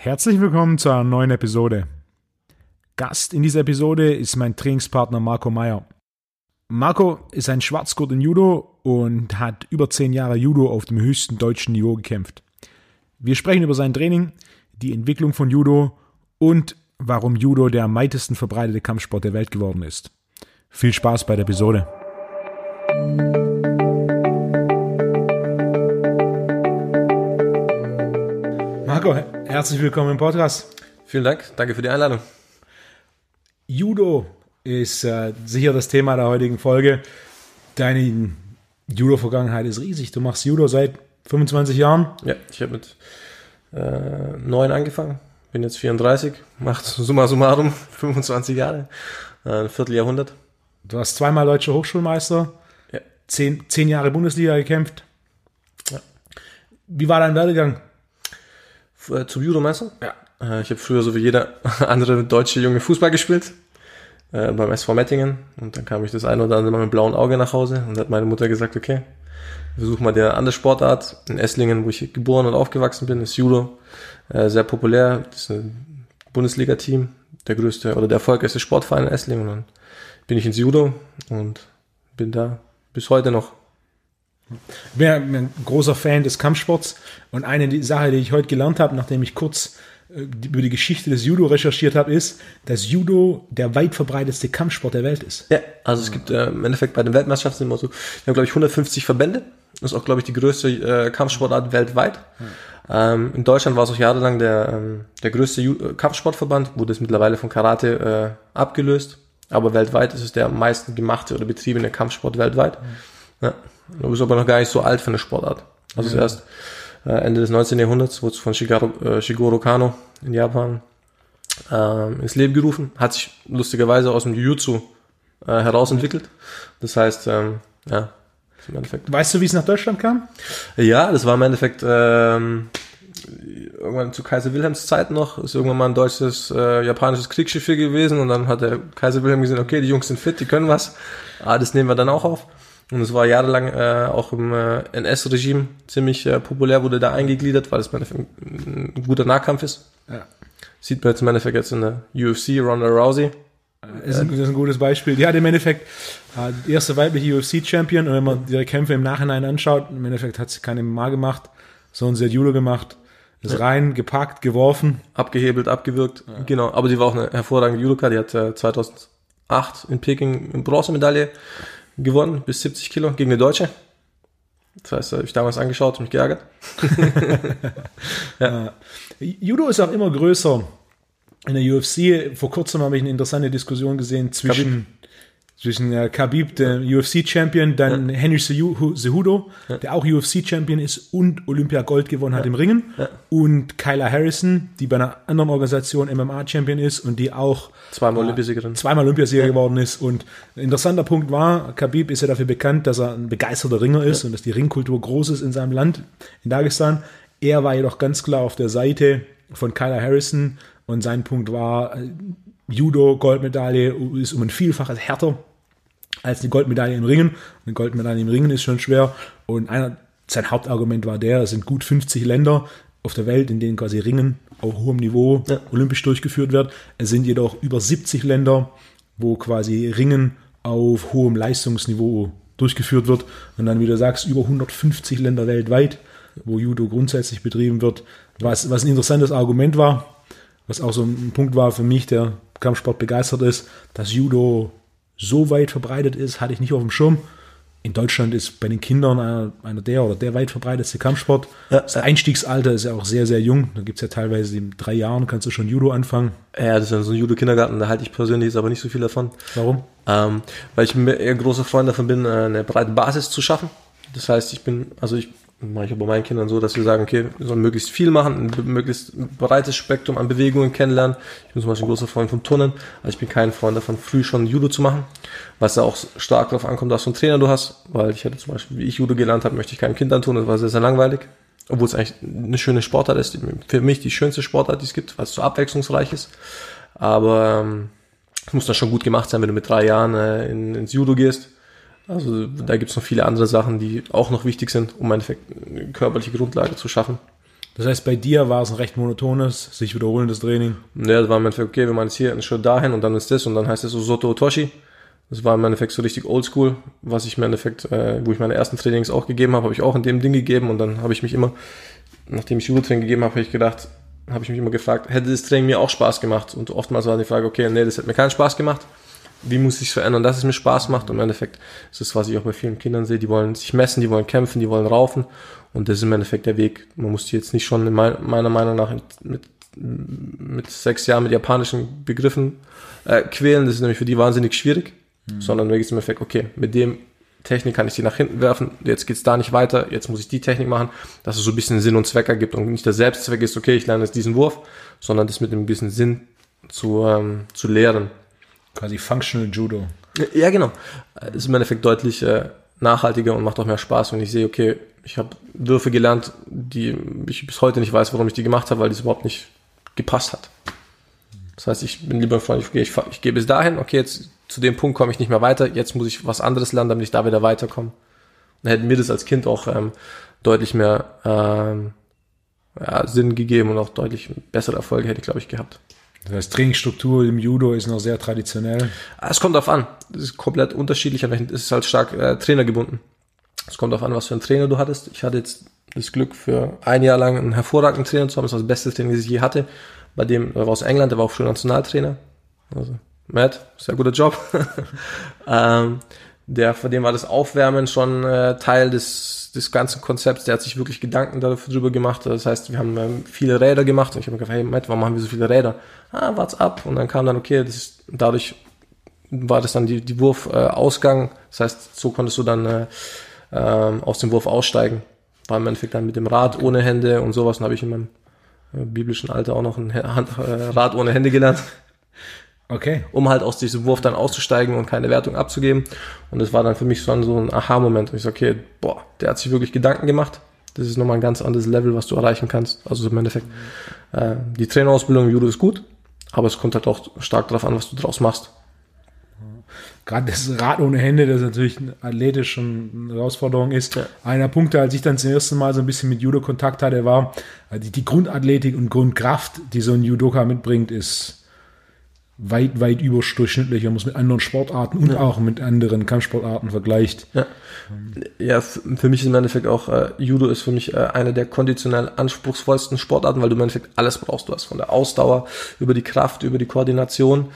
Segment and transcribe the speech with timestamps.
[0.00, 1.88] Herzlich willkommen zu einer neuen Episode.
[2.94, 5.88] Gast in dieser Episode ist mein Trainingspartner Marco Meyer.
[6.68, 11.36] Marco ist ein Schwarzgurt in Judo und hat über zehn Jahre Judo auf dem höchsten
[11.36, 12.44] deutschen Niveau gekämpft.
[13.18, 14.30] Wir sprechen über sein Training,
[14.70, 15.98] die Entwicklung von Judo
[16.38, 20.12] und warum Judo der am weitesten verbreitete Kampfsport der Welt geworden ist.
[20.70, 21.88] Viel Spaß bei der Episode.
[29.00, 29.14] Marco,
[29.46, 30.74] herzlich willkommen im Podcast.
[31.06, 32.18] Vielen Dank, danke für die Einladung.
[33.68, 34.26] Judo
[34.64, 37.00] ist äh, sicher das Thema der heutigen Folge.
[37.76, 38.32] Deine
[38.88, 40.10] Judo-Vergangenheit ist riesig.
[40.10, 42.08] Du machst Judo seit 25 Jahren.
[42.24, 42.96] Ja, ich habe mit
[43.72, 45.20] äh, neun angefangen,
[45.52, 48.88] bin jetzt 34, macht summa summarum 25 Jahre,
[49.44, 50.32] äh, ein Vierteljahrhundert.
[50.82, 52.52] Du hast zweimal deutscher Hochschulmeister,
[52.90, 52.98] Ja.
[53.28, 55.04] zehn, zehn Jahre Bundesliga gekämpft.
[55.88, 56.00] Ja.
[56.88, 57.80] Wie war dein Werdegang?
[59.10, 59.90] Äh, Zum Judo meinst du?
[60.02, 60.14] Ja.
[60.40, 61.54] Äh, ich habe früher so wie jeder
[61.86, 63.52] andere deutsche Junge Fußball gespielt,
[64.32, 65.38] äh, beim SV Mettingen.
[65.60, 67.98] Und dann kam ich das eine oder andere Mal mit blauem Auge nach Hause und
[67.98, 69.02] hat meine Mutter gesagt, okay,
[69.76, 71.16] versuch mal der andere Sportart.
[71.28, 73.78] In Esslingen, wo ich geboren und aufgewachsen bin, ist Judo
[74.28, 75.24] äh, sehr populär.
[75.30, 77.08] Das ist ein Bundesliga-Team,
[77.46, 79.48] der größte oder der erfolgreichste Sportverein in Esslingen.
[79.48, 79.64] Und dann
[80.26, 80.92] bin ich ins Judo
[81.30, 81.60] und
[82.16, 82.58] bin da
[82.92, 83.52] bis heute noch.
[84.50, 86.96] Ich bin ja ein großer Fan des Kampfsports
[87.30, 89.76] und eine Sache, die ich heute gelernt habe, nachdem ich kurz
[90.14, 94.94] äh, über die Geschichte des Judo recherchiert habe, ist, dass Judo der weit verbreitetste Kampfsport
[94.94, 95.46] der Welt ist.
[95.50, 98.44] Ja, also es gibt äh, im Endeffekt bei den Weltmeisterschaften immer so, wir haben glaube
[98.44, 99.42] ich 150 Verbände.
[99.80, 102.18] Das ist auch glaube ich die größte äh, Kampfsportart weltweit.
[102.88, 106.92] Ähm, in Deutschland war es auch jahrelang der, ähm, der größte Ju äh, Kampfsportverband, wurde
[106.92, 109.18] es mittlerweile von Karate äh, abgelöst.
[109.50, 112.78] Aber weltweit ist es der am meisten gemachte oder betriebene Kampfsport weltweit.
[113.40, 113.54] Ja.
[114.00, 115.64] Du bist aber noch gar nicht so alt für eine Sportart.
[115.96, 116.42] Also ist erst
[117.06, 117.78] äh, Ende des 19.
[117.78, 120.82] Jahrhunderts wurde es von Shigeru, äh, Shigeru Kano in Japan
[121.70, 122.92] ähm, ins Leben gerufen.
[122.96, 124.80] Hat sich lustigerweise aus dem Jiu-Jitsu
[125.46, 126.28] äh, herausentwickelt.
[126.80, 128.10] Das heißt, ähm, ja,
[128.68, 129.10] im Endeffekt.
[129.10, 130.28] Weißt du, wie es nach Deutschland kam?
[130.76, 132.68] Ja, das war im Endeffekt ähm,
[133.78, 137.76] irgendwann zu Kaiser Wilhelms Zeit noch, ist irgendwann mal ein deutsches, äh, japanisches Kriegsschiff hier
[137.76, 140.68] gewesen und dann hat der Kaiser Wilhelm gesehen, okay, die Jungs sind fit, die können
[140.68, 140.96] was,
[141.44, 142.46] ah, das nehmen wir dann auch auf.
[142.90, 147.70] Und es war jahrelang äh, auch im äh, NS-Regime ziemlich äh, populär, wurde da eingegliedert,
[147.70, 149.90] weil es im Endeffekt ein, ein guter Nahkampf ist.
[150.08, 150.26] Ja.
[150.80, 153.30] Sieht man jetzt im Endeffekt jetzt in der UFC, Ronda Rousey.
[153.80, 155.16] Das ist, ein, ist ein gutes Beispiel.
[155.16, 155.82] Die hat im Endeffekt
[156.36, 160.38] äh, die erste weibliche UFC-Champion und wenn man ihre Kämpfe im Nachhinein anschaut, im Endeffekt
[160.38, 161.50] hat sie keine MMA gemacht,
[161.92, 162.96] sondern sie hat Judo gemacht,
[163.40, 165.00] ist rein, gepackt, geworfen.
[165.14, 166.24] abgehebelt, abgewürgt.
[166.46, 168.10] Genau, aber die war auch eine hervorragende Judoka.
[168.10, 169.08] Die hat äh, 2008
[169.88, 171.30] in Peking eine Bronzemedaille
[171.98, 173.68] gewonnen, bis 70 Kilo, gegen eine Deutsche.
[174.82, 176.44] Das heißt, habe ich damals angeschaut und mich geärgert.
[179.18, 180.66] Judo ist auch immer größer.
[181.46, 184.86] In der UFC, vor kurzem habe ich eine interessante Diskussion gesehen zwischen,
[185.60, 189.50] zwischen äh, Khabib, dem UFC-Champion, dann Henry Ceju- Cejudo,
[189.82, 192.94] der auch UFC-Champion ist und Olympia-Gold gewonnen hat im Ringen,
[193.28, 198.76] und Kyla Harrison, die bei einer anderen Organisation MMA-Champion ist und die auch Zweimal Olympiasiegerin.
[198.76, 200.00] zweimal Olympiasieger geworden ist.
[200.00, 200.24] Und
[200.54, 204.24] ein interessanter Punkt war, Khabib ist ja dafür bekannt, dass er ein begeisterter Ringer ist
[204.24, 206.02] und dass die Ringkultur groß ist in seinem Land,
[206.44, 207.02] in Dagestan.
[207.40, 211.96] Er war jedoch ganz klar auf der Seite von Kyla Harrison und sein Punkt war,
[211.96, 212.10] äh,
[212.70, 215.38] Judo, Goldmedaille ist um ein Vielfaches härter
[216.28, 217.34] als eine Goldmedaille im Ringen.
[217.66, 219.14] Eine Goldmedaille im Ringen ist schon schwer.
[219.46, 219.96] Und einer,
[220.26, 222.66] sein Hauptargument war der, es sind gut 50 Länder
[223.02, 225.60] auf der Welt, in denen quasi Ringen auf hohem Niveau Ja.
[225.72, 226.72] olympisch durchgeführt wird.
[226.98, 228.70] Es sind jedoch über 70 Länder,
[229.16, 233.24] wo quasi Ringen auf hohem Leistungsniveau durchgeführt wird.
[233.56, 235.98] Und dann, wie du sagst, über 150 Länder weltweit,
[236.44, 238.04] wo Judo grundsätzlich betrieben wird.
[238.40, 240.16] Was, was ein interessantes Argument war,
[240.66, 244.72] was auch so ein Punkt war für mich, der Kampfsport begeistert ist, dass Judo
[245.18, 247.18] so weit verbreitet ist, hatte ich nicht auf dem Schirm.
[247.82, 251.46] In Deutschland ist bei den Kindern einer, einer der oder der weit verbreitetste Kampfsport.
[251.70, 251.80] Ja.
[251.80, 253.70] Das Einstiegsalter ist ja auch sehr, sehr jung.
[253.74, 256.32] Da gibt es ja teilweise in drei Jahren kannst du schon Judo anfangen.
[256.58, 258.88] Ja, das ist ja so ein Judo-Kindergarten, da halte ich persönlich jetzt aber nicht so
[258.88, 259.30] viel davon.
[259.54, 259.84] Warum?
[260.06, 260.42] Ähm,
[260.74, 263.70] weil ich mir eher großer Freund davon bin, äh, eine breite Basis zu schaffen.
[264.14, 265.28] Das heißt, ich bin, also ich
[265.60, 268.50] mache ich bei meinen Kindern so, dass wir sagen, okay, wir sollen möglichst viel machen,
[268.56, 271.16] ein möglichst breites Spektrum an Bewegungen kennenlernen.
[271.48, 272.72] Ich bin zum Beispiel ein großer Freund vom Turnen,
[273.02, 275.04] aber ich bin kein Freund davon, früh schon Judo zu machen,
[275.58, 278.36] was ja auch stark darauf ankommt, was für einen Trainer du hast, weil ich hätte
[278.36, 280.68] zum Beispiel, wie ich Judo gelernt habe, möchte ich keinem Kind antun, das war sehr,
[280.68, 281.20] sehr langweilig.
[281.70, 285.18] Obwohl es eigentlich eine schöne Sportart ist, für mich die schönste Sportart, die es gibt,
[285.18, 286.30] weil es so abwechslungsreich ist.
[286.94, 287.90] Aber ähm,
[288.46, 290.94] es muss dann schon gut gemacht sein, wenn du mit drei Jahren äh, in, ins
[290.94, 291.50] Judo gehst.
[292.08, 295.22] Also da gibt es noch viele andere Sachen, die auch noch wichtig sind, um eine
[295.92, 297.18] körperliche Grundlage zu schaffen.
[297.76, 300.76] Das heißt, bei dir war es ein recht monotones, sich wiederholendes Training.
[300.96, 303.14] Ja, das war im Endeffekt, okay, wir machen jetzt hier einen Schritt dahin und dann
[303.14, 304.70] ist das und dann heißt es so Soto Otoshi.
[305.30, 308.54] Das war im Endeffekt so richtig oldschool, was ich im Endeffekt, äh, wo ich meine
[308.54, 311.12] ersten Trainings auch gegeben habe, habe ich auch in dem Ding gegeben und dann habe
[311.12, 311.52] ich mich immer,
[312.26, 313.88] nachdem ich Judo-Training gegeben habe, habe ich gedacht,
[314.30, 316.54] habe ich mich immer gefragt, hätte das Training mir auch Spaß gemacht?
[316.54, 318.80] Und oftmals war die Frage, okay, nee, das hat mir keinen Spaß gemacht.
[319.42, 321.10] Wie muss ich es verändern, dass es mir Spaß macht?
[321.10, 321.58] Und im Endeffekt
[321.90, 324.26] ist das, was ich auch bei vielen Kindern sehe, die wollen sich messen, die wollen
[324.26, 325.26] kämpfen, die wollen raufen.
[325.72, 326.88] Und das ist im Endeffekt der Weg.
[326.96, 329.42] Man muss die jetzt nicht schon meiner Meinung nach mit,
[329.76, 332.56] mit sechs Jahren mit japanischen Begriffen
[333.04, 333.66] äh, quälen.
[333.66, 334.92] Das ist nämlich für die wahnsinnig schwierig.
[335.30, 335.40] Mhm.
[335.40, 336.98] Sondern wirklich im Endeffekt, okay, mit dem
[337.44, 340.28] Technik kann ich die nach hinten werfen, jetzt geht's da nicht weiter, jetzt muss ich
[340.28, 340.90] die Technik machen,
[341.22, 343.74] dass es so ein bisschen Sinn und Zweck ergibt und nicht der Selbstzweck ist, okay,
[343.74, 344.58] ich lerne jetzt diesen Wurf,
[345.00, 346.22] sondern das mit einem gewissen Sinn
[346.68, 348.10] zu, ähm, zu lehren.
[348.78, 349.88] Quasi Functional Judo.
[350.34, 350.70] Ja, genau.
[351.32, 352.48] Ist im Endeffekt deutlich äh,
[352.78, 356.96] nachhaltiger und macht auch mehr Spaß, wenn ich sehe, okay, ich habe Würfe gelernt, die
[357.26, 359.48] ich bis heute nicht weiß, warum ich die gemacht habe, weil das überhaupt nicht
[359.96, 360.48] gepasst hat.
[361.56, 364.60] Das heißt, ich bin lieber freundlich, okay, ich, ich gehe bis dahin, okay, jetzt zu
[364.60, 367.10] dem Punkt komme ich nicht mehr weiter, jetzt muss ich was anderes lernen, damit ich
[367.10, 367.90] da wieder weiterkomme.
[368.62, 369.90] Dann hätten mir das als Kind auch ähm,
[370.44, 371.94] deutlich mehr ähm,
[372.78, 375.80] ja, Sinn gegeben und auch deutlich bessere Erfolge hätte ich, glaube ich, gehabt.
[376.28, 378.90] Das heißt, Trainingsstruktur im Judo ist noch sehr traditionell.
[379.16, 379.86] Ah, es kommt darauf an.
[380.14, 383.00] Es ist komplett unterschiedlich, aber es ist halt stark äh, trainergebunden.
[383.66, 385.08] Es kommt darauf an, was für einen Trainer du hattest.
[385.12, 388.44] Ich hatte jetzt das Glück, für ein Jahr lang einen hervorragenden Trainer zu haben.
[388.44, 389.66] Das war das beste Training, das ich je hatte.
[390.16, 392.16] Bei dem, er war aus England, der war auch schon Nationaltrainer.
[392.74, 392.96] Also
[393.26, 394.36] Matt, sehr guter Job.
[395.46, 396.00] ähm,
[396.50, 400.44] der, von dem war das Aufwärmen schon äh, Teil des, des ganzen Konzepts.
[400.44, 402.24] Der hat sich wirklich Gedanken darüber gemacht.
[402.24, 404.14] Das heißt, wir haben ähm, viele Räder gemacht.
[404.14, 405.74] Und ich habe mir gedacht, hey Matt, warum machen wir so viele Räder?
[406.10, 406.86] Ah, wart's ab.
[406.86, 408.54] Und dann kam dann, okay, das ist, dadurch
[409.30, 411.26] war das dann die, die Wurfausgang.
[411.26, 412.86] Äh, das heißt, so konntest du dann äh,
[413.50, 415.02] äh, aus dem Wurf aussteigen.
[415.48, 417.58] War im Endeffekt dann mit dem Rad ohne Hände und sowas.
[417.58, 418.08] Und habe ich in meinem
[418.72, 421.62] äh, biblischen Alter auch noch ein Hand, äh, Rad ohne Hände gelernt.
[422.70, 423.04] Okay.
[423.12, 425.84] Um halt aus diesem Wurf dann auszusteigen und keine Wertung abzugeben.
[426.30, 428.10] Und das war dann für mich schon so ein Aha-Moment.
[428.10, 430.40] Und ich so, okay, boah, der hat sich wirklich Gedanken gemacht.
[430.74, 432.82] Das ist nochmal ein ganz anderes Level, was du erreichen kannst.
[432.88, 433.46] Also im Endeffekt,
[434.12, 435.82] äh, die Trainerausbildung im Judo ist gut,
[436.32, 438.50] aber es kommt halt auch stark darauf an, was du draus machst.
[440.04, 443.94] Gerade das Rad ohne Hände, das natürlich eine Herausforderung ist.
[443.94, 444.06] Ja.
[444.24, 447.04] Einer Punkt, als ich dann zum ersten Mal so ein bisschen mit Judo Kontakt hatte,
[447.04, 447.34] war,
[447.70, 451.44] die, die Grundathletik und Grundkraft, die so ein Judoka mitbringt, ist
[452.38, 455.18] weit, weit überdurchschnittlich, wenn man es mit anderen Sportarten und ja.
[455.18, 457.26] auch mit anderen Kampfsportarten vergleicht.
[457.34, 457.46] Ja,
[458.38, 461.46] ja für mich ist im Endeffekt auch, äh, Judo ist für mich äh, eine der
[461.46, 464.48] konditionell anspruchsvollsten Sportarten, weil du im Endeffekt alles brauchst.
[464.48, 465.48] Du hast von der Ausdauer
[465.80, 467.48] über die Kraft, über die Koordination.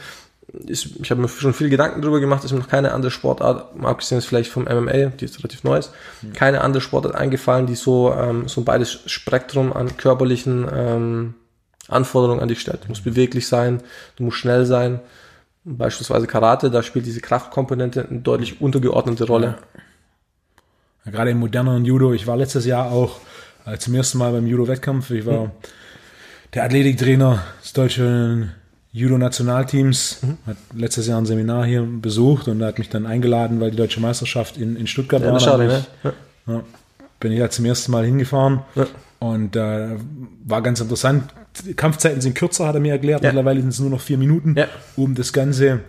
[0.67, 3.77] Ist, ich habe mir schon viel Gedanken darüber gemacht, ist mir noch keine andere Sportart,
[3.77, 5.93] mal abgesehen ist vielleicht vom MMA, die ist relativ neu ist,
[6.35, 11.35] keine andere Sportart eingefallen, die so, ähm, so ein beides Spektrum an körperlichen ähm,
[11.93, 12.85] Anforderungen an dich stellt.
[12.85, 13.83] Du musst beweglich sein,
[14.17, 15.01] du musst schnell sein.
[15.65, 19.59] Beispielsweise Karate, da spielt diese Kraftkomponente eine deutlich untergeordnete Rolle.
[21.05, 23.21] Ja, gerade im moderneren Judo, ich war letztes Jahr auch
[23.67, 25.11] äh, zum ersten Mal beim Judo-Wettkampf.
[25.11, 25.51] Ich war mhm.
[26.55, 28.53] der Athletiktrainer des deutschen
[28.93, 30.39] Judo-Nationalteams, mhm.
[30.47, 34.01] hat letztes Jahr ein Seminar hier besucht und hat mich dann eingeladen, weil die deutsche
[34.01, 35.41] Meisterschaft in, in Stuttgart ja, war.
[35.41, 35.85] Schade, ne?
[36.05, 36.13] ja.
[36.49, 36.63] Ja,
[37.21, 38.63] bin ich da zum ersten Mal hingefahren
[39.21, 39.97] und äh,
[40.45, 41.33] war ganz interessant.
[41.77, 43.23] Kampfzeiten sind kürzer, hat er mir erklärt.
[43.23, 44.57] Mittlerweile sind es nur noch vier Minuten,
[44.97, 45.81] um das Ganze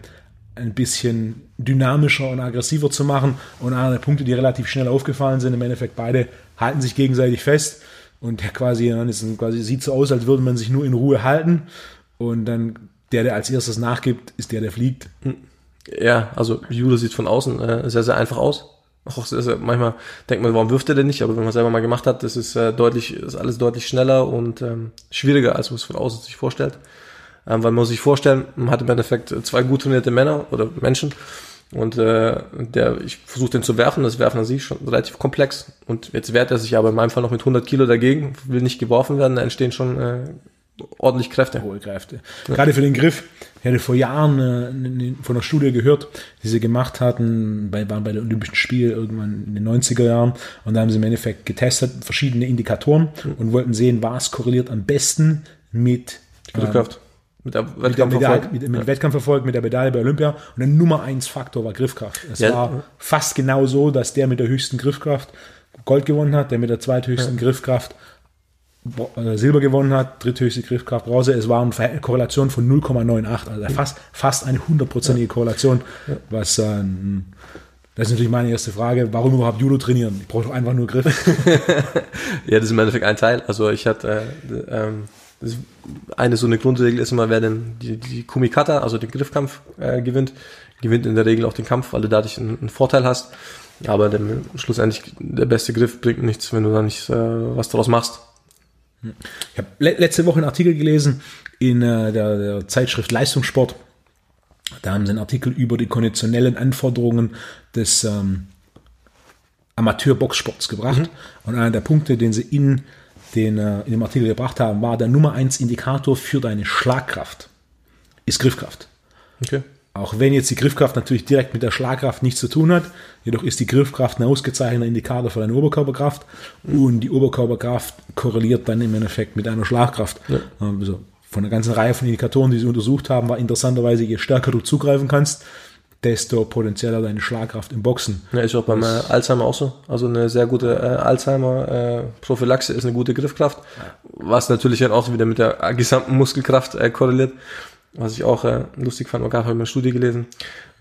[0.56, 3.36] ein bisschen dynamischer und aggressiver zu machen.
[3.60, 6.28] Und einer der Punkte, die relativ schnell aufgefallen sind, im Endeffekt beide
[6.58, 7.82] halten sich gegenseitig fest.
[8.22, 11.24] Und der quasi, ist quasi sieht so aus, als würde man sich nur in Ruhe
[11.24, 11.64] halten.
[12.18, 15.10] Und dann der, der als erstes nachgibt, ist der, der fliegt.
[16.00, 18.73] Ja, also Judo sieht von außen äh, sehr, sehr einfach aus.
[19.06, 19.96] Auch sehr, manchmal
[20.30, 21.22] denkt man, warum wirft er denn nicht?
[21.24, 23.88] Aber wenn man es selber mal gemacht hat, das ist äh, deutlich, ist alles deutlich
[23.88, 26.78] schneller und ähm, schwieriger, als man es von außen sich vorstellt.
[27.46, 30.70] Ähm, weil man muss sich vorstellen, man hat im Endeffekt zwei gut trainierte Männer oder
[30.80, 31.14] Menschen
[31.74, 35.72] und äh, der, ich versuche den zu werfen, das Werfen an sich schon relativ komplex.
[35.88, 38.62] Und jetzt wehrt er sich aber in meinem Fall noch mit 100 Kilo dagegen, will
[38.62, 40.20] nicht geworfen werden, da entstehen schon äh,
[41.00, 41.64] ordentlich Kräfte.
[41.64, 42.20] Hohe Kräfte.
[42.48, 42.56] Ja.
[42.56, 43.24] Gerade für den Griff.
[43.64, 46.10] Ich hatte vor Jahren äh, von einer Studie gehört,
[46.44, 50.34] die sie gemacht hatten, bei, waren bei den Olympischen Spielen irgendwann in den 90er Jahren.
[50.66, 54.84] Und da haben sie im Endeffekt getestet, verschiedene Indikatoren und wollten sehen, was korreliert am
[54.84, 56.20] besten mit
[56.54, 56.96] Griffkraft.
[56.96, 57.00] Ähm,
[57.46, 58.52] mit der Wettkampferfolg.
[58.52, 58.88] Mit, mit, mit ja.
[58.88, 60.32] Wettkampferfolg, mit der Medaille bei Olympia.
[60.32, 62.20] Und der Nummer eins Faktor war Griffkraft.
[62.34, 62.52] Es ja.
[62.52, 65.30] war fast genau so, dass der mit der höchsten Griffkraft
[65.86, 67.42] Gold gewonnen hat, der mit der zweithöchsten ja.
[67.42, 67.96] Griffkraft
[69.36, 71.34] Silber gewonnen hat, dritthöchste Griffkraft Bronze.
[71.34, 75.82] Es war eine Korrelation von 0,98, also fast, fast eine hundertprozentige Korrelation,
[76.30, 76.84] was äh,
[77.96, 79.14] Das ist natürlich meine erste Frage.
[79.14, 80.18] Warum überhaupt Judo trainieren?
[80.20, 81.06] Ich brauche doch einfach nur Griff.
[82.46, 83.42] ja, das ist im Endeffekt ein Teil.
[83.48, 85.04] Also ich hatte äh, ähm,
[86.18, 90.02] eine so eine Grundregel ist immer, wer denn die, die Kumikata, also den Griffkampf äh,
[90.02, 90.34] gewinnt,
[90.82, 93.32] gewinnt in der Regel auch den Kampf, weil du dadurch einen, einen Vorteil hast.
[93.88, 94.20] Aber der,
[94.56, 98.20] schlussendlich der beste Griff bringt nichts, wenn du da nicht äh, was daraus machst.
[99.54, 101.22] Ich habe le letzte Woche einen Artikel gelesen
[101.60, 103.76] in äh, der, der Zeitschrift Leistungssport.
[104.82, 107.36] Da haben sie einen Artikel über die konditionellen Anforderungen
[107.76, 108.48] des ähm,
[109.76, 111.00] Amateurboxsports gebracht.
[111.00, 111.10] Mhm.
[111.44, 112.82] Und einer der Punkte, den sie in,
[113.36, 117.50] den, äh, in dem Artikel gebracht haben, war der Nummer 1 Indikator für deine Schlagkraft.
[118.26, 118.88] Ist Griffkraft.
[119.44, 119.64] Okay.
[119.96, 122.84] Auch wenn jetzt die Griffkraft natürlich direkt mit der Schlagkraft nichts zu tun hat,
[123.24, 126.26] jedoch ist die Griffkraft ein ausgezeichneter Indikator für deine Oberkörperkraft
[126.64, 130.20] und die Oberkörperkraft korreliert dann im Endeffekt mit einer Schlagkraft.
[130.30, 130.40] Ja.
[130.60, 134.50] Also von einer ganzen Reihe von Indikatoren, die sie untersucht haben, war interessanterweise, je stärker
[134.50, 135.46] du zugreifen kannst,
[136.04, 138.24] desto potenzieller deine Schlagkraft im Boxen.
[138.32, 139.74] Ja, ist auch beim äh, Alzheimer auch so.
[139.88, 143.60] Also eine sehr gute äh, Alzheimer-Prophylaxe äh, ist eine gute Griffkraft,
[144.12, 147.34] was natürlich dann auch wieder mit der gesamten Muskelkraft äh, korreliert
[147.94, 150.28] was ich auch äh, lustig fand, man gab halt eine Studie gelesen,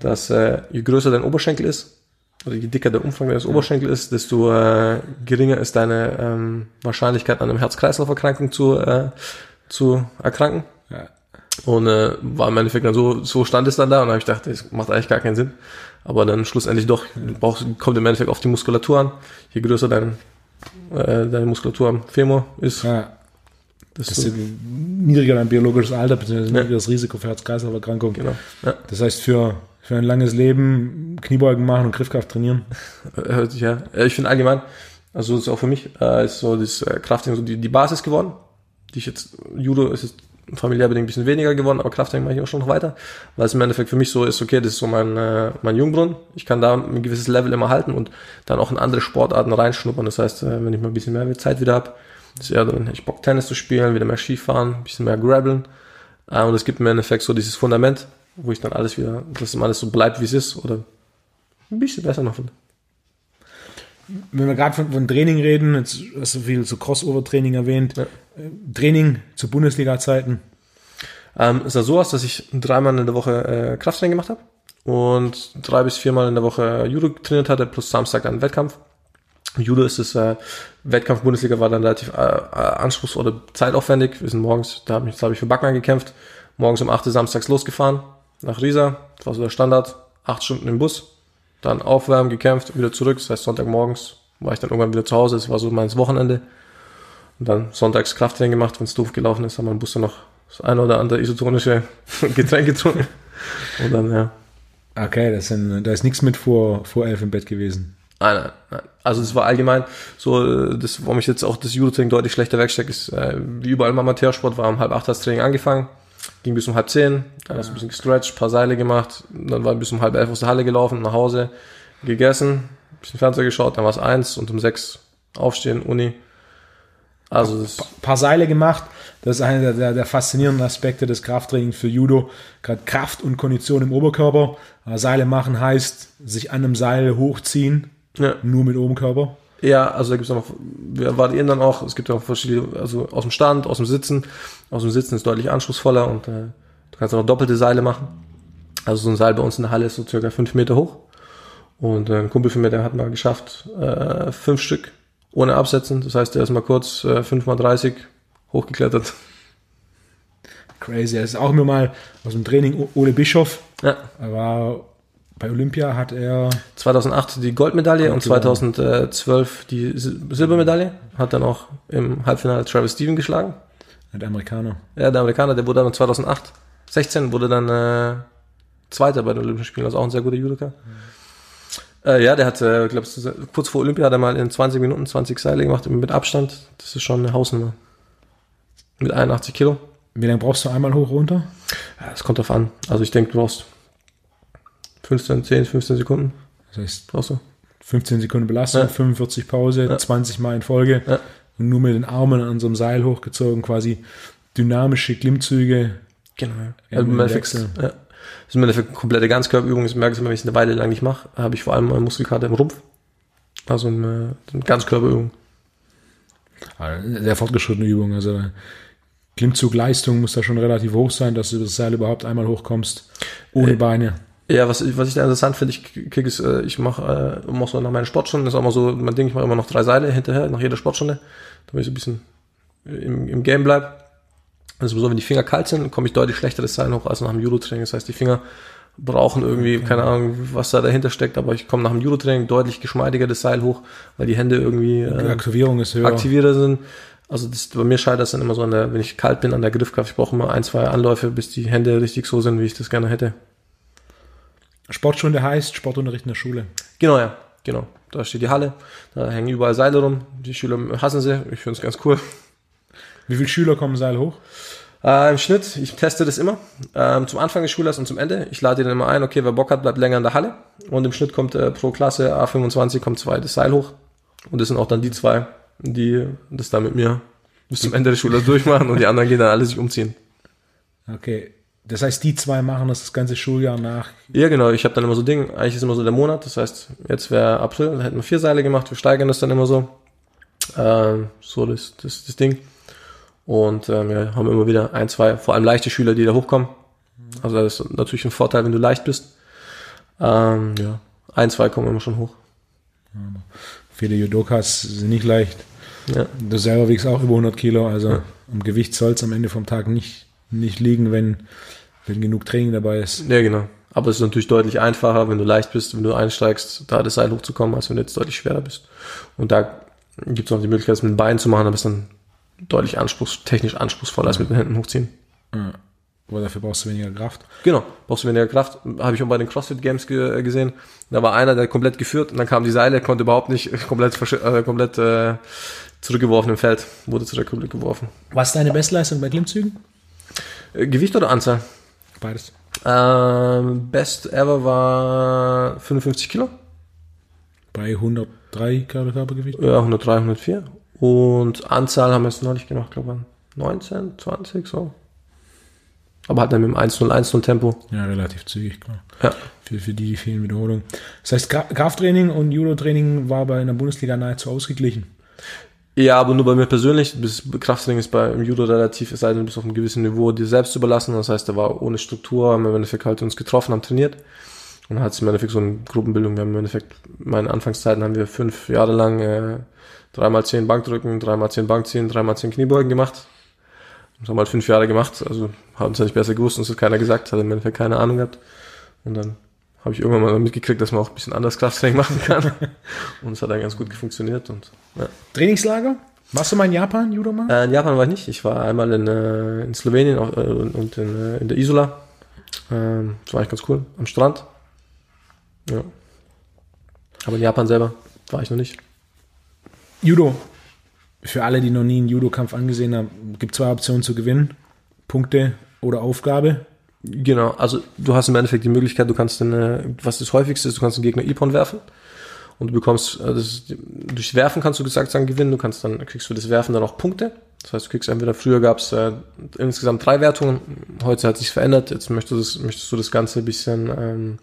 [0.00, 1.98] dass äh, je größer dein Oberschenkel ist,
[2.46, 7.40] oder je dicker der Umfang deines Oberschenkel ist, desto äh, geringer ist deine ähm, Wahrscheinlichkeit
[7.40, 9.10] an einem Herz-Kreislauf-Erkrankung zu, äh,
[9.68, 10.64] zu erkranken.
[10.90, 11.08] Ja.
[11.66, 14.24] Und äh, war im Endeffekt dann so, so stand es dann da und habe ich
[14.24, 15.52] gedacht, das macht eigentlich gar keinen Sinn.
[16.02, 17.04] Aber dann schlussendlich doch,
[17.38, 19.12] brauchst, kommt im Endeffekt auf die Muskulatur an.
[19.52, 20.16] Je größer dein,
[20.90, 23.12] äh, deine Muskulatur am Femur ist, ja.
[23.94, 26.60] Das, das ist niedriger dein biologisches Alter, beziehungsweise ja.
[26.60, 28.14] niedrigeres Risiko für Herz-Kreislauf-Erkrankungen.
[28.14, 28.36] Genau.
[28.62, 28.74] Ja.
[28.88, 32.64] Das heißt, für, für ein langes Leben Kniebeugen machen und Griffkraft trainieren.
[33.14, 33.82] Hört sich ja.
[33.94, 34.62] Ich finde allgemein,
[35.12, 37.68] also das ist auch für mich, äh, ist so das äh, Krafttraining so die, die
[37.68, 38.32] Basis geworden.
[38.94, 40.16] Die ich jetzt, Judo ist jetzt
[40.54, 42.96] familiär bedingt ein bisschen weniger geworden, aber Krafttraining mache ich auch schon noch weiter,
[43.36, 45.76] weil es im Endeffekt für mich so ist, okay, das ist so mein, äh, mein
[45.76, 46.16] Jungbrunnen.
[46.34, 48.10] Ich kann da ein gewisses Level immer halten und
[48.46, 50.04] dann auch in andere Sportarten reinschnuppern.
[50.04, 51.92] Das heißt, äh, wenn ich mal ein bisschen mehr Zeit wieder habe,
[52.40, 55.66] ist eher dann, ich Bock Tennis zu spielen, wieder mehr Skifahren, ein bisschen mehr Grabbeln.
[56.30, 59.56] Äh, und es gibt im Endeffekt so dieses Fundament, wo ich dann alles wieder, dass
[59.56, 60.84] alles so bleibt, wie es ist, oder
[61.70, 62.52] ein bisschen besser noch finde.
[64.30, 67.96] Wenn wir gerade von, von, Training reden, jetzt hast du viel zu Crossover-Training erwähnt.
[67.96, 68.02] Ja.
[68.02, 70.40] Äh, Training zu Bundesliga-Zeiten?
[71.38, 74.40] Ähm, es sah so aus, dass ich dreimal in der Woche äh, Krafttraining gemacht habe
[74.84, 78.78] und drei bis viermal in der Woche Judo trainiert hatte, plus Samstag dann Wettkampf.
[79.58, 80.36] Judo ist es, äh,
[80.84, 84.20] Wettkampf-Bundesliga war dann relativ äh, äh, anspruchsvoll oder zeitaufwendig.
[84.20, 86.14] Wir sind morgens, da habe ich, hab ich für Backmann gekämpft,
[86.56, 88.00] morgens um 8 Uhr samstags losgefahren
[88.40, 88.96] nach Riesa.
[89.16, 89.96] Das war so der Standard.
[90.24, 91.16] Acht Stunden im Bus,
[91.62, 93.18] dann aufwärmen, gekämpft, wieder zurück.
[93.18, 95.34] Das heißt, Sonntagmorgens war ich dann irgendwann wieder zu Hause.
[95.34, 96.40] Das war so mein Wochenende.
[97.40, 98.78] Und dann sonntags Krafttraining gemacht.
[98.78, 100.14] Wenn es doof gelaufen ist, haben wir im Bus dann noch
[100.48, 101.82] das eine oder andere isotonische
[102.36, 103.08] Getränk getrunken.
[103.84, 104.30] Und dann, ja.
[104.94, 107.96] Okay, das sind, da ist nichts mit vor, vor elf im Bett gewesen.
[108.20, 108.82] Nein, nein, nein.
[109.02, 109.84] Also es war allgemein
[110.16, 113.90] so, das, warum ich jetzt auch das Judo-Training deutlich schlechter wegstecke, ist, äh, wie überall
[113.90, 115.88] im Amateursport, war um halb acht das Training angefangen,
[116.44, 119.64] ging bis um halb zehn, dann hast du ein bisschen gestretched, paar Seile gemacht, dann
[119.64, 121.50] war bis um halb elf aus der Halle gelaufen, nach Hause,
[122.04, 122.68] gegessen,
[123.00, 125.00] bisschen Fernseher geschaut, dann war es eins und um sechs
[125.36, 126.14] aufstehen, Uni.
[127.32, 128.84] Also das paar Seile gemacht.
[129.22, 132.28] Das ist einer der, der, der faszinierenden Aspekte des Krafttrainings für Judo.
[132.60, 134.58] Gerade Kraft und Kondition im Oberkörper.
[134.96, 137.88] Seile machen heißt, sich an einem Seil hochziehen,
[138.18, 138.34] ja.
[138.42, 139.36] Nur mit Oberkörper?
[139.60, 143.08] Ja, also da gibt es noch, wir variieren dann auch, es gibt auch verschiedene, also
[143.10, 144.26] aus dem Stand, aus dem Sitzen.
[144.70, 146.48] Aus dem Sitzen ist deutlich anspruchsvoller und äh,
[146.90, 148.08] du kannst auch doppelte Seile machen.
[148.84, 150.96] Also so ein Seil bei uns in der Halle ist so circa fünf Meter hoch.
[151.78, 154.90] Und äh, ein Kumpel von mir, der hat mal geschafft, äh, fünf Stück
[155.32, 156.00] ohne Absetzen.
[156.02, 157.94] Das heißt, der ist mal kurz äh, 5 mal 30
[158.52, 159.14] hochgeklettert.
[160.80, 161.16] Crazy.
[161.16, 161.92] Das ist auch mir mal
[162.24, 163.60] aus dem Training Ole Bischof.
[163.82, 163.96] Ja.
[164.20, 164.84] Er war
[165.42, 170.92] bei Olympia hat er 2008 die Goldmedaille Gold und 2012 die Silbermedaille.
[171.18, 173.52] Hat dann auch im Halbfinale Travis Steven geschlagen.
[174.12, 174.76] Der Amerikaner.
[174.94, 176.52] Ja, der Amerikaner, der wurde dann 2008,
[176.90, 178.14] 16 wurde dann äh,
[178.90, 180.66] Zweiter bei den Olympischen Spielen, also auch ein sehr guter Judoka.
[180.66, 180.72] Mhm.
[182.04, 183.08] Äh, ja, der hat, äh, glaube
[183.52, 186.68] kurz vor Olympia hat er mal in 20 Minuten 20 Seile gemacht mit Abstand.
[186.78, 187.72] Das ist schon eine Hausnummer.
[189.00, 189.76] Mit 81 Kilo.
[190.14, 191.42] Wie lange brauchst du einmal hoch runter?
[192.00, 192.70] Ja, das kommt drauf an.
[192.88, 193.64] Also ich denke, du brauchst
[195.18, 196.32] 15, 10, 15 Sekunden.
[196.68, 197.40] Das heißt, brauchst du?
[197.84, 198.88] 15 Sekunden Belastung, ja.
[198.88, 199.98] 45 Pause, ja.
[199.98, 201.20] 20 Mal in Folge ja.
[201.58, 204.04] und nur mit den Armen an unserem Seil hochgezogen, quasi
[204.56, 205.96] dynamische Klimmzüge.
[206.38, 206.54] Genau.
[206.90, 207.68] Also im Endeffekt, ja.
[207.76, 207.92] Das
[208.48, 209.84] ist im Endeffekt eine komplette Ganzkörperübung.
[209.84, 211.74] Ich merke es immer, wenn ich es eine Weile lang nicht mache, habe ich vor
[211.74, 212.76] allem eine Muskelkater im Rumpf.
[213.66, 215.30] Also eine, eine Ganzkörperübung.
[217.04, 218.14] Sehr fortgeschrittene Übung.
[218.14, 218.42] Also
[219.36, 223.10] Klimmzugleistung muss da schon relativ hoch sein, dass du das Seil überhaupt einmal hochkommst.
[223.52, 224.14] Ohne äh, Beine.
[224.52, 227.50] Ja, was, ich- was ich da interessant finde, ich kriege es, äh, ich mache äh,
[227.50, 229.56] mach so nach meinen Sportstunden, das ist auch mal so mein Ding, ich mache immer
[229.56, 231.20] noch drei Seile hinterher, nach jeder Sportstunde,
[231.66, 232.20] damit ich so ein bisschen
[232.84, 234.02] im, im Game bleib.
[234.78, 237.20] Also so, wenn die Finger kalt sind, komme ich deutlich schlechter das Seil hoch als
[237.20, 237.82] nach dem Judo-Training.
[237.84, 238.40] Das heißt, die Finger
[238.98, 242.80] brauchen irgendwie, keine Ahnung, was da dahinter steckt, aber ich komme nach dem Judo-Training deutlich
[242.80, 243.82] geschmeidiger das Seil hoch,
[244.16, 246.08] weil die Hände irgendwie äh, Aktivierung ist höher.
[246.08, 246.80] aktivierter sind.
[247.28, 249.54] Also das, bei mir scheitert es dann immer so an der, wenn ich kalt bin,
[249.54, 250.10] an der Griffkraft.
[250.10, 252.90] Ich brauche immer ein, zwei Anläufe, bis die Hände richtig so sind, wie ich das
[252.90, 253.32] gerne hätte.
[254.90, 256.66] Sportstunde heißt Sportunterricht in der Schule.
[256.98, 257.86] Genau, ja, genau.
[258.10, 258.74] Da steht die Halle,
[259.14, 260.26] da hängen überall Seile rum.
[260.40, 262.20] Die Schüler hassen sie, ich finde es ganz cool.
[263.28, 264.34] Wie viele Schüler kommen Seil hoch?
[265.04, 266.58] Äh, Im Schnitt, ich teste das immer,
[266.94, 268.46] ähm, zum Anfang des Schuljahres und zum Ende.
[268.50, 270.54] Ich lade die dann immer ein, okay, wer Bock hat, bleibt länger in der Halle.
[270.90, 273.92] Und im Schnitt kommt äh, pro Klasse A25 kommt zwei das Seil hoch.
[274.50, 275.46] Und das sind auch dann die zwei,
[275.78, 277.20] die das dann mit mir
[277.68, 280.14] bis zum Ende des Schuljahres durchmachen und die anderen gehen dann alle sich umziehen.
[281.12, 281.52] Okay.
[281.84, 284.10] Das heißt, die zwei machen das das ganze Schuljahr nach.
[284.32, 284.70] Ja, genau.
[284.70, 285.50] Ich habe dann immer so Ding.
[285.50, 286.46] Eigentlich ist immer so der Monat.
[286.46, 288.90] Das heißt, jetzt wäre April, dann hätten wir vier Seile gemacht.
[288.90, 289.88] Wir steigern das dann immer so.
[290.76, 292.58] Ähm, so das, das, das Ding.
[293.46, 296.68] Und ähm, wir haben immer wieder ein, zwei, vor allem leichte Schüler, die da hochkommen.
[297.42, 299.36] Also das ist natürlich ein Vorteil, wenn du leicht bist.
[300.20, 301.00] Ähm, ja,
[301.34, 302.34] ein, zwei kommen immer schon hoch.
[303.94, 305.58] Viele Judokas sind nicht leicht.
[306.14, 308.20] Ja, Du selber wiegst auch über 100 Kilo, also
[308.52, 311.38] am Gewicht soll es am Ende vom Tag nicht, nicht liegen, wenn,
[312.06, 313.28] wenn genug Training dabei ist.
[313.28, 313.66] ja genau.
[313.94, 317.14] Aber es ist natürlich deutlich einfacher, wenn du leicht bist, wenn du einsteigst, da das
[317.14, 318.88] Seil hochzukommen, als wenn du jetzt deutlich schwerer bist.
[319.36, 319.80] Und da
[320.26, 322.06] gibt es auch die Möglichkeit, es mit den Beinen zu machen, aber es ist dann
[322.68, 325.08] deutlich anspruchs, technisch anspruchsvoller als mit den Händen hochziehen.
[325.54, 325.72] Ja.
[326.28, 327.42] Aber dafür brauchst du weniger Kraft.
[327.62, 328.78] Genau, brauchst du weniger Kraft.
[328.98, 330.72] Habe ich auch bei den CrossFit Games ge gesehen.
[331.10, 334.16] Da war einer, der komplett geführt und dann kamen die Seile, konnte überhaupt nicht komplett,
[334.32, 335.34] äh, komplett äh,
[336.00, 336.86] zurückgeworfen im Feld.
[337.04, 338.08] Wurde zurückgeworfen.
[338.30, 339.76] Was ist deine Bestleistung bei Klimmzügen?
[340.74, 341.60] Äh, Gewicht oder Anzahl?
[342.20, 342.52] Beides.
[342.84, 346.48] Ähm, best ever war 55 Kilo.
[347.72, 349.58] Bei 103 Kilo Körpergewicht?
[349.60, 350.64] Ja, 103, 104.
[351.00, 353.56] Und Anzahl haben wir es neulich gemacht, glaube ich.
[353.56, 354.92] 19, 20, so.
[356.28, 357.76] Aber halt dann mit dem 1-0, 1-0 Tempo.
[357.90, 359.02] Ja, relativ zügig, klar.
[359.22, 359.34] Ja.
[359.64, 360.84] Für, für die vielen Wiederholungen.
[361.22, 365.06] Das heißt, Krafttraining und Judo-Training war bei in der Bundesliga nahezu ausgeglichen.
[365.94, 367.20] Ja, aber nur bei mir persönlich.
[367.20, 370.46] Das Krafttraining ist beim Judo relativ, es sei denn, bis auf einem gewissen Niveau dir
[370.46, 371.14] selbst überlassen.
[371.14, 374.16] Das heißt, da war ohne Struktur, haben im Endeffekt halt uns getroffen, haben trainiert.
[374.88, 376.34] Und hat es im Endeffekt so eine Gruppenbildung.
[376.36, 379.58] Wir haben im Endeffekt, in meinen Anfangszeiten haben wir fünf Jahre lang äh,
[380.12, 383.26] dreimal zehn Bankdrücken, dreimal zehn Bankziehen, dreimal zehn Kniebeugen gemacht.
[384.20, 385.24] Das haben halt fünf Jahre gemacht.
[385.28, 387.98] Also haben es ja nicht besser gewusst, uns hat keiner gesagt, hat im Endeffekt keine
[387.98, 388.38] Ahnung gehabt.
[389.04, 389.36] Und dann
[389.84, 392.52] habe ich irgendwann mal mitgekriegt, dass man auch ein bisschen anders Krafttraining machen kann.
[393.22, 394.48] Und es hat dann ganz gut funktioniert.
[394.48, 395.08] Und ja.
[395.32, 395.96] Trainingslager?
[396.32, 397.50] Warst du mal in Japan, Judo mal?
[397.50, 398.28] Äh, in Japan war ich nicht.
[398.28, 401.58] Ich war einmal in, äh, in Slowenien auch, äh, und und in, äh, in der
[401.58, 402.00] Isola.
[402.70, 403.84] Ähm, das war eigentlich ganz cool.
[403.98, 404.44] Am Strand.
[405.68, 405.82] Ja.
[407.26, 407.94] Aber in Japan selber
[408.30, 408.78] war ich noch nicht.
[410.00, 410.34] Judo.
[411.24, 414.54] Für alle, die noch nie einen Judo-Kampf angesehen haben, gibt zwei Optionen zu gewinnen.
[415.06, 416.66] Punkte oder Aufgabe.
[417.04, 420.76] Genau, also du hast im Endeffekt die Möglichkeit, du kannst äh, was das häufigste ist,
[420.76, 421.80] du kannst den Gegner Ippon werfen.
[422.58, 426.04] Und du bekommst, äh, das durch Werfen kannst du gesagt sagen gewinnen, du kannst dann,
[426.06, 427.32] kriegst für das Werfen dann auch Punkte.
[427.62, 429.12] Das heißt, du kriegst entweder, früher gab es äh,
[429.58, 430.60] insgesamt drei Wertungen,
[431.02, 434.38] heute hat sich verändert, jetzt möchtest du das, möchtest du das Ganze ein bisschen ähm,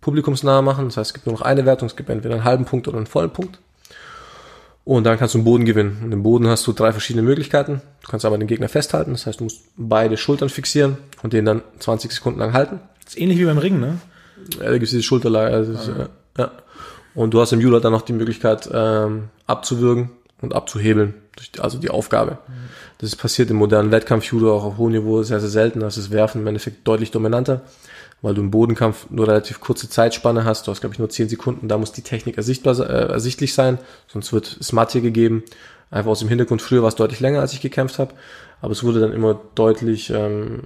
[0.00, 0.86] publikumsnah machen.
[0.86, 2.96] Das heißt, es gibt nur noch eine Wertung, es gibt entweder einen halben Punkt oder
[2.96, 3.58] einen vollen Punkt.
[4.88, 5.98] Und dann kannst du einen Boden gewinnen.
[6.02, 7.82] Und im Boden hast du drei verschiedene Möglichkeiten.
[8.02, 11.44] Du kannst aber den Gegner festhalten, das heißt, du musst beide Schultern fixieren und den
[11.44, 12.80] dann 20 Sekunden lang halten.
[13.04, 13.98] Das ist ähnlich wie beim Ringen, ne?
[14.58, 15.54] Ja, da gibt es diese Schulterlage.
[15.54, 16.06] Also ist, äh,
[16.38, 16.52] ja.
[17.14, 20.08] Und du hast im Judo dann noch die Möglichkeit, ähm, abzuwürgen
[20.40, 21.12] und abzuhebeln.
[21.58, 22.38] Also die Aufgabe.
[22.96, 25.80] Das passiert im modernen Wettkampf-Judo auch auf hohem Niveau sehr, sehr selten.
[25.80, 27.60] Das ist Werfen im Endeffekt deutlich dominanter,
[28.22, 30.66] weil du im Bodenkampf nur relativ kurze Zeitspanne hast.
[30.66, 31.68] Du hast, glaube ich, nur 10 Sekunden.
[31.68, 33.78] Da muss die Technik ersichtbar, äh, ersichtlich sein.
[34.08, 35.44] Sonst wird Smart hier gegeben.
[35.90, 36.62] Einfach aus dem Hintergrund.
[36.62, 38.14] Früher war es deutlich länger, als ich gekämpft habe.
[38.60, 40.62] Aber es wurde dann immer deutlich ähm,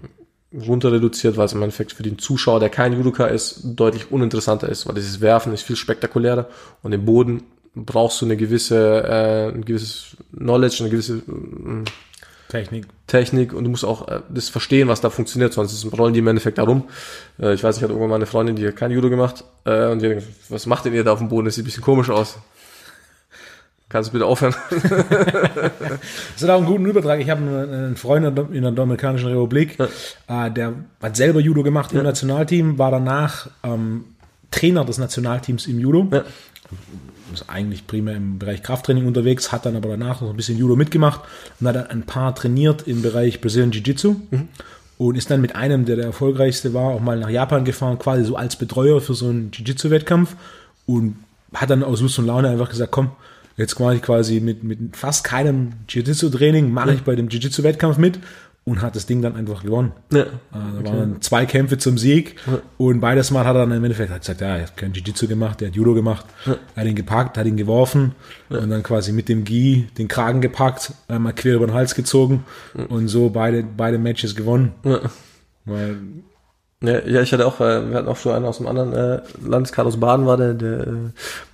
[0.55, 4.69] runter reduziert, weil es im Endeffekt für den Zuschauer, der kein Judoka ist, deutlich uninteressanter
[4.69, 6.49] ist, weil dieses Werfen ist viel spektakulärer
[6.83, 7.43] und im Boden
[7.75, 11.85] brauchst du eine gewisse, äh, ein gewisses Knowledge, eine gewisse äh,
[12.53, 12.87] Technik.
[13.07, 16.27] Technik und du musst auch äh, das verstehen, was da funktioniert, sonst rollen die im
[16.29, 16.85] Endeffekt da rum.
[17.41, 19.87] Äh, ich weiß, ich hatte irgendwann mal eine Freundin, die hat kein Judo gemacht äh,
[19.87, 21.47] und die hat gesagt, was macht denn ihr da auf dem Boden?
[21.47, 22.37] Das sieht ein bisschen komisch aus.
[23.89, 24.55] Kannst du bitte aufhören?
[24.71, 27.21] Das hat auch einen guten Übertrag.
[27.21, 29.79] Ich habe einen Freund in der- in der Dominikanischen Republik,
[30.29, 34.05] äh, der hat selber Judo gemacht im Nationalteam, war danach ähm,
[34.51, 36.09] Trainer des Nationalteams im Judo.
[36.11, 36.25] Ja.
[37.33, 40.77] Ist eigentlich primär im Bereich Krafttraining unterwegs, hat dann aber danach noch ein bisschen Judo
[40.77, 41.21] mitgemacht
[41.61, 44.17] und hat dann ein paar trainiert im Bereich Brazilian Jiu-Jitsu.
[44.99, 48.25] und ist dann mit einem, der der erfolgreichste war, auch mal nach Japan gefahren, quasi
[48.25, 50.37] so als Betreuer für so einen Jiu-Jitsu-Wettkampf
[50.87, 51.17] und
[51.55, 53.11] hat dann aus Lust und Laune einfach gesagt, komm,
[53.57, 58.19] jetzt quasi quasi mit, mit fast keinem Jiu-Jitsu-Training mache ich bei dem Jiu-Jitsu-Wettkampf mit
[58.65, 59.93] und hat das Ding dann einfach gewonnen.
[60.13, 60.21] Ja.
[60.23, 60.27] Äh,
[60.85, 62.37] Da waren zwei Kämpfe zum Sieg
[62.79, 65.27] und beides Mal hat er dann im Endeffekt hat gesagt, ja, er hat kein Jiu-Jitsu
[65.27, 68.15] gemacht, er hat Judo gemacht, er hat ihn gepackt, hat ihn geworfen
[68.51, 72.45] und dann quasi mit dem Gi den Kragen gepackt, einmal quer über den Hals gezogen
[72.89, 74.73] und so beide, beide Matches gewonnen.
[74.85, 75.01] Ja.
[75.65, 75.97] Weil,
[76.85, 79.23] Ja, ja, ich hatte auch, äh, wir hatten auch schon einen aus einem anderen äh,
[79.45, 80.95] Landeskart aus Baden war der, der äh,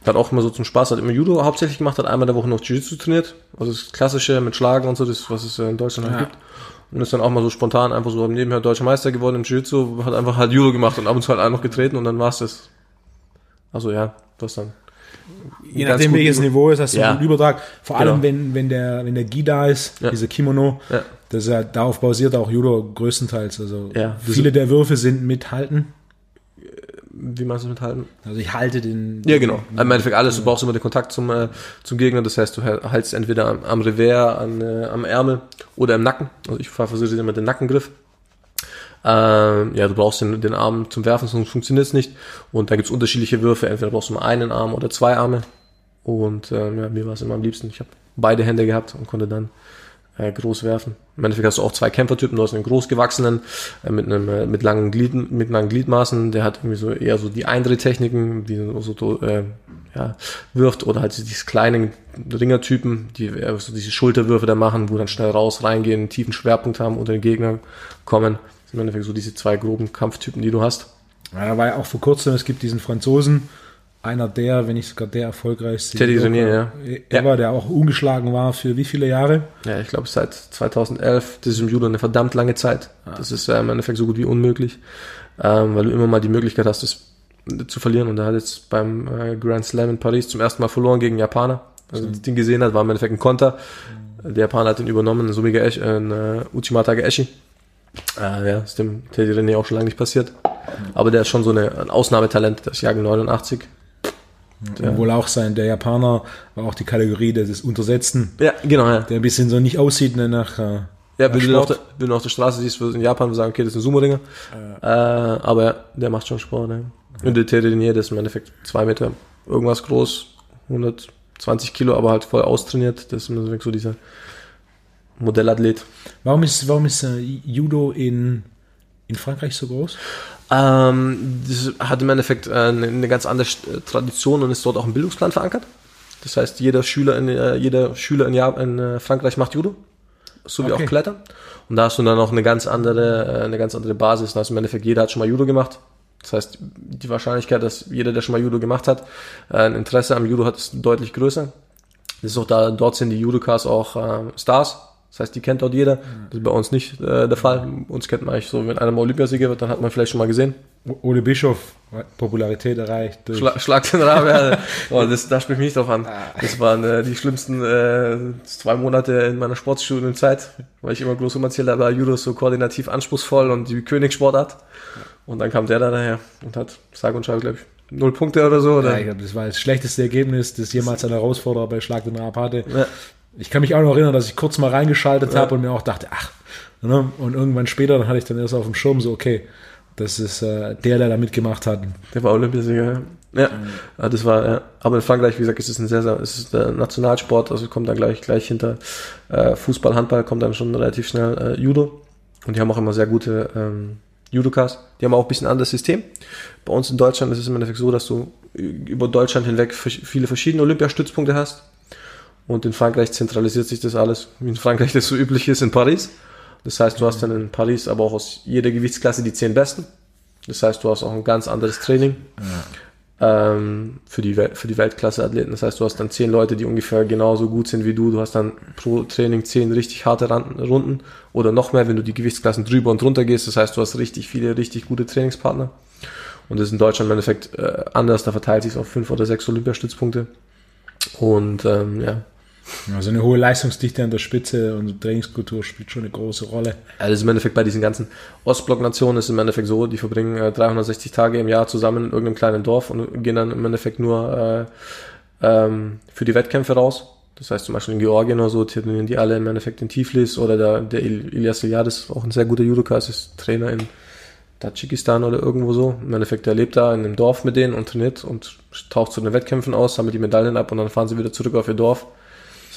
[0.07, 2.49] hat auch immer so zum Spaß, hat immer Judo hauptsächlich gemacht, hat einmal der Woche
[2.49, 6.11] noch Jiu-Jitsu trainiert, also das Klassische mit Schlagen und so, das, was es in Deutschland
[6.11, 6.27] halt Ja.
[6.27, 6.39] gibt.
[6.91, 10.05] Und ist dann auch mal so spontan einfach so nebenher deutscher Meister geworden im Jiu-Jitsu,
[10.05, 12.19] hat einfach halt Judo gemacht und ab und zu halt einen noch getreten und dann
[12.19, 12.71] war's das.
[13.73, 14.73] Also ja, das dann.
[15.75, 17.11] je nachdem welches Niveau ist, hast du Ja.
[17.13, 17.61] einen Übertrag.
[17.83, 18.13] Vor Genau.
[18.13, 20.11] allem, wenn, wenn der, wenn der Gi da ist, Ja.
[20.11, 21.03] dieser Kimono, Ja.
[21.29, 23.61] das ist ja, darauf basiert auch Judo größtenteils.
[23.61, 24.17] Also Ja.
[24.23, 25.93] viele der Würfe sind mit Halten.
[27.21, 28.07] Wie meinst du mithalten?
[28.25, 29.23] Also ich halte den.
[29.27, 29.63] Ja, genau.
[29.73, 30.37] Im Endeffekt alles.
[30.37, 31.49] Du brauchst immer den Kontakt zum, äh,
[31.83, 32.23] zum Gegner.
[32.23, 35.41] Das heißt, du haltst entweder am, am Revers, an, äh, am Ärmel
[35.77, 36.31] oder im Nacken.
[36.47, 37.91] Also ich versuche immer den Nackengriff.
[39.05, 42.13] Ähm, ja, du brauchst den, den Arm zum Werfen, sonst funktioniert es nicht.
[42.53, 43.69] Und da gibt's unterschiedliche Würfe.
[43.69, 45.43] Entweder brauchst du nur einen Arm oder zwei Arme.
[46.05, 47.69] Und ähm, ja, mir war es immer am liebsten.
[47.69, 49.51] Ich habe beide Hände gehabt und konnte dann
[50.19, 50.97] äh, groß werfen.
[51.17, 52.37] Im Endeffekt hast du auch zwei Kämpfertypen.
[52.37, 53.41] Du hast einen großgewachsenen
[53.85, 56.33] äh, mit einem äh, mit langen Glied, mit langen Gliedmaßen.
[56.33, 59.45] Der hat irgendwie so eher so die Eindrehtechniken, die so, äh,
[59.95, 60.17] ja,
[60.53, 61.93] wirft oder halt diese kleinen
[62.31, 66.33] Ringertypen, die eher so diese Schulterwürfe da machen, wo dann schnell raus reingehen, einen tiefen
[66.33, 67.59] Schwerpunkt haben unter den Gegner
[68.05, 68.35] kommen.
[68.35, 70.89] Das sind im Endeffekt so diese zwei groben Kampftypen, die du hast.
[71.33, 73.49] Ja, da war ja auch vor kurzem, es gibt diesen Franzosen,
[74.09, 75.99] einer der, wenn nicht sogar der erfolgreichste.
[75.99, 76.97] Teddy Judoka Renier, ja.
[77.09, 79.43] Ever, der auch ungeschlagen war für wie viele Jahre?
[79.65, 82.91] Ja, ich glaube seit 2011, das ist im Judo eine verdammt lange Zeit.
[83.17, 84.79] Das ist äh, im Endeffekt so gut wie unmöglich,
[85.43, 87.01] ähm, weil du immer mal die Möglichkeit hast, das
[87.69, 88.09] zu verlieren.
[88.09, 91.19] Und er hat jetzt beim äh, Grand Slam in Paris zum ersten Mal verloren gegen
[91.19, 91.63] Japaner.
[91.91, 93.59] Also das Ding gesehen hat, war im Endeffekt ein Konter.
[94.23, 97.29] Der Japaner hat ihn übernommen, Sumiga Eshi, äh, Uchimata Eshi.
[98.21, 100.33] Äh, ja, ist dem Teddy René auch schon lange nicht passiert.
[100.95, 103.61] Aber der ist schon so eine, ein Ausnahmetalent, der ist Jahrgang 89.
[104.61, 106.23] Und wohl auch sein, der Japaner
[106.55, 109.01] war auch die Kategorie des Untersetzten, Ja, genau, ja.
[109.01, 110.59] der ein bisschen so nicht aussieht ne, nach.
[110.59, 110.81] Äh,
[111.19, 113.63] Ja, wenn du, auf der, wenn du auf der Straße siehst, in Japan sagen, okay,
[113.63, 114.21] das ist ein Sumo-Ringer.
[114.83, 116.69] Äh, aber ja, der macht schon Sport.
[116.69, 116.85] Ne?
[117.25, 119.13] Und der Teddy Renier, der ist im Endeffekt zwei Meter
[119.47, 120.27] irgendwas groß,
[120.69, 123.13] 120 Kilo, aber halt voll austrainiert.
[123.13, 123.95] Das ist im Endeffekt so dieser
[125.19, 125.85] Modellathlet.
[126.25, 128.45] warum ist, warum ist äh, Judo in,
[129.09, 129.97] in Frankreich so groß?
[130.51, 134.87] Ähm, das hat im Endeffekt äh, eine, ganz andere äh, Tradition und ist dort auch
[134.87, 135.65] im Bildungsplan verankert.
[136.23, 139.77] Das heißt, jeder Schüler in, äh, jeder Schüler in, Japan, in Frankreich macht Judo,
[140.47, 140.85] so wie Okay.
[140.85, 141.17] auch Klettern.
[141.69, 144.33] Und da hast du dann auch eine ganz andere, eine ganz andere Basis.
[144.33, 145.79] Du im Endeffekt jeder hat schon mal Judo gemacht.
[146.23, 149.05] Das heißt, die Wahrscheinlichkeit, dass jeder, der schon mal Judo gemacht hat,
[149.51, 151.53] ein Interesse am Judo hat, ist deutlich größer.
[152.23, 154.79] Das ist auch da, dort sind die Judokas auch äh, Stars.
[155.11, 155.97] Das heißt, die kennt dort jeder.
[155.97, 157.67] Das ist bei uns nicht äh, der Fall.
[157.89, 160.19] Uns kennt man eigentlich so, wenn einer mal Olympiasieger wird, dann hat man vielleicht schon
[160.19, 160.55] mal gesehen.
[161.03, 163.21] Ole Bischof hat Popularität erreicht.
[163.25, 164.59] Durch, Schla Schlag den Rabe.
[164.91, 166.07] Oh, das, da spricht mich nicht drauf an.
[166.41, 170.51] Das waren äh, die schlimmsten äh, zwei Monate in meiner Sportstudienzeit,
[170.83, 174.59] weil ich immer groß erzählt habe, Judo ist so koordinativ anspruchsvoll und die Königssportart.
[175.27, 178.47] Und dann kam der da daher und hat, sage und schreibe, glaube ich, null Punkte
[178.47, 178.75] oder so.
[178.75, 178.93] Oder?
[178.93, 182.17] ja, ich glaub, das war das schlechteste Ergebnis, das jemals ein Herausforderer bei Schlag den
[182.17, 182.65] Raab hatte.
[182.69, 182.87] Ja.
[183.39, 185.83] Ich kann mich auch noch erinnern, dass ich kurz mal reingeschaltet habe und mir auch
[185.83, 186.33] dachte, ach,
[186.83, 187.11] ne?
[187.19, 189.47] und irgendwann später, dann hatte ich dann erst auf dem Schirm so, okay,
[189.97, 191.81] das ist äh, der, der da mitgemacht hat.
[192.15, 193.03] Der war Olympiasieger, ja.
[193.35, 193.51] Ja,
[193.99, 194.63] ja, das war, ja.
[194.81, 197.69] Aber in Frankreich, wie gesagt, ist es ein sehr, sehr, es ist der Nationalsport, also
[197.69, 198.79] kommt dann gleich, gleich hinter
[199.29, 202.01] äh, Fußball, Handball, kommt dann schon relativ schnell äh, Judo.
[202.47, 203.99] Und die haben auch immer sehr gute ähm,
[204.31, 204.79] Judokas.
[205.01, 206.03] Die haben auch ein bisschen anderes System.
[206.65, 210.27] Bei uns in Deutschland ist es im Endeffekt so, dass du über Deutschland hinweg viele
[210.27, 211.63] verschiedene Olympiastützpunkte hast.
[212.49, 215.71] Und in Frankreich zentralisiert sich das alles, wie in Frankreich das so üblich ist, in
[215.71, 216.11] Paris.
[216.65, 219.87] Das heißt, du hast dann in Paris aber auch aus jeder Gewichtsklasse die zehn Besten.
[220.47, 222.17] Das heißt, du hast auch ein ganz anderes Training
[223.21, 225.51] ähm, für die, für die Weltklasse-Athleten.
[225.51, 228.11] Das heißt, du hast dann zehn Leute, die ungefähr genauso gut sind wie du.
[228.11, 231.01] Du hast dann pro Training zehn richtig harte Runden
[231.35, 233.47] oder noch mehr, wenn du die Gewichtsklassen drüber und drunter gehst.
[233.47, 235.71] Das heißt, du hast richtig viele, richtig gute Trainingspartner.
[236.49, 238.25] Und das ist in Deutschland im Endeffekt äh, anders.
[238.25, 240.29] Da verteilt sich auf fünf oder sechs Olympiastützpunkte.
[241.19, 242.23] Und ähm, ja,
[242.95, 246.75] Also eine hohe Leistungsdichte an der Spitze und Trainingskultur spielt schon eine große Rolle.
[246.99, 248.09] Also im Endeffekt bei diesen ganzen
[248.45, 252.35] Ostblock-Nationen ist im Endeffekt so, die verbringen äh, 360 Tage im Jahr zusammen in irgendeinem
[252.35, 254.69] kleinen Dorf und gehen dann im Endeffekt nur
[255.43, 257.07] äh, ähm, für die Wettkämpfe raus.
[257.37, 260.39] Das heißt zum Beispiel in Georgien oder so trainieren die alle im Endeffekt in Tiflis
[260.39, 263.87] oder der, der Ilias Iliadis, auch ein sehr guter Judoka, ist Trainer in
[264.59, 265.95] Tadschikistan oder irgendwo so.
[266.03, 268.57] Im Endeffekt, der lebt da in einem Dorf mit denen und trainiert und
[268.91, 271.55] taucht zu den Wettkämpfen aus, sammelt die Medaillen ab und dann fahren sie wieder zurück
[271.55, 272.07] auf ihr Dorf.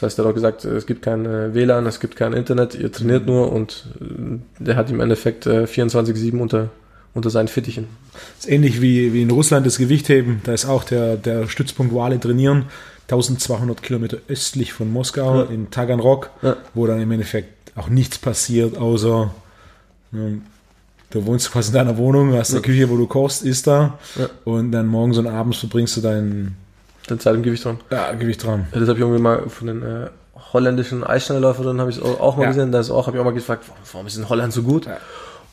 [0.01, 2.73] Das heißt, er hat auch gesagt, es gibt kein äh, WLAN, es gibt kein Internet,
[2.73, 6.69] ihr trainiert nur und äh, der hat im Endeffekt 24-7 äh, unter,
[7.13, 7.87] unter seinen Fittichen.
[8.11, 10.41] Das ist ähnlich wie, wie in Russland das Gewichtheben.
[10.43, 12.65] Da ist auch der, der Stützpunkt, wo alle trainieren,
[13.03, 15.49] 1200 Kilometer östlich von Moskau ja.
[15.51, 16.57] in Taganrog, ja.
[16.73, 19.31] wo dann im Endeffekt auch nichts passiert, außer
[20.13, 20.41] ähm,
[21.11, 23.99] Du wohnst quasi in deiner Wohnung, hast eine Küche, wo du kochst, isst da
[24.45, 26.55] und dann morgens und abends verbringst du dein,
[27.07, 27.79] dein Zeit im Gewicht dran.
[27.89, 28.67] Ja, Gewicht dran.
[28.73, 30.09] Ja, das habe ich irgendwie mal von den äh,
[30.53, 32.49] holländischen Eisschnellläuferinnen habe ich auch, mal ja.
[32.49, 32.71] gesehen.
[32.71, 34.87] Da ist auch habe ich auch mal gefragt, warum, warum ist in Holland so gut?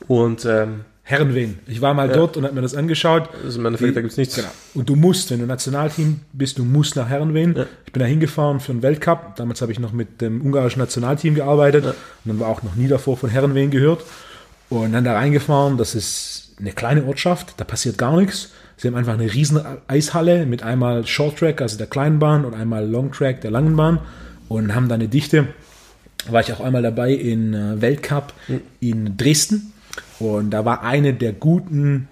[0.06, 1.60] Und ähm, Herrenwehen.
[1.66, 3.30] Ich war mal dort und habe mir das angeschaut.
[3.42, 4.36] Also im Endeffekt, da gibt es nichts.
[4.36, 4.48] Genau.
[4.74, 7.56] Und du musst, wenn du Nationalteam bist, du musst nach Herrenwehen.
[7.86, 9.36] Ich bin da hingefahren für einen Weltcup.
[9.36, 11.86] Damals habe ich noch mit dem ungarischen Nationalteam gearbeitet.
[11.86, 11.94] Und
[12.26, 14.04] dann war auch noch nie davor von Herrenwehen gehört.
[14.68, 18.50] Und dann da reingefahren, das ist eine kleine Ortschaft, da passiert gar nichts.
[18.78, 22.54] Sie haben einfach eine riesen Eishalle mit einmal Short Track, also der kleinen Bahn, und
[22.54, 23.98] einmal Long Track, der langen Bahn,
[24.48, 25.48] und haben da eine Dichte.
[26.30, 28.32] War ich auch einmal dabei in äh, Weltcup
[28.80, 29.72] in Dresden.
[30.20, 32.06] Und da war eine der guten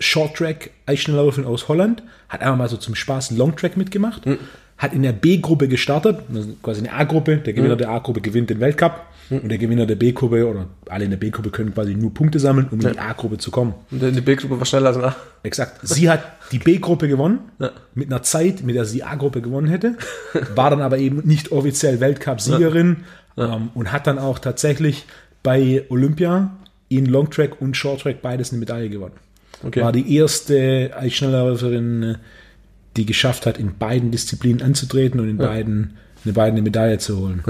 [0.00, 4.38] Short Track Eisschnellläufer aus Holland, hat einfach mal so zum Spaß Long Track mitgemacht, mhm.
[4.78, 7.78] hat in der B-Gruppe gestartet, also quasi eine A-Gruppe, der Gewinner mhm.
[7.78, 9.00] der A-Gruppe gewinnt den Weltcup
[9.30, 12.68] und der Gewinner der B-Gruppe oder alle in der B-Gruppe können quasi nur Punkte sammeln,
[12.70, 12.88] um ja.
[12.88, 13.74] in die A-Gruppe zu kommen.
[13.90, 15.16] Und die B-Gruppe war schneller als A.
[15.42, 15.86] Exakt.
[15.86, 17.70] Sie hat die B-Gruppe gewonnen, ja.
[17.94, 19.96] mit einer Zeit, mit der sie die A-Gruppe gewonnen hätte,
[20.54, 22.98] war dann aber eben nicht offiziell Weltcup-Siegerin
[23.36, 23.56] ja.
[23.56, 25.06] ähm, und hat dann auch tatsächlich
[25.42, 26.56] bei Olympia
[26.88, 29.14] in Longtrack und Shorttrack beides eine Medaille gewonnen.
[29.62, 29.80] Okay.
[29.80, 32.16] War die erste Schnellläuferin,
[32.96, 37.18] die geschafft hat, in beiden Disziplinen anzutreten und in beiden eine beiden eine Medaille zu
[37.18, 37.42] holen.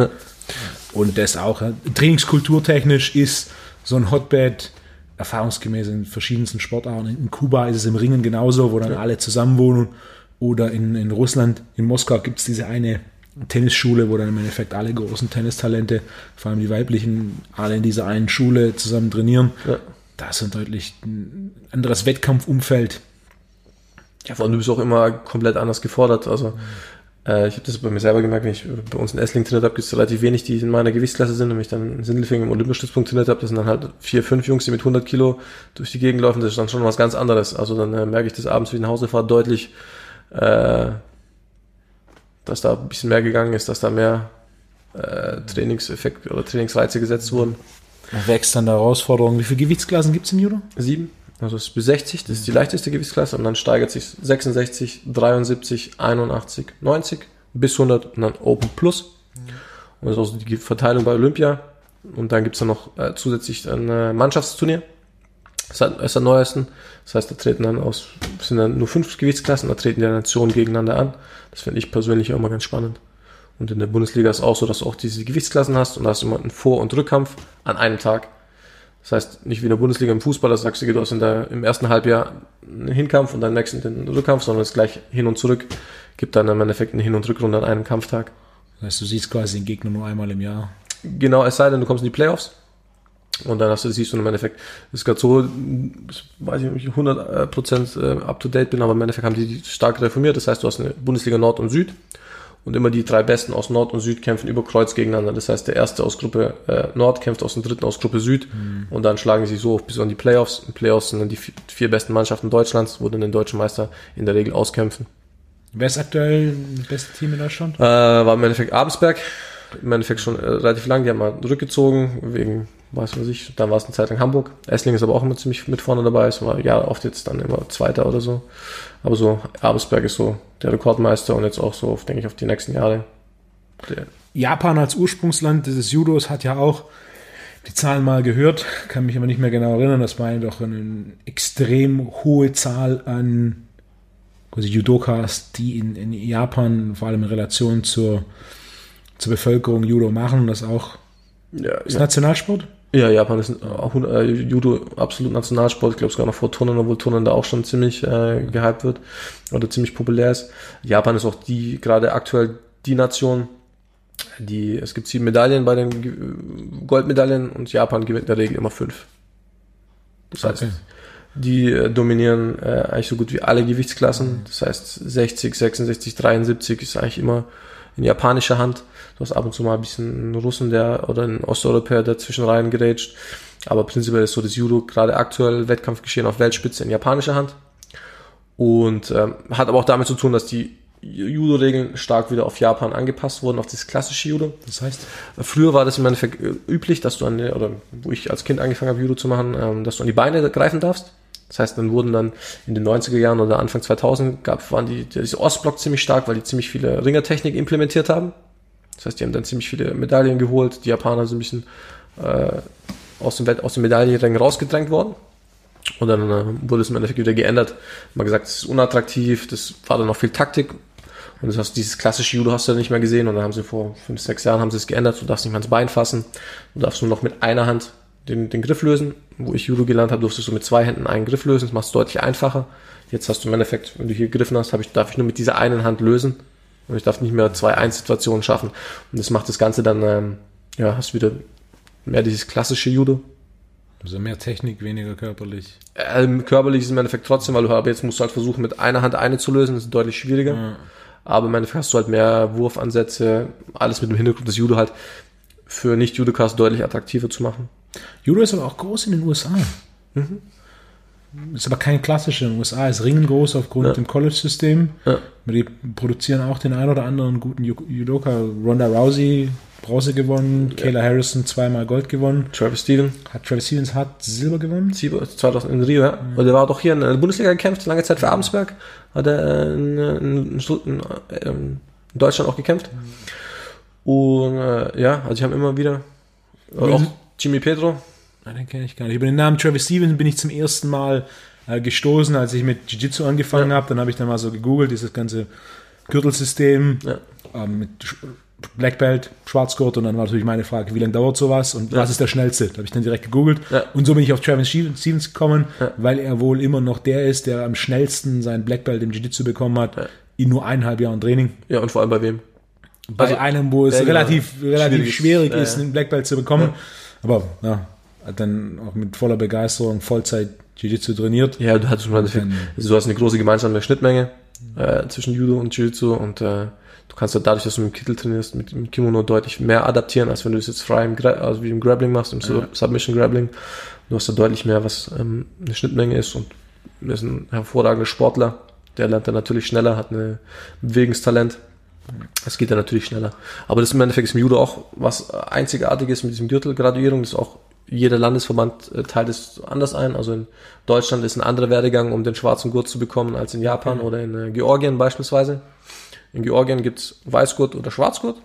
[0.94, 1.62] Und das auch,
[1.94, 3.50] trainingskulturtechnisch ist
[3.82, 4.70] so ein Hotbed
[5.16, 7.08] erfahrungsgemäß in verschiedensten Sportarten.
[7.08, 8.98] In Kuba ist es im Ringen genauso, wo dann ja.
[8.98, 9.88] alle zusammen wohnen.
[10.40, 13.00] Oder in, in Russland, in Moskau gibt es diese eine
[13.48, 16.02] Tennisschule, wo dann im Endeffekt alle großen Tennistalente,
[16.36, 19.52] vor allem die weiblichen, alle in dieser einen Schule zusammen trainieren.
[19.66, 19.78] Ja.
[20.16, 20.94] Da ist ein deutlich
[21.72, 23.00] anderes Wettkampfumfeld.
[24.26, 26.28] Ja, vor allem du bist auch immer komplett anders gefordert.
[26.28, 26.54] Also
[27.26, 29.64] äh, ich habe das bei mir selber gemerkt, wenn ich bei uns in Essling trainiert
[29.64, 31.50] habe, gibt es relativ wenig, die in meiner Gewichtsklasse sind.
[31.50, 34.46] Wenn ich dann in Sindelfing im Olympiastützpunkt trainiert habe, das sind dann halt vier, fünf
[34.46, 35.40] Jungs, die mit 100 Kilo
[35.74, 36.40] durch die Gegend laufen.
[36.40, 37.54] Das ist dann schon was ganz anderes.
[37.54, 39.72] Also dann äh, merke ich das abends, wie ich nach Hause fahre, deutlich,
[40.30, 40.90] äh,
[42.44, 44.28] dass da ein bisschen mehr gegangen ist, dass da mehr
[44.92, 47.54] äh, Trainingseffekt oder Trainingsreize gesetzt wurden.
[48.26, 49.38] Wächst dann der Herausforderung.
[49.38, 50.60] Wie viele Gewichtsklassen gibt es im Judo?
[50.76, 51.10] Sieben.
[51.44, 55.02] Also es ist bis 60, das ist die leichteste Gewichtsklasse und dann steigert sich 66,
[55.06, 57.20] 73, 81, 90
[57.52, 59.02] bis 100 und dann Open Plus.
[60.00, 61.60] Und das ist auch die Verteilung bei Olympia.
[62.16, 64.82] Und dann gibt es dann noch äh, zusätzlich ein äh, Mannschaftsturnier.
[65.68, 66.68] Das ist am neuesten.
[67.04, 68.06] Das heißt, da treten dann aus,
[68.40, 71.14] sind dann nur fünf Gewichtsklassen, da treten die Nationen gegeneinander an.
[71.50, 73.00] Das finde ich persönlich auch mal ganz spannend.
[73.58, 76.10] Und in der Bundesliga ist auch so, dass du auch diese Gewichtsklassen hast und da
[76.10, 78.28] hast du immer einen Vor- und Rückkampf an einem Tag.
[79.04, 81.20] Das heißt, nicht wie in der Bundesliga im Fußball, das sagst du, du hast in
[81.20, 82.32] der, im ersten Halbjahr
[82.66, 85.66] einen Hinkampf und dann im nächsten den Rückkampf, sondern es gleich hin und zurück.
[86.16, 88.32] Gibt dann im Endeffekt eine Hin- und Rückrunde an einem Kampftag.
[88.76, 90.70] Das heißt, du siehst quasi den Gegner nur einmal im Jahr.
[91.02, 92.52] Genau, es sei denn, du kommst in die Playoffs.
[93.44, 94.58] Und dann hast du, siehst du im Endeffekt,
[94.90, 95.46] das ist gerade so,
[96.38, 100.00] weiß ich nicht, 100% äh, up to date bin, aber im Endeffekt haben die stark
[100.00, 100.36] reformiert.
[100.36, 101.92] Das heißt, du hast eine Bundesliga Nord und Süd
[102.64, 105.32] und immer die drei Besten aus Nord und Süd kämpfen über Kreuz gegeneinander.
[105.32, 108.48] Das heißt, der erste aus Gruppe äh, Nord kämpft aus dem dritten aus Gruppe Süd
[108.52, 108.86] mhm.
[108.90, 110.62] und dann schlagen sie so bis an die Playoffs.
[110.66, 113.90] In Playoffs sind dann die vier, vier besten Mannschaften Deutschlands, wo dann den deutschen Meister
[114.16, 115.06] in der Regel auskämpfen.
[115.72, 117.76] Wer ist aktuell das beste Team in Deutschland?
[117.76, 119.18] Äh, war im Endeffekt Abensberg.
[119.82, 121.02] Im Endeffekt schon äh, relativ lang.
[121.02, 124.50] Die haben mal rückgezogen wegen weiß was ich, dann war es eine Zeit lang Hamburg.
[124.66, 127.40] Essling ist aber auch immer ziemlich mit vorne dabei, es war ja oft jetzt dann
[127.40, 128.42] immer Zweiter oder so.
[129.02, 132.46] Aber so, Abelsberg ist so der Rekordmeister und jetzt auch so, denke ich, auf die
[132.46, 133.04] nächsten Jahre.
[133.88, 136.84] Der Japan als Ursprungsland des Judos hat ja auch
[137.66, 140.00] die Zahlen mal gehört, kann mich aber nicht mehr genau erinnern.
[140.00, 143.68] Das war ja doch eine extrem hohe Zahl an
[144.50, 148.24] quasi Judokas, die in, in Japan, vor allem in Relation zur,
[149.18, 150.46] zur Bevölkerung Judo machen.
[150.46, 150.98] Das auch
[151.52, 152.00] ja, ist ja.
[152.00, 152.66] Nationalsport?
[152.94, 155.94] Ja, Japan ist auch äh, Judo absolut Nationalsport.
[155.94, 159.00] Ich glaube sogar noch vor Turnen, obwohl Turnen da auch schon ziemlich äh, gehypt wird
[159.50, 160.50] oder ziemlich populär ist.
[160.84, 163.48] Japan ist auch die gerade aktuell die Nation,
[164.38, 168.70] die es gibt sieben Medaillen bei den Goldmedaillen und Japan gewinnt in der Regel immer
[168.70, 169.06] fünf.
[170.30, 170.72] Das heißt, okay.
[171.34, 174.42] die äh, dominieren äh, eigentlich so gut wie alle Gewichtsklassen.
[174.46, 177.46] Das heißt 60, 66, 73 ist eigentlich immer
[177.96, 178.82] in japanischer Hand.
[179.16, 182.18] Du hast ab und zu mal ein bisschen einen Russen der oder einen Osteuropäer, der
[182.18, 183.14] zwischen rein gerätscht.
[183.66, 187.54] Aber prinzipiell ist so das Judo gerade aktuell Wettkampfgeschehen auf Weltspitze in japanischer Hand.
[188.56, 192.92] Und ähm, hat aber auch damit zu tun, dass die Judo-Regeln stark wieder auf Japan
[192.92, 194.54] angepasst wurden, auf das klassische Judo.
[194.66, 195.06] Das heißt,
[195.38, 198.44] Früher war das im Endeffekt äh, üblich, dass du an der, oder wo ich als
[198.44, 201.12] Kind angefangen habe, Judo zu machen, ähm, dass du an die Beine greifen darfst.
[201.48, 202.32] Das heißt, dann wurden dann
[202.66, 206.36] in den 90er Jahren oder Anfang 2000 gab, waren die, diese Ostblock ziemlich stark, weil
[206.36, 208.32] die ziemlich viele Ringertechnik implementiert haben.
[208.96, 210.84] Das heißt, die haben dann ziemlich viele Medaillen geholt.
[210.84, 211.64] Die Japaner sind ein bisschen
[212.22, 212.52] äh,
[213.20, 215.14] aus dem, aus dem Medaillenrängen rausgedrängt worden.
[216.00, 217.74] Und dann äh, wurde es im Endeffekt wieder geändert.
[218.14, 220.72] Man gesagt, das ist unattraktiv, das war dann noch viel Taktik.
[220.72, 223.28] Und das heißt, dieses klassische Judo hast du dann nicht mehr gesehen.
[223.28, 225.20] Und dann haben sie vor fünf, sechs Jahren haben sie es geändert.
[225.20, 226.24] Du darfst nicht mehr ins Bein fassen.
[226.74, 227.92] Du darfst nur noch mit einer Hand
[228.28, 229.14] den, den Griff lösen.
[229.38, 231.66] Wo ich Judo gelernt habe, durftest du mit zwei Händen einen Griff lösen.
[231.66, 232.66] Das macht es deutlich einfacher.
[233.10, 235.38] Jetzt hast du im Endeffekt, wenn du hier gegriffen hast, ich, darf ich nur mit
[235.38, 236.36] dieser einen Hand lösen.
[236.88, 238.70] Und ich darf nicht mehr zwei Einsituationen schaffen.
[239.12, 240.36] Und das macht das Ganze dann, ähm,
[240.76, 241.32] ja, hast wieder
[242.04, 243.22] mehr dieses klassische Judo.
[244.02, 245.78] also mehr Technik, weniger körperlich.
[245.94, 248.78] Ähm, körperlich ist im Endeffekt trotzdem, weil du aber jetzt musst du halt versuchen, mit
[248.78, 250.76] einer Hand eine zu lösen, das ist deutlich schwieriger.
[251.24, 254.92] Aber im Endeffekt hast du halt mehr Wurfansätze, alles mit dem Hintergrund, das Judo halt
[255.66, 257.70] für Nicht-Judokas deutlich attraktiver zu machen.
[258.24, 259.50] Judo ist aber auch groß in den USA.
[261.52, 262.46] Ist aber kein klassischer.
[262.46, 263.92] In den USA ist Ringen groß aufgrund Ja.
[263.92, 264.90] dem College-System.
[265.04, 265.18] Ja.
[265.46, 265.64] Die
[265.96, 268.30] produzieren auch den ein oder anderen guten Ju- Judoka.
[268.64, 269.48] Ronda Rousey
[269.82, 272.46] Bronze gewonnen, Kayla Harrison zweimal Gold gewonnen.
[272.52, 274.94] Travis Steven, Hat Travis Stevens hat Silber gewonnen?
[274.94, 276.18] 2000 in Rio, ja.
[276.36, 278.74] Und der war doch hier in der Bundesliga gekämpft, lange Zeit für Abensberg.
[279.14, 281.00] Hat er in, in, in,
[281.42, 281.80] in
[282.14, 282.88] Deutschland auch gekämpft.
[284.04, 286.00] Und äh, ja, also ich habe immer wieder.
[286.78, 287.02] Auch
[287.38, 288.00] Jimmy Pedro,
[288.46, 289.14] Nein, den kenne ich gar nicht.
[289.16, 291.24] Über den Namen Travis Stevens bin ich zum ersten Mal
[291.66, 293.86] äh, gestoßen, als ich mit Jiu-Jitsu angefangen habe.
[293.88, 295.46] Dann habe ich dann mal so gegoogelt, dieses ganze
[296.08, 297.18] Gürtelsystem Ja.
[297.54, 297.88] ähm, mit
[298.76, 302.10] Black Belt, Schwarzgurt und dann war natürlich meine Frage, wie lange dauert sowas und was
[302.10, 302.66] ist der schnellste?
[302.68, 303.84] Da habe ich dann direkt gegoogelt Ja.
[303.94, 305.92] und so bin ich auf Travis Stevens gekommen, Ja.
[305.96, 309.44] weil er wohl immer noch der ist, der am schnellsten sein Black Belt im Jiu-Jitsu
[309.44, 310.06] bekommen hat, Ja.
[310.36, 311.50] in nur eineinhalb Jahren Training.
[311.68, 312.40] ja, und vor allem bei wem?
[313.08, 315.72] Bei Also, einem, wo es ja, relativ, relativ Schwierig ist.
[315.74, 315.82] Ja, ja.
[315.84, 316.70] einen Black Belt zu bekommen.
[317.24, 317.86] Aber ja,
[318.24, 321.58] hat dann auch mit voller Begeisterung Vollzeit Jiu-Jitsu trainiert.
[321.60, 324.30] Ja, du hast dann- also du hast eine große gemeinsame Schnittmenge
[324.76, 326.66] äh, zwischen Judo und Jiu-Jitsu und äh,
[327.08, 329.86] du kannst halt dadurch, dass du mit dem Kittel trainierst, mit dem Kimono deutlich mehr
[329.88, 332.40] adaptieren, als wenn du es jetzt frei im, Gra also wie im Grappling machst, im
[332.40, 333.48] Sub- Submission Grappling.
[334.10, 336.46] Du hast da deutlich mehr, was ähm, eine Schnittmenge ist und
[337.06, 338.58] er ist ein hervorragender Sportler.
[338.96, 340.38] Der lernt dann natürlich schneller, hat ein
[340.82, 341.58] Bewegungstalent.
[342.44, 343.32] Das geht dann natürlich schneller.
[343.68, 347.22] Aber das ist im Endeffekt ist im Judo auch was Einzigartiges mit diesem Gürtelgraduierung.
[347.22, 350.16] Das ist auch jeder Landesverband äh, teilt es anders ein.
[350.16, 350.46] Also in
[350.86, 354.22] Deutschland ist ein anderer Werdegang, um den schwarzen Gurt zu bekommen, als in Japan oder
[354.22, 355.60] in äh, Georgien beispielsweise.
[356.32, 358.36] In Georgien gibt's Weißgurt oder Schwarzgurt.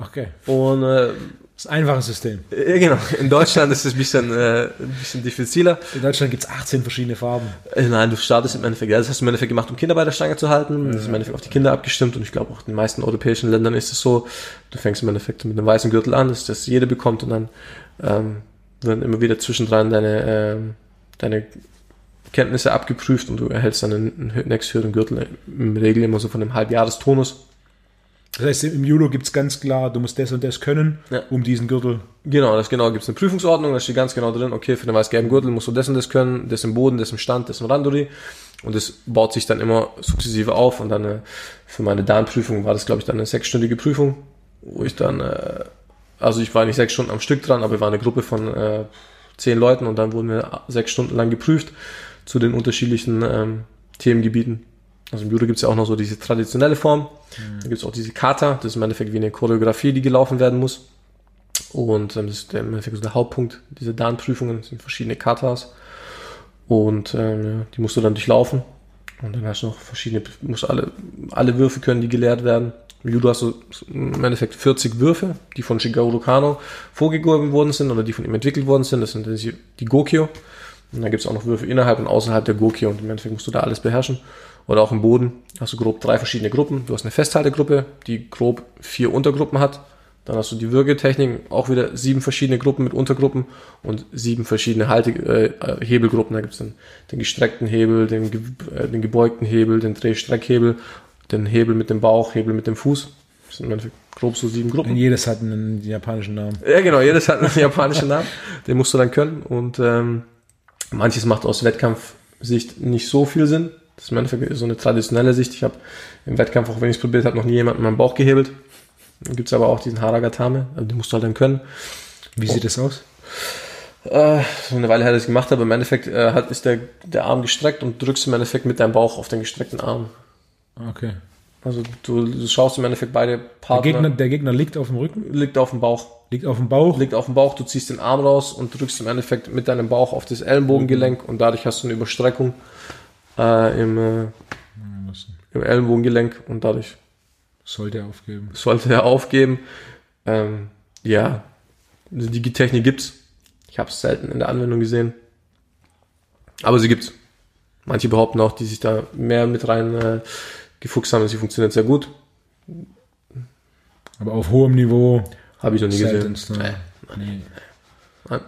[0.00, 0.28] Okay.
[0.46, 1.10] Und äh,
[1.56, 2.40] Das ist ein einfaches System.
[2.50, 5.78] äh, genau, in Deutschland ist es ein bisschen, äh, ein bisschen diffiziler.
[5.94, 7.46] In Deutschland gibt es 18 verschiedene Farben.
[7.74, 9.94] Äh, Nein, du startest im Endeffekt, ja, das hast du im Endeffekt gemacht, um Kinder
[9.94, 10.92] bei der Stange zu halten.
[10.92, 13.02] Das ist im Endeffekt auf die Kinder abgestimmt und ich glaube auch in den meisten
[13.02, 14.26] europäischen Ländern ist es so,
[14.70, 17.48] du fängst im Endeffekt mit einem weißen Gürtel an, dass das jeder bekommt und dann
[18.02, 18.36] ähm,
[18.82, 20.74] werden immer wieder zwischendrin deine, ähm,
[21.16, 21.46] deine
[22.32, 26.42] Kenntnisse abgeprüft und du erhältst dann einen, einen nächsthöheren Gürtel, im Regel immer so von
[26.42, 27.46] einem Halbjahrestonus.
[28.36, 31.22] Das heißt, im Judo gibt es ganz klar, du musst das und das können, Ja.
[31.30, 32.00] um diesen Gürtel.
[32.24, 34.94] Genau, das genau gibt es eine Prüfungsordnung, da steht ganz genau drin, okay, für den
[34.94, 37.60] weiß-gelben Gürtel musst du das und das können, das im Boden, das im Stand, das
[37.60, 38.08] im Randori.
[38.62, 40.80] Und das baut sich dann immer sukzessive auf.
[40.80, 41.18] Und dann äh,
[41.66, 44.16] für meine Dan-Prüfung war das, glaube ich, dann eine sechsstündige Prüfung,
[44.62, 45.64] wo ich dann, äh,
[46.18, 48.52] also ich war nicht sechs Stunden am Stück dran, aber wir waren eine Gruppe von
[48.54, 48.84] äh,
[49.36, 51.72] zehn Leuten und dann wurden wir sechs Stunden lang geprüft
[52.24, 53.64] zu den unterschiedlichen ähm,
[53.98, 54.64] Themengebieten.
[55.12, 57.08] Also im Judo gibt es ja auch noch so diese traditionelle Form.
[57.62, 60.40] Da gibt es auch diese Kata, das ist im Endeffekt wie eine Choreografie, die gelaufen
[60.40, 60.86] werden muss.
[61.72, 65.16] Und ähm, das ist der, im Endeffekt so der Hauptpunkt dieser Dan-Prüfungen, das sind verschiedene
[65.16, 65.72] Katas.
[66.68, 68.62] Und ähm, die musst du dann durchlaufen.
[69.22, 70.90] Und dann hast du noch verschiedene, musst alle,
[71.30, 72.72] alle Würfe können, die gelehrt werden.
[73.02, 73.54] Im Judo hast du
[73.88, 76.60] im Endeffekt 40 Würfe, die von Shigeru Kano
[76.92, 79.00] vorgegeben worden sind oder die von ihm entwickelt worden sind.
[79.00, 80.28] Das sind die die Gokyo.
[80.92, 82.90] Und dann gibt es auch noch Würfe innerhalb und außerhalb der Gokyo.
[82.90, 84.18] Und im Endeffekt musst du da alles beherrschen.
[84.66, 86.84] Oder auch im Boden hast du grob drei verschiedene Gruppen.
[86.86, 89.80] Du hast eine Festhaltegruppe, die grob vier Untergruppen hat.
[90.24, 93.44] Dann hast du die Würgetechnik, auch wieder sieben verschiedene Gruppen mit Untergruppen
[93.84, 96.34] und sieben verschiedene Halte, äh, Hebelgruppen.
[96.34, 96.74] Da gibt es dann
[97.12, 98.24] den gestreckten Hebel, den,
[98.74, 100.76] äh, den gebeugten Hebel, den Drehstreckhebel,
[101.30, 103.08] den Hebel mit dem Bauch, Hebel mit dem Fuß.
[103.46, 104.92] Das sind im Endeffekt grob so sieben Gruppen.
[104.92, 106.58] Und jedes hat einen japanischen Namen.
[106.68, 108.26] Ja, genau, jedes hat einen japanischen Namen.
[108.66, 109.42] Den musst du dann können.
[109.42, 110.22] Und ähm,
[110.90, 113.70] manches macht aus Wettkampfsicht nicht so viel Sinn.
[113.96, 115.54] Das ist im Endeffekt so eine traditionelle Sicht.
[115.54, 115.74] Ich habe
[116.26, 118.50] im Wettkampf, auch wenn ich es probiert habe, noch nie jemanden in meinen Bauch gehebelt.
[119.20, 121.60] Dann gibt's aber auch diesen Haragatame, also den musst du halt dann können.
[122.36, 123.02] Wie sieht das aus?
[124.04, 125.62] Äh, so eine Weile her, dass ich gemacht habe.
[125.62, 128.92] Im Endeffekt äh, hat, ist der, der Arm gestreckt und drückst im Endeffekt mit deinem
[128.92, 130.10] Bauch auf den gestreckten Arm.
[130.90, 131.12] Okay.
[131.64, 133.82] Also du, du schaust im Endeffekt beide Der Partner.
[133.82, 136.06] Gegner, der Gegner liegt auf dem Rücken, liegt auf dem Bauch.
[136.30, 136.98] liegt auf dem Bauch.
[136.98, 139.88] Liegt auf dem Bauch, du ziehst den Arm raus und drückst im Endeffekt mit deinem
[139.88, 142.54] Bauch auf das Ellenbogengelenk und dadurch hast du eine Überstreckung
[143.38, 144.26] äh, im, äh,
[145.52, 146.96] im Ellenbogengelenk und dadurch
[147.64, 148.50] Sollte er aufgeben.
[148.52, 149.58] sollte er aufgeben.
[150.24, 150.68] Ähm,
[151.02, 151.44] ja,
[152.10, 153.14] die Technik gibt's.
[153.68, 155.14] Ich habe es selten in der Anwendung gesehen.
[156.62, 157.12] Aber sie gibt's.
[157.84, 160.20] Manche behaupten auch, die sich da mehr mit rein äh,
[160.80, 162.08] gefuchst haben, sie funktioniert sehr gut.
[164.18, 165.22] Aber auf hohem Niveau
[165.58, 166.36] Habe ich noch nie gesehen.
[166.50, 166.76] Ne?
[167.16, 167.40] Nee.
[168.28, 168.40] Nein.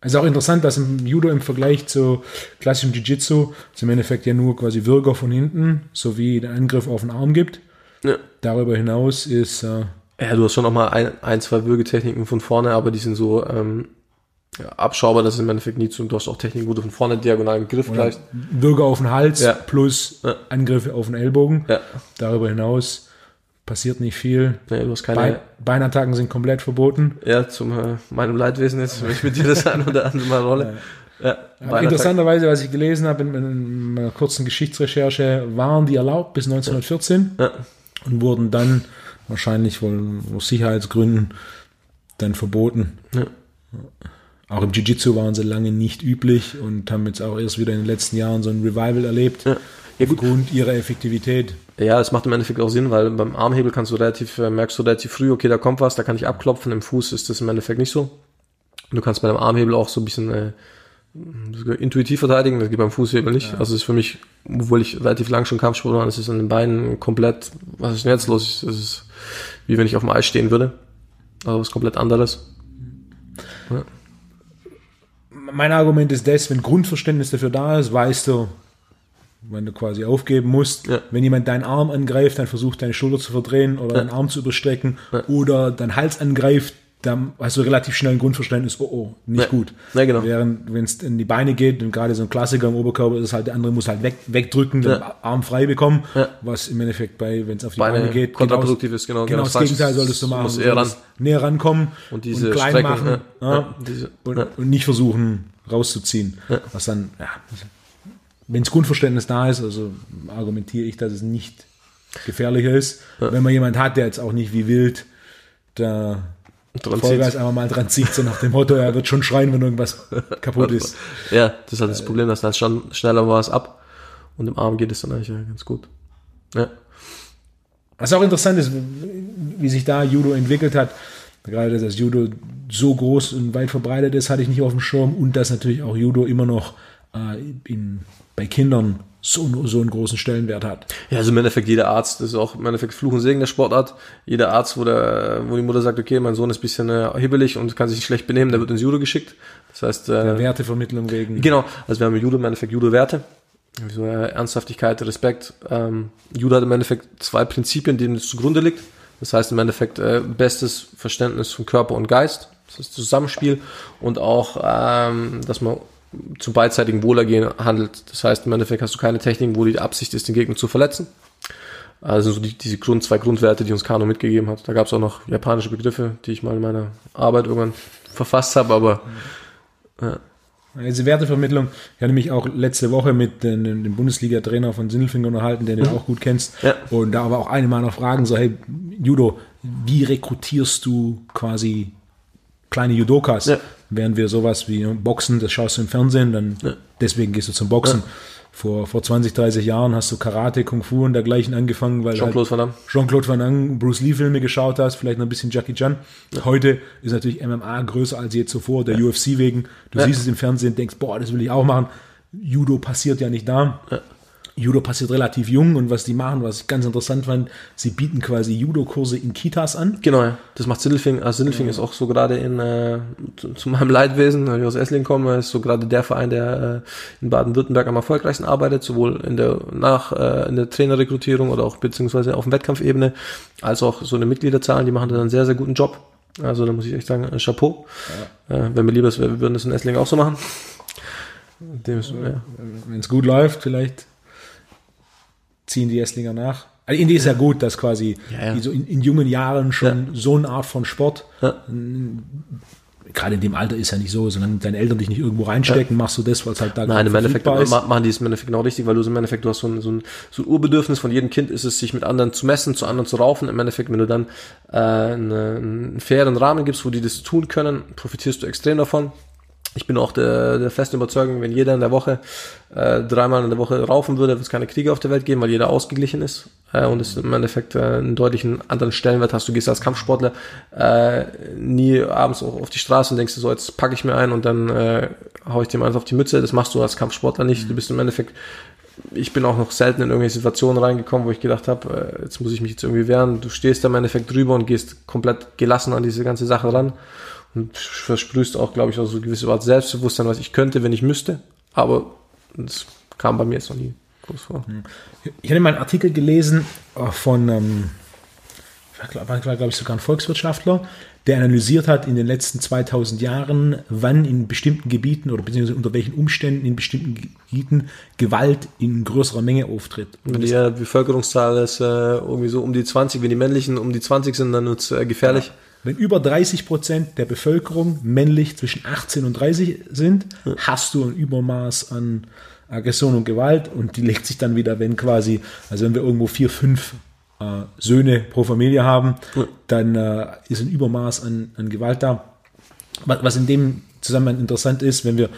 [0.00, 2.22] Es ist auch interessant, dass im Judo im Vergleich zu
[2.60, 7.00] klassischem Jiu-Jitsu es im Endeffekt ja nur quasi Würger von hinten sowie den Angriff auf
[7.00, 7.60] den Arm gibt.
[8.04, 8.16] Ja.
[8.40, 9.86] Darüber hinaus ist äh,
[10.20, 13.16] Ja, du hast schon noch mal ein, ein zwei Würgetechniken von vorne, aber die sind
[13.16, 13.88] so ähm,
[14.60, 16.04] ja, abschaubar, das ist im Endeffekt nie zu.
[16.04, 18.16] Du hast auch Techniken, wo du von vorne diagonalen Griff gleich.
[18.32, 19.52] Würger auf den Hals Ja.
[19.54, 20.36] plus Ja.
[20.48, 21.64] Angriffe auf den Ellbogen.
[22.18, 23.07] Darüber hinaus
[23.68, 24.58] passiert nicht viel.
[24.70, 25.40] nee, du hast Bein, keine.
[25.64, 27.18] Beinattacken sind komplett verboten.
[27.24, 30.42] Ja, zum äh, meinem Leidwesen jetzt, wenn ich mit dir das ein oder andere Mal
[30.42, 30.74] rolle.
[31.20, 31.84] Ja, Aber Beinattacken.
[31.84, 37.32] interessanterweise, was ich gelesen habe in, in meiner kurzen Geschichtsrecherche, waren die erlaubt bis 1914
[37.38, 37.50] Ja,
[38.06, 38.84] und wurden dann
[39.28, 41.34] wahrscheinlich wohl aus Sicherheitsgründen
[42.18, 42.98] dann verboten.
[43.14, 43.24] ja.
[44.50, 47.80] Auch im Jiu-Jitsu waren sie lange nicht üblich und haben jetzt auch erst wieder in
[47.80, 49.44] den letzten Jahren so ein Revival erlebt.
[49.98, 50.04] Ja.
[50.04, 50.18] Ja, gut.
[50.18, 51.54] Aufgrund ihrer Effektivität.
[51.78, 54.78] Ja, das macht im Endeffekt auch Sinn, weil beim Armhebel kannst du relativ, äh, merkst
[54.78, 57.40] du relativ früh, okay, da kommt was, da kann ich abklopfen, im Fuß ist das
[57.40, 58.10] im Endeffekt nicht so.
[58.90, 60.52] Du kannst bei dem Armhebel auch so ein bisschen äh,
[61.78, 63.52] intuitiv verteidigen, das geht beim Fußhebel nicht.
[63.52, 64.18] Also das ist für mich,
[64.48, 68.04] obwohl ich relativ lang schon Kampfsport war, das ist an den Beinen komplett, was ist
[68.04, 68.62] denn jetzt los?
[68.64, 69.04] Das ist
[69.66, 70.72] wie wenn ich auf dem Eis stehen würde.
[71.44, 72.54] Also was komplett anderes.
[73.70, 73.84] Ja.
[75.30, 78.48] Mein Argument ist das, wenn Grundverständnis dafür da ist, weißt du,
[79.42, 80.86] wenn du quasi aufgeben musst.
[80.88, 81.00] Ja.
[81.10, 84.40] Wenn jemand deinen Arm angreift, dann versucht deine Schulter zu verdrehen oder deinen Arm zu
[84.40, 89.44] überstrecken oder deinen Hals angreift, dann hast du relativ schnell ein Grundverständnis, oh oh, nicht
[89.44, 89.46] Ja.
[89.48, 89.72] gut.
[89.94, 90.24] Ja, genau.
[90.24, 93.22] Während wenn es in die Beine geht, und gerade so ein Klassiker im Oberkörper ist
[93.26, 95.14] es halt, der andere muss halt weg, wegdrücken, den Ja.
[95.22, 96.28] Arm frei bekommen, Ja.
[96.42, 99.20] was im Endeffekt bei, wenn es auf die Beine, Beine geht, kontraproduktiv ist, genau.
[99.20, 99.70] Genau, genau das falsch.
[99.70, 100.42] Gegenteil solltest du machen.
[100.42, 100.90] musst Du eher ran.
[101.20, 103.54] näher rankommen Und diese klein Strecken, machen ja, ja,
[103.86, 104.46] ja, und, ja.
[104.56, 106.38] und nicht versuchen rauszuziehen.
[106.48, 106.60] Ja.
[106.72, 107.28] Was dann, ja,
[108.48, 109.92] wenn das Grundverständnis da ist, also
[110.28, 111.66] argumentiere ich, dass es nicht
[112.24, 113.02] gefährlicher ist.
[113.18, 115.04] Wenn man jemand hat, der jetzt auch nicht wie wild
[115.74, 116.22] da
[116.82, 119.62] Dran Vollgas einmal mal dran zieht, so nach dem Motto, er wird schon schreien, wenn
[119.62, 120.08] irgendwas
[120.40, 120.96] kaputt ist.
[121.30, 123.82] Ja, das ist halt das Problem, dass dann schon schneller war es ab.
[124.36, 125.88] Und im Arm geht es dann eigentlich ja ganz gut.
[126.54, 126.70] Ja.
[127.98, 128.70] Was auch interessant ist,
[129.58, 130.90] wie sich da Judo entwickelt hat,
[131.42, 132.28] gerade dass das Judo
[132.70, 135.82] so groß und weit verbreitet ist, hatte ich nicht auf dem Schirm und dass natürlich
[135.82, 136.74] auch Judo immer noch
[137.12, 138.00] äh, in,
[138.38, 140.86] bei Kindern so, so einen großen Stellenwert hat.
[141.10, 143.48] Ja, also im Endeffekt jeder Arzt, das ist auch im Endeffekt Fluch und Segen der
[143.48, 143.94] Sportart.
[144.26, 147.10] Jeder Arzt, wo, der, wo die Mutter sagt, okay, mein Sohn ist ein bisschen äh,
[147.16, 149.34] hibbelig und kann sich schlecht benehmen, der wird ins Judo geschickt.
[149.72, 151.40] Das heißt, äh, Wertevermittlung wegen.
[151.40, 153.22] Genau, also wir haben im Judo im Endeffekt Judo-Werte.
[153.92, 155.52] So äh, Ernsthaftigkeit, Respekt.
[155.68, 158.80] Ähm, Judo hat im Endeffekt zwei Prinzipien, denen es zugrunde liegt.
[159.20, 162.50] Das heißt im Endeffekt äh, bestes Verständnis von Körper und Geist.
[162.68, 163.60] Das ist das Zusammenspiel
[164.00, 165.78] und auch, ähm, dass man
[166.38, 168.10] zum beidseitigen Wohlergehen handelt.
[168.10, 170.68] Das heißt im Endeffekt hast du keine Technik, wo die Absicht ist, den Gegner zu
[170.68, 171.06] verletzen.
[172.00, 174.66] Also so die, diese Grund, zwei Grundwerte, die uns Kano mitgegeben hat.
[174.68, 177.74] Da gab es auch noch japanische Begriffe, die ich mal in meiner Arbeit irgendwann
[178.12, 179.02] verfasst habe, aber
[180.74, 185.66] Diese Wertevermittlung, ich hatte mich auch letzte Woche mit äh, dem Bundesliga-Trainer von Sinnelfinger unterhalten,
[185.66, 186.62] den du auch gut kennst.
[186.62, 186.74] Ja.
[186.90, 188.56] Und da war auch eine meiner Fragen so, hey,
[189.02, 191.92] Judo, wie rekrutierst du quasi
[192.70, 193.46] kleine Judokas?
[193.46, 193.58] Ja.
[193.90, 196.56] Während wir sowas wie Boxen, das schaust du im Fernsehen, dann
[197.00, 198.02] deswegen gehst du zum Boxen.
[198.50, 202.50] Vor, vor 20, 30 Jahren hast du Karate, Kung Fu und dergleichen angefangen, weil Jean-Claude
[202.50, 202.74] Van Damme.
[202.88, 205.96] Jean-Claude Van Damme, Bruce Lee Filme geschaut hast, vielleicht noch ein bisschen Jackie Chan.
[206.44, 209.64] Heute ist natürlich MMA größer als je zuvor, der UFC wegen.
[209.92, 210.06] Du Ja.
[210.06, 211.86] siehst es im Fernsehen, denkst, boah, das will ich auch machen.
[212.32, 213.80] Judo passiert ja nicht da.
[214.58, 218.20] Judo passiert relativ jung und was die machen, was ich ganz interessant fand, sie bieten
[218.20, 219.98] quasi Judo-Kurse in Kitas an.
[220.02, 220.38] Genau, ja.
[220.56, 221.22] Das macht Sindelfing.
[221.22, 222.98] Also Sindelfing ist auch so gerade in, äh,
[223.36, 226.82] zu, zu meinem Leidwesen, weil ich aus Esslingen komme, ist so gerade der Verein, der
[226.84, 231.64] äh, in Baden-Württemberg am erfolgreichsten arbeitet, sowohl in der nach äh, in der Trainerrekrutierung oder
[231.64, 233.14] auch beziehungsweise auf dem Wettkampfebene,
[233.62, 235.98] als auch so eine Mitgliederzahlen, die machen da einen sehr, sehr guten Job.
[236.42, 237.86] Also da muss ich echt sagen, Chapeau.
[238.48, 240.36] Äh, wenn mir lieber ist, wir würden das in Esslingen auch so machen.
[241.60, 242.42] Ja.
[242.86, 244.06] Wenn es gut läuft, vielleicht
[245.68, 246.66] ziehen die Esslinger nach.
[246.86, 248.60] Also Indie ist ja gut, dass quasi Ja, ja.
[248.60, 251.54] so in, in jungen Jahren schon so eine Art von Sport, Ja.
[253.14, 255.96] gerade in dem Alter ist ja nicht so, solange deine Eltern dich nicht irgendwo reinstecken,
[255.96, 257.70] machst du das, was halt da Nein, im Endeffekt ist.
[257.70, 259.66] ma- machen die es im Endeffekt genau richtig, weil du im Endeffekt, du hast so
[259.68, 262.46] ein, so, ein, so ein Urbedürfnis von jedem Kind ist es, sich mit anderen zu
[262.46, 263.48] messen, zu anderen zu raufen.
[263.48, 264.26] Im Endeffekt, wenn du dann
[264.72, 269.12] äh, eine, einen fairen Rahmen gibst, wo die das tun können, profitierst du extrem davon.
[269.78, 272.18] Ich bin auch der, der festen Überzeugung, wenn jeder in der Woche
[272.74, 275.40] äh, dreimal in der Woche raufen würde, wird es keine Kriege auf der Welt geben,
[275.40, 279.46] weil jeder ausgeglichen ist äh, und es im Endeffekt äh, einen deutlichen anderen Stellenwert hast.
[279.46, 280.32] Du gehst als Kampfsportler
[280.76, 281.26] äh,
[281.56, 284.68] nie abends auf die Straße und denkst so, jetzt packe ich mir ein und dann
[284.68, 285.10] äh,
[285.48, 286.40] hau ich dem eins auf die Mütze.
[286.40, 287.70] Das machst du als Kampfsportler nicht.
[287.70, 288.34] Du bist im Endeffekt
[289.12, 292.40] ich bin auch noch selten in irgendwelche Situationen reingekommen, wo ich gedacht habe, äh, jetzt
[292.40, 293.40] muss ich mich jetzt irgendwie wehren.
[293.40, 296.92] Du stehst da im Endeffekt drüber und gehst komplett gelassen an diese ganze Sache ran
[297.54, 300.92] und versprühst auch, glaube ich, auch so eine gewisse Art Selbstbewusstsein, was ich könnte, wenn
[300.92, 301.40] ich müsste.
[301.72, 302.14] Aber
[302.54, 302.86] das
[303.16, 304.64] kam bei mir jetzt noch nie groß vor.
[305.42, 307.90] Ich hatte mal einen Artikel gelesen äh, von, ähm,
[309.14, 310.86] war, war glaube ich sogar ein Volkswirtschaftler,
[311.26, 315.92] der analysiert hat in den letzten 2000 Jahren, wann in bestimmten Gebieten oder beziehungsweise unter
[315.92, 317.14] welchen Umständen in bestimmten
[317.50, 320.08] Gebieten Gewalt in größerer Menge auftritt.
[320.24, 324.00] Wenn die Bevölkerungszahl ist äh, irgendwie so um die 20, wenn die männlichen um die
[324.00, 325.52] 20 sind, dann wird es äh, gefährlich.
[325.84, 330.26] Wenn über 30 Prozent der Bevölkerung männlich zwischen 18 und 30 sind,
[330.58, 332.26] hast du ein Übermaß an
[332.68, 336.26] Aggression und Gewalt und die legt sich dann wieder, wenn quasi, also wenn wir irgendwo
[336.26, 336.94] vier, fünf
[337.40, 339.14] äh, Söhne pro Familie haben,
[339.68, 342.24] dann äh, ist ein Übermaß an, an Gewalt da.
[343.06, 345.30] Was in dem Zusammenhang interessant ist, wenn wir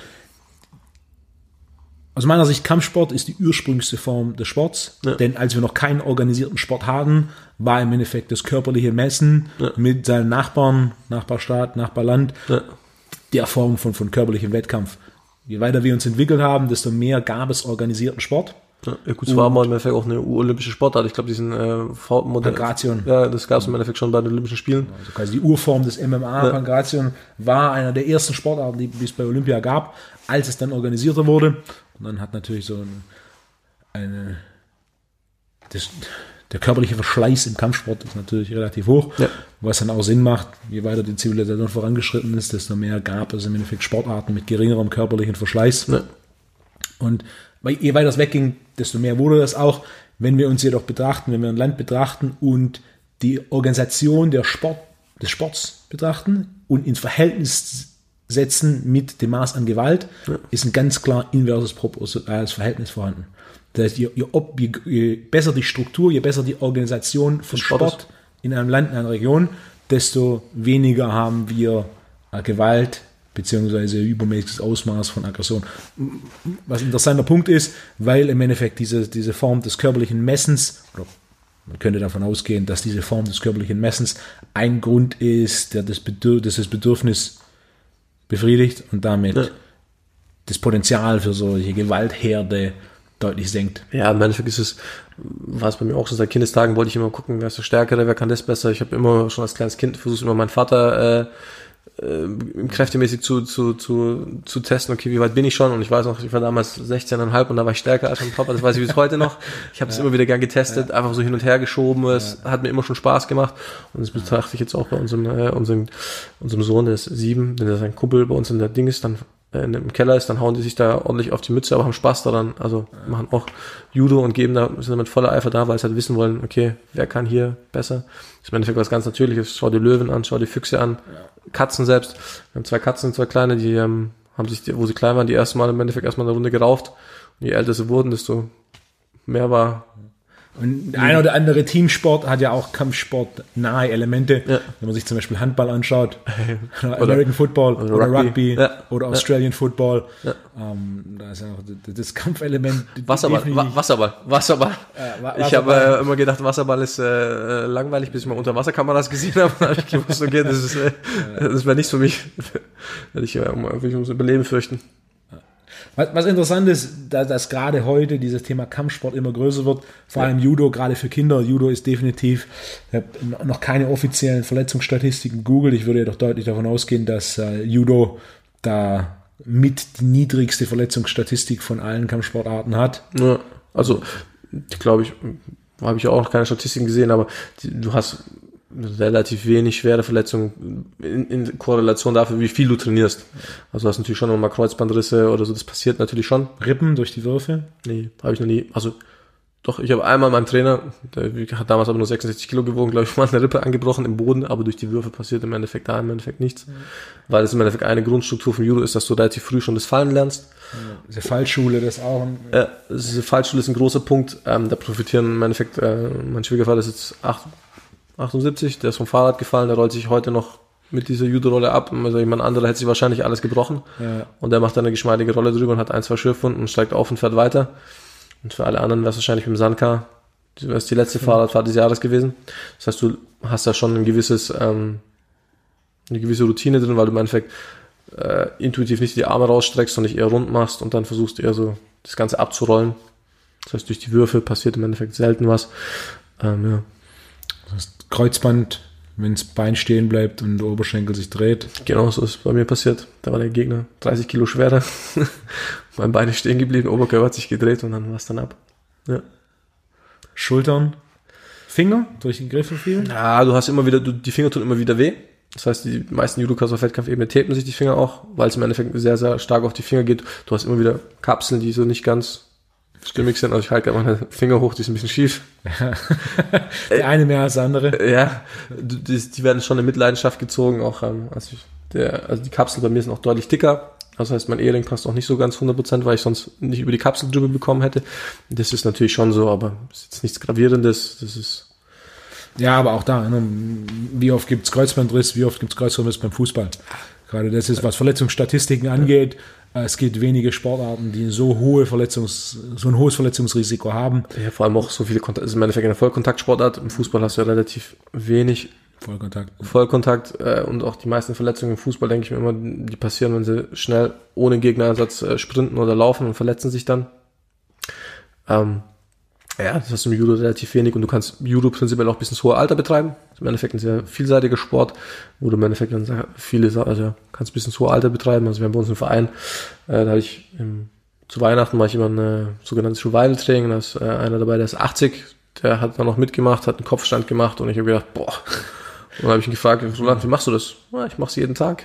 [2.20, 5.14] aus meiner Sicht, Kampfsport ist die ursprünglichste Form des Sports, Ja.
[5.14, 9.70] denn als wir noch keinen organisierten Sport hatten, war im Endeffekt das körperliche Messen Ja.
[9.76, 12.60] mit seinen Nachbarn, Nachbarstaat, Nachbarland, Ja.
[13.32, 14.98] der Form von, von körperlichem Wettkampf.
[15.46, 18.54] Je weiter wir uns entwickelt haben, desto mehr gab es organisierten Sport.
[18.86, 21.04] Ja, ja, gut, es war mal im Endeffekt auch eine olympische Sportart.
[21.04, 21.76] Ich glaube, diesen äh,
[22.08, 22.52] Modell.
[22.52, 23.02] Pankration.
[23.04, 24.86] Ja, das gab es im Endeffekt schon bei den Olympischen Spielen.
[24.98, 29.12] Also quasi die Urform des MMA, Pankration, war einer der ersten Sportarten, die die es
[29.12, 29.94] bei Olympia gab,
[30.26, 31.56] als es dann organisierter wurde.
[32.00, 32.86] Und dann hat natürlich so eine,
[33.92, 34.36] eine
[35.68, 35.88] das,
[36.50, 39.28] der körperliche Verschleiß im Kampfsport ist natürlich relativ hoch, Ja.
[39.60, 43.46] was dann auch Sinn macht, je weiter die Zivilisation vorangeschritten ist, desto mehr gab es
[43.46, 45.86] im Endeffekt Sportarten mit geringerem körperlichen Verschleiß.
[45.88, 46.02] Ja.
[46.98, 47.24] Und
[47.64, 49.84] je weiter es wegging, desto mehr wurde das auch.
[50.18, 52.80] Wenn wir uns jedoch betrachten, wenn wir ein Land betrachten und
[53.22, 54.78] die Organisation der Sport,
[55.22, 57.89] des Sports betrachten und ins Verhältnis
[58.30, 60.08] setzen mit dem Maß an Gewalt,
[60.50, 63.26] ist ein ganz klar inverses proportionales Verhältnis vorhanden.
[63.72, 67.58] Das heißt, je, je, ob- je, je besser die Struktur, je besser die Organisation von
[67.58, 68.06] Sport Sport,
[68.42, 69.48] in einem Land, in einer Region,
[69.90, 71.84] desto weniger haben wir
[72.32, 73.02] äh, Gewalt
[73.34, 75.62] beziehungsweise übermäßiges Ausmaß von Aggression.
[76.66, 81.06] Was ein interessanter Punkt ist, weil im Endeffekt diese, diese Form des körperlichen Messens, oder
[81.66, 84.16] man könnte davon ausgehen, dass diese Form des körperlichen Messens
[84.52, 87.38] ein Grund ist, der das, Bedürf das Bedürfnis
[88.30, 89.44] befriedigt und damit Ja.
[90.46, 92.72] das Potenzial für solche Gewaltherde
[93.18, 93.84] deutlich senkt.
[93.92, 94.76] Ja, im Endeffekt ist es,
[95.18, 97.62] war es bei mir auch schon seit Kindestagen, wollte ich immer gucken, wer ist der
[97.62, 98.70] Stärkere, wer kann das besser.
[98.70, 101.26] Ich habe immer schon als kleines Kind versucht, immer meinen Vater äh,
[102.02, 105.72] äh, kräftemäßig zu, zu, zu, zu testen, okay, wie weit bin ich schon?
[105.72, 108.30] Und ich weiß noch, ich war damals 16,5 und da war ich stärker als mein
[108.30, 109.36] Papa, das weiß ich bis heute noch.
[109.74, 112.62] Ich habe es immer wieder gern getestet, einfach so hin und her geschoben, es hat
[112.62, 113.54] mir immer schon Spaß gemacht.
[113.92, 115.86] Und das betrachte ich jetzt auch bei unserem, äh, unserem,
[116.40, 119.04] unserem Sohn, der ist sieben, wenn der sein Kumpel bei uns in der Ding ist,
[119.04, 119.18] dann
[119.52, 121.92] in dem Keller ist, dann hauen die sich da ordentlich auf die Mütze, aber haben
[121.92, 122.54] Spaß daran.
[122.60, 123.46] Also machen auch
[123.92, 126.74] Judo und geben da, sind mit voller Eifer da, weil sie halt wissen wollen, okay,
[126.92, 128.04] wer kann hier besser.
[128.04, 129.56] Das ist im Endeffekt was ganz Natürliches.
[129.56, 130.98] Schau dir Löwen an, schau dir Füchse an,
[131.52, 132.14] Katzen selbst.
[132.52, 135.32] Wir haben zwei Katzen, zwei kleine, die ähm, haben sich, wo sie klein waren, die
[135.32, 136.92] erste Mal im Endeffekt erstmal eine Runde gerauft.
[137.40, 138.48] Und je älter sie wurden, desto
[139.26, 139.84] mehr war
[140.60, 144.42] Und der ein oder andere Teamsport hat ja auch Kampfsport nahe Elemente.
[144.46, 144.60] Ja.
[144.80, 146.18] Wenn man sich zum Beispiel Handball anschaut,
[146.82, 148.16] oder American Football oder, Rugby.
[148.16, 148.70] Rugby, Ja.
[148.90, 150.34] oder Australian Football, Ja.
[150.58, 152.84] ähm, da ist ja auch das- Kampfelement.
[153.06, 154.72] Wasserball, Wa Wasserball, Wasserball.
[154.94, 158.36] Äh, Wa- Ich habe äh, immer gedacht, Wasserball ist äh, äh, langweilig, bis ich mal
[158.36, 159.52] Unterwasserkameras gesehen habe.
[159.78, 160.90] Ich gewusst, okay, das ist, äh,
[161.38, 162.20] das wäre nichts für mich.
[163.12, 164.80] Werde ich äh, um, ich ums Überleben fürchten.
[166.00, 170.22] Was, was interessant ist, da, dass gerade heute dieses Thema Kampfsport immer größer wird, vor
[170.22, 171.40] allem Judo, gerade für Kinder.
[171.42, 172.46] Judo ist definitiv,
[172.90, 175.74] ich habe noch keine offiziellen Verletzungsstatistiken googelt.
[175.74, 178.18] Ich würde jedoch deutlich davon ausgehen, dass äh, Judo
[178.62, 183.02] da mit die niedrigste Verletzungsstatistik von allen Kampfsportarten hat.
[183.18, 183.38] Ja,
[183.74, 184.00] also,
[184.78, 185.12] glaube ich,
[185.82, 187.26] habe ich auch noch keine Statistiken gesehen, aber
[187.62, 188.24] die, du hast
[188.98, 193.24] relativ wenig schwere Verletzungen in, in Korrelation dafür, wie viel du trainierst.
[193.72, 196.48] Also du hast natürlich schon nochmal Kreuzbandrisse oder so, das passiert natürlich schon.
[196.64, 197.64] Rippen durch die Würfe.
[197.86, 198.70] Nee, habe ich noch nie.
[198.72, 198.94] Also
[199.62, 200.80] Doch, ich habe einmal meinem Trainer,
[201.14, 204.16] der hat damals aber nur 66 Kilo gewogen, glaube ich, mal eine Rippe angebrochen im
[204.16, 206.66] Boden, aber durch die Würfe passiert im Endeffekt da im Endeffekt nichts.
[206.66, 206.72] Mhm.
[207.28, 209.84] Weil es im Endeffekt eine Grundstruktur vom Judo ist, dass du relativ früh schon das
[209.84, 210.48] Fallen lernst.
[210.72, 212.22] Ja, diese Fallschule, das auch.
[212.22, 214.38] Ein, ja, diese Fallschule ist ein großer Punkt.
[214.46, 217.42] Ähm, da profitieren im Endeffekt, äh, mein Schwiegervater ist jetzt 8,
[218.20, 220.58] 78, der ist vom Fahrrad gefallen, der rollt sich heute noch
[220.90, 221.92] mit dieser Judo-Rolle ab.
[221.92, 223.82] Also jemand anderer hätte sich wahrscheinlich alles gebrochen.
[223.98, 224.26] Ja.
[224.40, 226.92] Und der macht dann eine geschmeidige Rolle drüber und hat ein, zwei Schürfwunden und steigt
[226.92, 227.68] auf und fährt weiter.
[228.42, 230.06] Und für alle anderen wäre es wahrscheinlich mit dem Sanka,
[230.56, 231.24] das ist die letzte mhm.
[231.24, 232.34] Fahrradfahrt des Jahres gewesen.
[232.78, 235.00] Das heißt, du hast da schon ein gewisses, ähm,
[236.08, 237.50] eine gewisse Routine drin, weil du im Endeffekt
[238.16, 241.54] äh, intuitiv nicht die Arme rausstreckst, sondern dich eher rund machst und dann versuchst eher
[241.54, 242.94] so das Ganze abzurollen.
[243.64, 245.68] Das heißt, durch die Würfe passiert im Endeffekt selten was.
[246.42, 246.82] Ähm, ja.
[247.74, 248.80] Das Kreuzband,
[249.16, 251.68] wenn das Bein stehen bleibt und der Oberschenkel sich dreht.
[251.84, 253.06] Genau so ist bei mir passiert.
[253.22, 254.82] Da war der Gegner 30 Kilo schwerer.
[255.96, 258.54] mein Bein ist stehen geblieben, Oberkörper hat sich gedreht und dann war es dann ab.
[259.06, 259.22] Ja.
[260.34, 260.96] Schultern,
[261.68, 263.06] Finger durch den Griffe viel?
[263.08, 265.12] Ja, du hast immer wieder, du, die Finger tun immer wieder weh.
[265.54, 268.62] Das heißt, die meisten Judokas auf Wettkampfebene tapen sich die Finger auch, weil es im
[268.62, 270.22] Endeffekt sehr, sehr stark auf die Finger geht.
[270.46, 272.46] Du hast immer wieder Kapseln, die so nicht ganz
[273.04, 273.52] stimmig sind.
[273.52, 275.42] Also ich halte gerade meine Finger hoch, die ist ein bisschen schief.
[276.90, 278.10] der eine mehr als der andere.
[278.10, 280.80] Ja, die, die werden schon in Mitleidenschaft gezogen.
[280.82, 281.56] Auch ähm, also,
[281.92, 283.92] der, also die Kapseln bei mir sind auch deutlich dicker.
[284.16, 286.92] Das heißt, mein Ehering passt auch nicht so ganz 100%, weil ich sonst nicht über
[286.92, 288.02] die Kapsel drüber bekommen hätte.
[288.50, 291.18] Das ist natürlich schon so, aber ist jetzt nichts Gravierendes.
[291.20, 291.70] Das ist
[292.58, 293.42] ja, aber auch da, ne,
[294.12, 296.68] wie oft gibt es Kreuzbandriss, wie oft gibt es Kreuzbandriss beim Fußball?
[297.30, 299.36] Gerade das ist, was Verletzungsstatistiken angeht.
[299.72, 304.24] Es gibt wenige Sportarten, die so hohe Verletzungs, so ein hohes Verletzungsrisiko haben.
[304.42, 306.78] Ja, vor allem auch so viele Kontakt, also im Endeffekt eine Vollkontaktsportart.
[306.78, 309.52] Im Fußball hast du ja relativ wenig Vollkontakt.
[309.64, 313.34] Vollkontakt äh, und auch die meisten Verletzungen im Fußball, denke ich mir immer, die passieren,
[313.34, 317.06] wenn sie schnell ohne Gegnereinsatz äh, sprinten oder laufen und verletzen sich dann.
[318.48, 318.82] Ähm,
[319.60, 322.30] ja, das hast du im Judo relativ wenig und du kannst Judo prinzipiell auch bis
[322.30, 323.14] ins hohe Alter betreiben.
[323.30, 324.94] Das ist im Endeffekt ein sehr vielseitiger Sport,
[325.40, 328.46] wo du im Endeffekt dann viele, also kannst bis ins hohe Alter betreiben.
[328.46, 329.28] Also wir haben bei uns einen Verein,
[329.88, 330.88] äh, da habe ich im,
[331.28, 334.74] zu Weihnachten mache ich immer ein sogenanntes Survival-Training, da ist äh, einer dabei, der ist
[334.74, 335.22] 80,
[335.62, 338.32] der hat dann noch mitgemacht, hat einen Kopfstand gemacht und ich habe gedacht, boah.
[339.18, 340.74] Und dann habe ich ihn gefragt, wie machst du das?
[340.92, 341.84] Ja, ich mache es jeden Tag.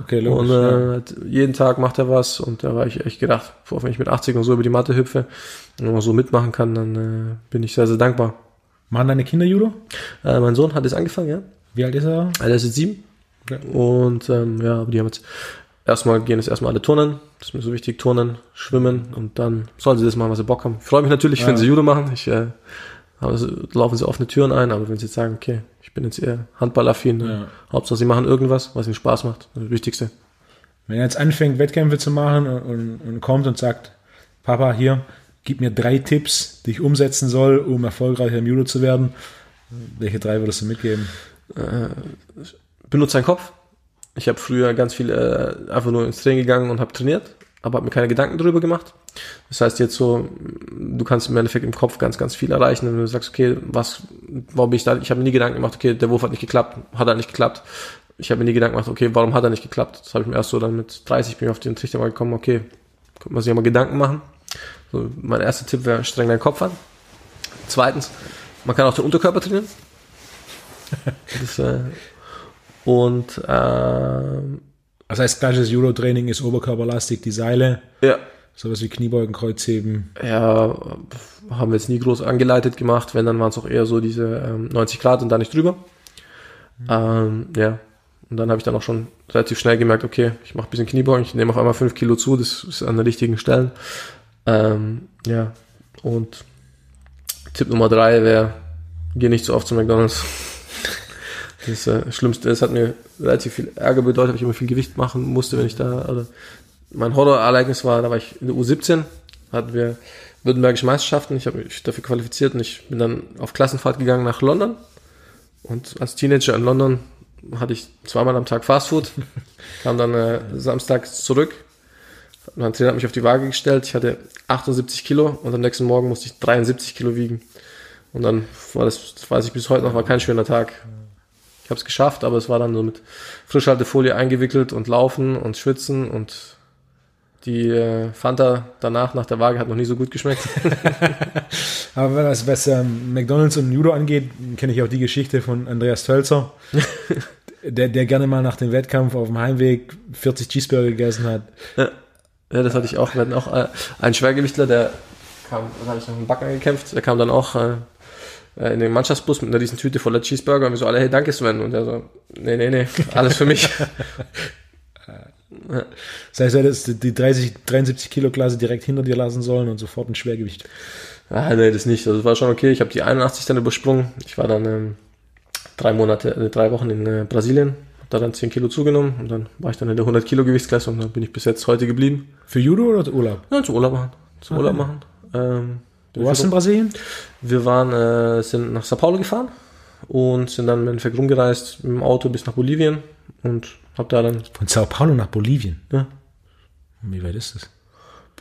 [0.00, 1.02] Okay, logisch, und äh, ja.
[1.26, 4.08] jeden Tag macht er was und da war ich echt gedacht, boah, wenn ich mit
[4.08, 5.26] 80 und so über die Matte hüpfe
[5.80, 8.34] und mal so mitmachen kann, dann äh, bin ich sehr, sehr dankbar.
[8.90, 9.72] Machen deine Kinder Judo?
[10.24, 11.42] Äh, mein Sohn hat jetzt angefangen, ja.
[11.74, 12.30] Wie alt ist er?
[12.40, 13.04] Er ist jetzt sieben.
[13.42, 13.58] Okay.
[13.72, 15.24] Und ähm, ja, aber die haben jetzt
[15.84, 17.20] erstmal gehen jetzt erstmal alle turnen.
[17.38, 20.44] Das ist mir so wichtig, turnen, schwimmen und dann sollen sie das machen, was sie
[20.44, 20.76] Bock haben.
[20.80, 21.46] Ich freue mich natürlich, ja.
[21.46, 22.10] wenn sie Judo machen.
[22.12, 22.46] Ich äh,
[23.20, 26.18] also laufen sie offene Türen ein, aber wenn sie jetzt sagen, okay, ich bin jetzt
[26.18, 27.46] eher handballaffin, ja.
[27.72, 30.10] Hauptsache sie machen irgendwas, was ihnen Spaß macht, das, das Wichtigste.
[30.86, 33.92] Wenn er jetzt anfängt, Wettkämpfe zu machen und, und, und, kommt und sagt,
[34.42, 35.04] Papa, hier,
[35.44, 39.14] gib mir drei Tipps, die ich umsetzen soll, um erfolgreicher im Judo zu werden,
[39.98, 41.08] welche drei würdest du mitgeben?
[41.56, 41.88] Äh,
[42.88, 43.52] benutze deinen Kopf.
[44.14, 47.78] Ich habe früher ganz viel äh, einfach nur ins Training gegangen und habe trainiert aber
[47.78, 48.94] habe mir keine Gedanken darüber gemacht.
[49.48, 50.28] Das heißt jetzt so,
[50.70, 54.02] du kannst im Endeffekt im Kopf ganz, ganz viel erreichen, wenn du sagst, okay, was,
[54.52, 54.96] warum bin ich da?
[54.96, 57.28] Ich habe mir nie Gedanken gemacht, okay, der Wurf hat nicht geklappt, hat er nicht
[57.28, 57.62] geklappt.
[58.18, 60.00] Ich habe mir nie Gedanken gemacht, okay, warum hat er nicht geklappt?
[60.04, 62.06] Das habe ich mir erst so dann mit 30 bin ich auf den Trichter mal
[62.06, 62.60] gekommen, okay,
[63.18, 64.22] könnte man sich ja mal Gedanken machen.
[64.92, 66.70] So, mein erster Tipp wäre, streng deinen Kopf an.
[67.68, 68.10] Zweitens,
[68.64, 69.66] man kann auch den Unterkörper trainieren.
[71.40, 71.80] Das, äh,
[72.84, 74.40] und äh,
[75.08, 77.80] das heißt, klassisches Judo-Training ist oberkörperlastig, die Seile.
[78.00, 78.18] Ja.
[78.54, 80.10] Sowas wie Kniebeugen, Kreuzheben.
[80.22, 80.96] Ja,
[81.50, 83.14] haben wir jetzt nie groß angeleitet gemacht.
[83.14, 85.76] Wenn, dann waren es auch eher so diese ähm, 90 Grad und da nicht drüber.
[86.78, 86.86] Mhm.
[86.88, 87.78] Ähm, ja.
[88.28, 90.86] Und dann habe ich dann auch schon relativ schnell gemerkt, okay, ich mache ein bisschen
[90.86, 93.70] Kniebeugen, ich nehme auf einmal 5 Kilo zu, das ist an den richtigen Stellen.
[94.46, 95.52] Ähm, ja.
[96.02, 96.44] Und
[97.54, 98.54] Tipp Nummer 3 wäre,
[99.14, 100.24] geh nicht so oft zu McDonalds.
[101.66, 104.96] Das äh, Schlimmste, das hat mir relativ viel Ärger bedeutet, weil ich immer viel Gewicht
[104.96, 106.26] machen musste, wenn ich da, also
[106.90, 109.04] mein Horrorereignis war, da war ich in der U17,
[109.52, 109.96] hatten wir
[110.42, 114.42] Württembergische Meisterschaften, ich habe mich dafür qualifiziert und ich bin dann auf Klassenfahrt gegangen nach
[114.42, 114.76] London.
[115.64, 117.00] Und als Teenager in London
[117.58, 119.10] hatte ich zweimal am Tag Fastfood,
[119.82, 121.52] kam dann äh, samstags zurück,
[122.54, 125.84] mein Trainer hat mich auf die Waage gestellt, ich hatte 78 Kilo und am nächsten
[125.84, 127.40] Morgen musste ich 73 Kilo wiegen.
[128.12, 130.72] Und dann war das, das weiß ich bis heute noch, war kein schöner Tag.
[131.66, 133.02] Ich habe es geschafft, aber es war dann so mit
[133.44, 136.56] Frischhaltefolie eingewickelt und laufen und schwitzen und
[137.44, 140.48] die äh, Fanta danach nach der Waage hat noch nie so gut geschmeckt.
[141.96, 146.04] aber was, was ähm, McDonalds und Judo angeht, kenne ich auch die Geschichte von Andreas
[146.04, 146.52] Tölzer,
[147.64, 151.42] der, der gerne mal nach dem Wettkampf auf dem Heimweg 40 Cheeseburger gegessen hat.
[151.76, 151.90] Ja,
[152.52, 153.12] ja das hatte ich auch.
[153.12, 153.66] Wir hatten auch äh,
[153.98, 154.92] einen Schwergewichtler, der
[155.50, 157.74] kam, dann habe ich noch einen Backen gekämpft, der kam dann auch äh,
[158.56, 161.10] äh, in den Mannschaftsbus mit einer riesen Tüte voller Cheeseburger und wir so alle, hey,
[161.10, 161.60] danke Sven.
[161.60, 162.02] Und er so,
[162.38, 163.68] nee, nee, nee, alles für mich.
[165.68, 169.78] Das heißt, er hätte die 30, 73 Kilo Klasse direkt hinter dir lassen sollen und
[169.78, 170.68] sofort ein Schwergewicht.
[171.30, 172.06] Ah, nee, das nicht.
[172.06, 172.70] Also, das war schon okay.
[172.70, 174.12] Ich habe die 81 dann übersprungen.
[174.26, 174.94] Ich war dann ähm,
[175.76, 179.28] drei Monate, äh, drei Wochen in äh, Brasilien, habe da dann 10 Kilo zugenommen und
[179.28, 181.66] dann war ich dann in der 100 Kilo Gewichtsklasse und dann bin ich bis jetzt
[181.66, 182.28] heute geblieben.
[182.44, 183.40] Für Judo oder Urlaub?
[183.50, 184.10] Ja, zum Urlaub machen.
[184.40, 185.00] Zum Ah, Urlaub machen.
[185.34, 185.78] Ähm,
[186.16, 186.92] Wo warst du in Brasilien?
[187.42, 189.48] Wir waren, äh, sind nach Sao Paulo gefahren
[190.08, 192.98] und sind dann im Endeffekt rumgereist mit dem Auto bis nach Bolivien
[193.42, 195.80] und hab da dann, Von Sao Paulo nach Bolivien.
[195.92, 196.06] ja,
[197.02, 197.70] Wie weit ist das?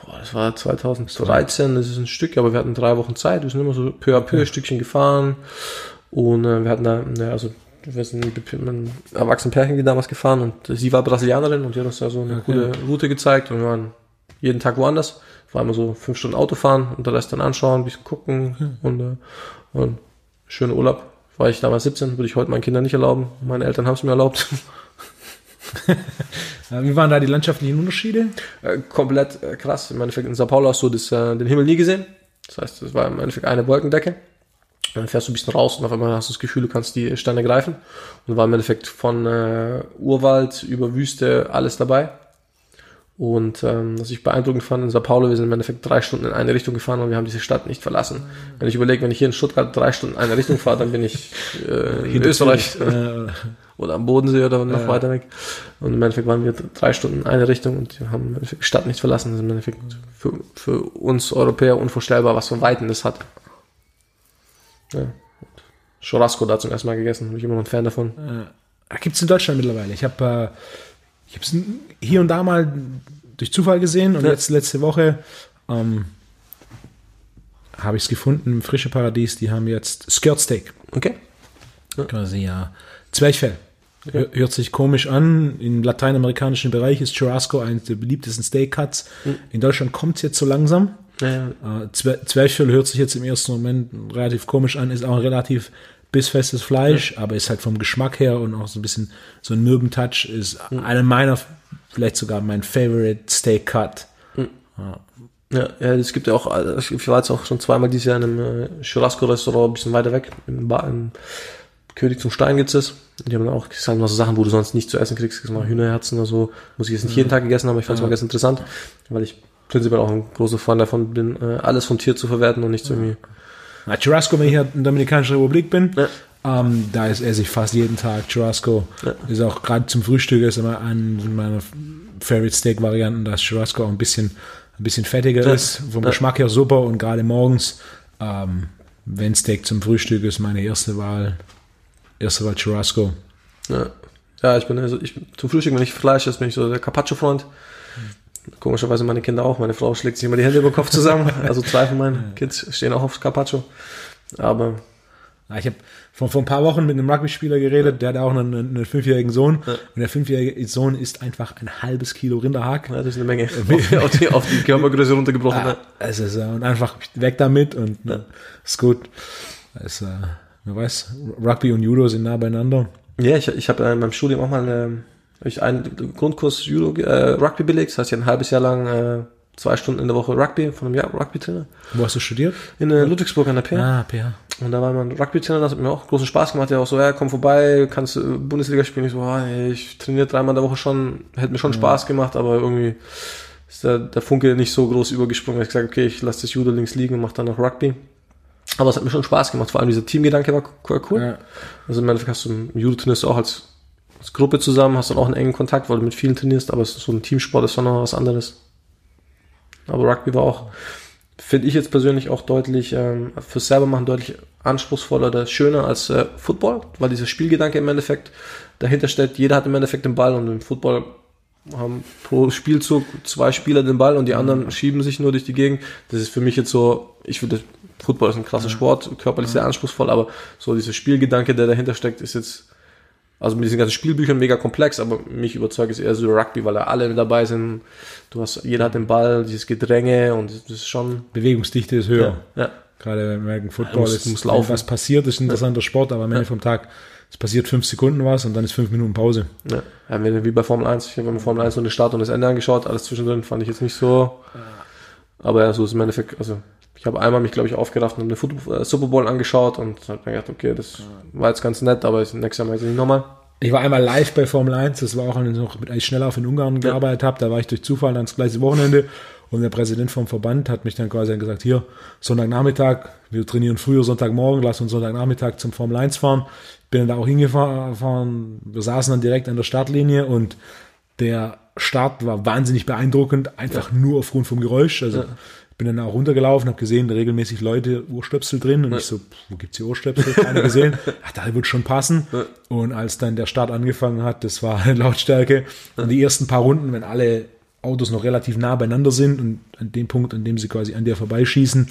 [0.04, 3.50] boah, das war 2013, das ist ein Stück, aber wir hatten drei Wochen Zeit, wir
[3.50, 5.36] sind immer so peu à peu ein Stückchen gefahren
[6.12, 7.52] und äh, wir hatten da, ja, also
[7.86, 11.86] wir sind mit einem erwachsenen Pärchen damals gefahren und sie war Brasilianerin und die hat
[11.86, 12.42] uns da so eine Okay.
[12.46, 13.92] coole Route gezeigt und wir waren
[14.42, 15.22] jeden Tag woanders.
[15.52, 18.80] War immer so fünf Stunden Auto fahren und der Rest dann anschauen, ein bisschen gucken
[18.82, 19.16] und, äh,
[19.74, 19.98] und
[20.48, 21.04] schöner Urlaub.
[21.38, 23.28] War ich damals 17, würde ich heute meinen Kindern nicht erlauben.
[23.42, 24.48] Meine Eltern haben es mir erlaubt.
[26.72, 28.28] Äh, Wie waren da die landschaftlichen Unterschiede?
[28.62, 29.92] Äh, komplett äh, krass.
[29.92, 32.06] Im Endeffekt in Sao Paulo hast du das, äh, den Himmel nie gesehen.
[32.48, 34.16] Das heißt, es war im Endeffekt eine Wolkendecke.
[34.94, 36.96] Dann fährst du ein bisschen raus und auf einmal hast du das Gefühl, du kannst
[36.96, 37.76] die Sterne greifen.
[38.26, 42.10] Und war im Endeffekt von äh, Urwald über Wüste alles dabei.
[43.18, 46.26] Und ähm, was ich beeindruckend fand in Sao Paulo, wir sind im Endeffekt drei Stunden
[46.26, 48.24] in eine Richtung gefahren und wir haben diese Stadt nicht verlassen.
[48.60, 50.92] Wenn ich überlege, wenn ich hier in Stuttgart drei Stunden in eine Richtung fahre, dann
[50.92, 51.32] bin ich
[51.68, 53.28] äh, in Österreich Äh,
[53.78, 54.88] oder am Bodensee oder noch Ja.
[54.90, 55.24] weiter weg.
[55.80, 58.62] Und im Endeffekt waren wir drei Stunden in eine Richtung und wir haben im Endeffekt
[58.64, 59.30] die Stadt nicht verlassen.
[59.32, 59.80] Das ist im Endeffekt
[60.14, 63.20] für, für uns Europäer unvorstellbar, was für Weiten das hat.
[64.94, 65.06] Ja.
[66.02, 68.12] Churrasco da zum ersten Mal gegessen, bin ich immer noch ein Fan davon.
[69.02, 69.94] Gibt es in Deutschland mittlerweile.
[69.94, 70.58] Ich habe äh,
[71.36, 71.56] ich hab's
[72.02, 72.72] hier und da mal
[73.38, 74.32] durch Zufall gesehen und Ja.
[74.32, 75.20] jetzt letzte Woche
[75.70, 76.06] ähm,
[77.78, 79.36] habe ich es gefunden im Frische Paradies.
[79.36, 80.74] Die haben jetzt Skirt Steak.
[80.92, 81.16] Okay.
[82.08, 82.74] Quasi ja.
[83.12, 83.58] Zwerchfell.
[84.12, 85.60] Hör- Hört sich komisch an.
[85.60, 89.06] Im lateinamerikanischen Bereich ist Churrasco eines der beliebtesten Steak Cuts.
[89.52, 90.94] In Deutschland kommt es jetzt so langsam.
[91.22, 91.48] Ja, ja.
[91.84, 95.22] Äh, Zwer Zwerchfell hört sich jetzt im ersten Moment relativ komisch an, ist auch ein
[95.22, 95.72] relativ
[96.16, 99.12] bissfestes Fleisch, aber ist halt vom Geschmack her und auch so ein bisschen
[99.42, 101.38] so ein mürben Touch, ist einer meiner,
[101.92, 104.08] vielleicht sogar mein Favorite Steak Cut.
[105.52, 106.48] Ja, ja, es gibt ja auch,
[106.80, 110.14] ich war jetzt auch schon zweimal dieses Jahr in einem äh, Churrasco-Restaurant, ein bisschen weiter
[110.14, 111.12] weg, im, ba im
[111.96, 112.94] König zum Stein das.
[113.20, 115.18] Und die haben dann auch, sind noch so Sachen, wo du sonst nicht zu essen
[115.18, 117.86] kriegst, mal Hühnerherzen oder so, muss ich jetzt nicht jeden Tag gegessen haben, aber ich
[117.86, 118.64] fand es mal ganz interessant,
[119.10, 119.36] weil ich
[119.68, 122.86] prinzipiell auch ein großer Freund davon bin, äh, alles vom Tier zu verwerten und nicht
[122.86, 123.18] so irgendwie,
[123.86, 126.08] Na, Churrasco, wenn ich in der Dominikanischen Republik bin, Ja.
[126.62, 128.88] ähm, da ist esse ich fast jeden Tag Churrasco.
[129.28, 131.60] Ist auch gerade zum Frühstück ist immer eine meiner
[132.20, 134.32] Favorite Steak Varianten, dass Churrasco auch ein bisschen,
[134.80, 135.54] ein bisschen fettiger Ja.
[135.54, 136.10] ist, vom Ja.
[136.10, 137.80] Geschmack her super und gerade morgens,
[138.20, 138.68] ähm,
[139.06, 141.38] wenn Steak zum Frühstück ist, meine erste Wahl,
[142.20, 143.14] erste Wahl Churrasco.
[143.70, 143.88] ja.
[144.44, 146.78] Ja, ich bin also, ich, zum Frühstück, wenn ich Fleisch esse, bin ich so der
[146.78, 147.46] Carpaccio-Freund.
[148.60, 149.60] Komischerweise meine Kinder auch.
[149.60, 151.30] Meine Frau schlägt sich immer die Hände über den Kopf zusammen.
[151.44, 153.64] Also zwei von meinen Kids stehen auch auf Carpaccio.
[154.38, 154.76] Aber
[155.50, 155.76] Ja, Ich habe
[156.12, 159.32] vor, vor ein paar Wochen mit einem Rugby-Spieler geredet, der hat auch einen, einen fünfjährigen
[159.32, 159.58] Sohn.
[159.58, 162.90] Und der fünfjährige Sohn isst einfach ein halbes Kilo Rinderhack.
[162.90, 163.44] Ja, das ist eine Menge.
[163.50, 165.60] auf, die, auf, die, auf die Körpergröße runtergebrochen.
[165.60, 168.20] Ah, es ist, äh, und einfach weg damit und äh,
[168.64, 169.10] ist gut.
[169.84, 170.06] Es, äh,
[170.64, 172.88] wer weiß, Rugby und Judo sind nah beieinander.
[173.20, 175.04] Ja, ich, ich habe äh, in meinem Studium auch mal eine,
[175.46, 177.92] hab ich einen Grundkurs Judo, äh, Rugby belegt.
[177.92, 179.24] Das heißt, ich ein halbes Jahr lang äh,
[179.56, 181.68] zwei Stunden in der Woche Rugby von einem Jahr Rugby-Trainer.
[181.94, 182.56] Wo hast du studiert?
[182.80, 183.78] In äh, Ludwigsburg an der P.
[183.78, 184.34] Ah, PH.
[184.64, 186.72] Und da war mein Rugby-Trainer, das hat mir auch großen Spaß gemacht.
[186.72, 189.06] Der auch so, ja, komm vorbei, kannst du Bundesliga spielen.
[189.06, 192.08] Ich so, ah, ey, ich trainiere dreimal in der Woche schon, hätte mir schon Spaß
[192.08, 192.96] gemacht, aber irgendwie
[193.70, 195.62] ist der, der Funke nicht so groß übergesprungen.
[195.62, 197.94] Ich gesagt, okay, ich lasse das Judo links liegen und mache dann noch Rugby.
[198.80, 199.70] Aber es hat mir schon Spaß gemacht.
[199.70, 201.22] Vor allem dieser Teamgedanke war, war cool.
[201.22, 201.38] Ja.
[201.88, 203.75] Also im Endeffekt hast du im Judo trainierst du auch als,
[204.26, 206.82] als Gruppe zusammen, hast dann auch einen engen Kontakt, weil du mit vielen trainierst, aber
[206.82, 208.60] es ist so ein Teamsport ist dann noch was anderes.
[209.86, 210.72] Aber Rugby war auch,
[211.38, 216.10] finde ich jetzt persönlich auch deutlich, ähm, fürs selber machen deutlich anspruchsvoller oder schöner als
[216.10, 218.32] äh, Football, weil dieser Spielgedanke im Endeffekt
[218.80, 221.06] dahinter steht, jeder hat im Endeffekt den Ball und im Football
[221.78, 225.54] haben pro Spielzug zwei Spieler den Ball und die anderen schieben sich nur durch die
[225.54, 225.82] Gegend.
[226.10, 227.60] Das ist für mich jetzt so, ich finde,
[228.00, 232.22] Football ist ein krasser Sport, körperlich sehr anspruchsvoll, aber so dieser Spielgedanke, der dahinter steckt,
[232.22, 232.70] ist jetzt,
[233.40, 236.74] also mit diesen ganzen Spielbüchern mega komplex, aber mich überzeugt es eher so Rugby, weil
[236.76, 237.82] da alle dabei sind.
[238.30, 242.38] Du hast, jeder hat den Ball, dieses Gedränge und das ist schon, Bewegungsdichte ist höher.
[242.56, 242.70] ja, ja.
[242.98, 244.70] Gerade im American Ja, Football muss- ist, muss laufen.
[244.70, 246.88] was passiert, ist ein interessanter Sport, aber am Ende vom Tag,
[247.30, 249.48] es passiert fünf Sekunden was und dann ist fünf Minuten Pause.
[249.70, 251.08] Ja, ja wie wie bei Formel 1.
[251.08, 252.88] Ich habe mir Formel 1 nur den Start und das Ende angeschaut.
[252.88, 254.40] Alles zwischendrin fand ich jetzt nicht so.
[255.40, 256.58] Aber ja, so ist im Endeffekt, also
[256.96, 260.08] Ich habe einmal mich, glaube ich, aufgerafft und habe den äh, Super Bowl angeschaut und
[260.08, 262.88] habe mir gedacht, okay, das war jetzt ganz nett, aber nächstes Jahr mache ich es
[262.88, 263.24] nicht nochmal.
[263.62, 266.38] Ich war einmal live bei Formel 1, das war auch, als ich noch mit Schnelllauf
[266.38, 267.40] in Ungarn gearbeitet habe.
[267.40, 269.06] Da war ich durch Zufall dann das gleiche Wochenende
[269.52, 271.84] und der Präsident vom Verband hat mich dann quasi gesagt, hier,
[272.20, 276.46] Sonntagnachmittag, wir trainieren früher Sonntagmorgen, lass uns Sonntagnachmittag zum Formel 1 fahren.
[276.92, 280.58] Bin dann da auch hingefahren, wir saßen dann direkt an der Startlinie und
[281.20, 283.98] der Start war wahnsinnig beeindruckend, einfach ja.
[283.98, 285.04] nur aufgrund vom Geräusch.
[285.04, 285.26] Also ja.
[285.78, 288.98] Bin dann auch runtergelaufen, habe gesehen, regelmäßig Leute Ohrstöpsel drin und ja.
[288.98, 289.20] ich so,
[289.50, 290.34] wo gibt's hier Ohrstöpsel?
[290.34, 290.98] Keine gesehen.
[291.24, 292.28] Ach, da wird schon passen.
[292.70, 295.66] Und als dann der Start angefangen hat, das war Lautstärke.
[295.98, 297.46] Und die ersten paar Runden, wenn alle
[297.82, 301.06] Autos noch relativ nah beieinander sind und an dem Punkt, an dem sie quasi an
[301.06, 301.90] dir vorbeischießen.